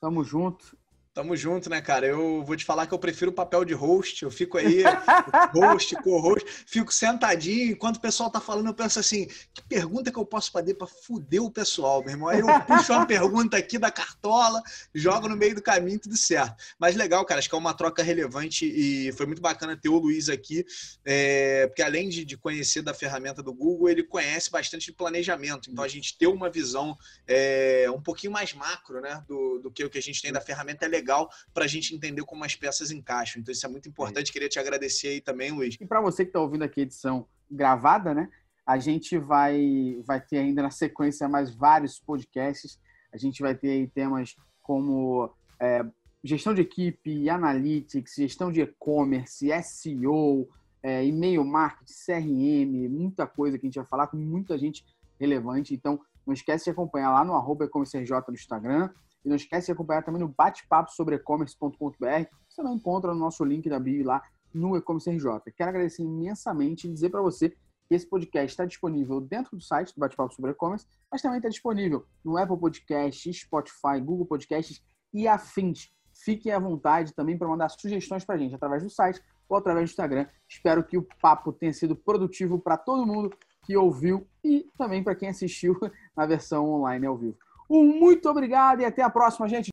tamo 0.00 0.22
junto. 0.22 0.78
Tamo 1.14 1.36
junto, 1.36 1.68
né, 1.68 1.82
cara? 1.82 2.06
Eu 2.06 2.42
vou 2.42 2.56
te 2.56 2.64
falar 2.64 2.86
que 2.86 2.94
eu 2.94 2.98
prefiro 2.98 3.30
o 3.30 3.34
papel 3.34 3.66
de 3.66 3.74
host. 3.74 4.22
Eu 4.22 4.30
fico 4.30 4.56
aí, 4.56 4.82
host, 5.52 5.94
co-host, 5.96 6.46
fico 6.66 6.90
sentadinho. 6.90 7.72
Enquanto 7.72 7.96
o 7.96 8.00
pessoal 8.00 8.30
tá 8.30 8.40
falando, 8.40 8.68
eu 8.68 8.74
penso 8.74 8.98
assim: 8.98 9.26
que 9.52 9.62
pergunta 9.68 10.10
que 10.10 10.18
eu 10.18 10.24
posso 10.24 10.50
fazer 10.50 10.72
para 10.72 10.86
fuder 10.86 11.42
o 11.42 11.50
pessoal, 11.50 12.00
meu 12.00 12.12
irmão? 12.12 12.28
Aí 12.30 12.40
eu 12.40 12.46
puxo 12.62 12.94
uma 12.94 13.04
pergunta 13.04 13.58
aqui 13.58 13.78
da 13.78 13.90
cartola, 13.90 14.62
jogo 14.94 15.28
no 15.28 15.36
meio 15.36 15.54
do 15.54 15.60
caminho, 15.60 15.98
tudo 15.98 16.16
certo. 16.16 16.56
Mas 16.78 16.96
legal, 16.96 17.26
cara, 17.26 17.40
acho 17.40 17.48
que 17.48 17.54
é 17.54 17.58
uma 17.58 17.74
troca 17.74 18.02
relevante 18.02 18.64
e 18.64 19.12
foi 19.12 19.26
muito 19.26 19.42
bacana 19.42 19.76
ter 19.76 19.90
o 19.90 19.98
Luiz 19.98 20.30
aqui, 20.30 20.64
é, 21.04 21.66
porque 21.66 21.82
além 21.82 22.08
de, 22.08 22.24
de, 22.24 22.38
conhecer 22.38 22.80
da 22.80 22.94
ferramenta 22.94 23.42
do 23.42 23.52
Google, 23.52 23.90
ele 23.90 24.02
conhece 24.02 24.50
bastante 24.50 24.86
de 24.86 24.92
planejamento. 24.92 25.70
Então 25.70 25.84
a 25.84 25.88
gente 25.88 26.16
ter 26.16 26.26
uma 26.26 26.48
visão 26.48 26.96
é, 27.26 27.86
um 27.94 28.00
pouquinho 28.00 28.32
mais 28.32 28.54
macro, 28.54 28.98
né, 29.02 29.22
do, 29.28 29.58
do 29.58 29.70
que 29.70 29.84
o 29.84 29.90
que 29.90 29.98
a 29.98 30.02
gente 30.02 30.22
tem 30.22 30.32
da 30.32 30.40
ferramenta 30.40 30.86
é 30.86 30.88
legal 30.88 31.01
legal 31.02 31.28
para 31.52 31.64
a 31.64 31.68
gente 31.68 31.94
entender 31.94 32.22
como 32.22 32.44
as 32.44 32.54
peças 32.54 32.90
encaixam. 32.90 33.42
Então, 33.42 33.52
isso 33.52 33.66
é 33.66 33.68
muito 33.68 33.88
importante. 33.88 34.30
É. 34.30 34.32
Queria 34.32 34.48
te 34.48 34.58
agradecer 34.58 35.08
aí 35.08 35.20
também, 35.20 35.50
Luiz. 35.50 35.76
E 35.80 35.84
para 35.84 36.00
você 36.00 36.24
que 36.24 36.30
está 36.30 36.40
ouvindo 36.40 36.62
aqui 36.62 36.80
a 36.80 36.84
edição 36.84 37.26
gravada, 37.50 38.14
né? 38.14 38.28
A 38.64 38.78
gente 38.78 39.18
vai, 39.18 40.00
vai 40.06 40.20
ter 40.20 40.38
ainda 40.38 40.62
na 40.62 40.70
sequência 40.70 41.28
mais 41.28 41.54
vários 41.54 41.98
podcasts. 41.98 42.78
A 43.12 43.18
gente 43.18 43.42
vai 43.42 43.54
ter 43.54 43.70
aí 43.70 43.86
temas 43.88 44.36
como 44.62 45.34
é, 45.60 45.84
gestão 46.22 46.54
de 46.54 46.62
equipe, 46.62 47.28
analytics, 47.28 48.14
gestão 48.14 48.52
de 48.52 48.60
e-commerce, 48.60 49.48
SEO, 49.64 50.48
é, 50.82 51.04
e-mail 51.04 51.44
marketing, 51.44 51.92
CRM, 52.06 52.88
muita 52.88 53.26
coisa 53.26 53.58
que 53.58 53.66
a 53.66 53.68
gente 53.68 53.76
vai 53.78 53.86
falar 53.86 54.06
com 54.06 54.16
muita 54.16 54.56
gente 54.56 54.84
relevante. 55.18 55.74
Então, 55.74 56.00
não 56.24 56.32
esquece 56.32 56.64
de 56.64 56.70
acompanhar 56.70 57.10
lá 57.10 57.24
no 57.24 57.34
arroba 57.34 57.68
no 57.74 58.34
Instagram 58.34 58.90
e 59.24 59.28
não 59.28 59.36
esquece 59.36 59.66
de 59.66 59.72
acompanhar 59.72 60.02
também 60.02 60.20
no 60.20 60.28
bate-papo 60.28 60.90
sobre 60.92 61.16
e-commerce.com.br. 61.16 62.26
Você 62.48 62.62
não 62.62 62.74
encontra 62.74 63.12
no 63.12 63.20
nosso 63.20 63.44
link 63.44 63.68
da 63.68 63.78
bio 63.78 64.04
lá 64.04 64.22
no 64.52 64.76
e-commerce 64.76 65.10
RJ. 65.10 65.52
Quero 65.56 65.70
agradecer 65.70 66.02
imensamente 66.02 66.86
e 66.86 66.92
dizer 66.92 67.10
para 67.10 67.22
você 67.22 67.50
que 67.88 67.94
esse 67.94 68.06
podcast 68.06 68.52
está 68.52 68.64
disponível 68.64 69.20
dentro 69.20 69.56
do 69.56 69.62
site 69.62 69.94
do 69.94 70.00
Bate-Papo 70.00 70.34
sobre 70.34 70.50
e-commerce, 70.50 70.86
mas 71.10 71.22
também 71.22 71.38
está 71.38 71.48
disponível 71.48 72.06
no 72.24 72.36
Apple 72.36 72.58
Podcasts, 72.58 73.40
Spotify, 73.40 74.00
Google 74.02 74.26
Podcasts 74.26 74.82
e 75.12 75.28
afins. 75.28 75.90
Fiquem 76.12 76.52
à 76.52 76.58
vontade 76.58 77.12
também 77.14 77.36
para 77.36 77.48
mandar 77.48 77.68
sugestões 77.68 78.24
para 78.24 78.34
a 78.34 78.38
gente 78.38 78.54
através 78.54 78.82
do 78.82 78.90
site 78.90 79.20
ou 79.48 79.56
através 79.56 79.88
do 79.88 79.92
Instagram. 79.92 80.26
Espero 80.48 80.84
que 80.84 80.96
o 80.96 81.06
papo 81.20 81.52
tenha 81.52 81.72
sido 81.72 81.96
produtivo 81.96 82.58
para 82.58 82.76
todo 82.76 83.06
mundo 83.06 83.34
que 83.62 83.76
ouviu 83.76 84.26
e 84.44 84.68
também 84.76 85.02
para 85.02 85.14
quem 85.14 85.28
assistiu 85.28 85.78
na 86.16 86.26
versão 86.26 86.68
online 86.68 87.06
ao 87.06 87.16
vivo. 87.16 87.36
Um 87.68 87.84
muito 87.84 88.28
obrigado 88.28 88.80
e 88.80 88.84
até 88.84 89.02
a 89.02 89.10
próxima, 89.10 89.48
gente. 89.48 89.70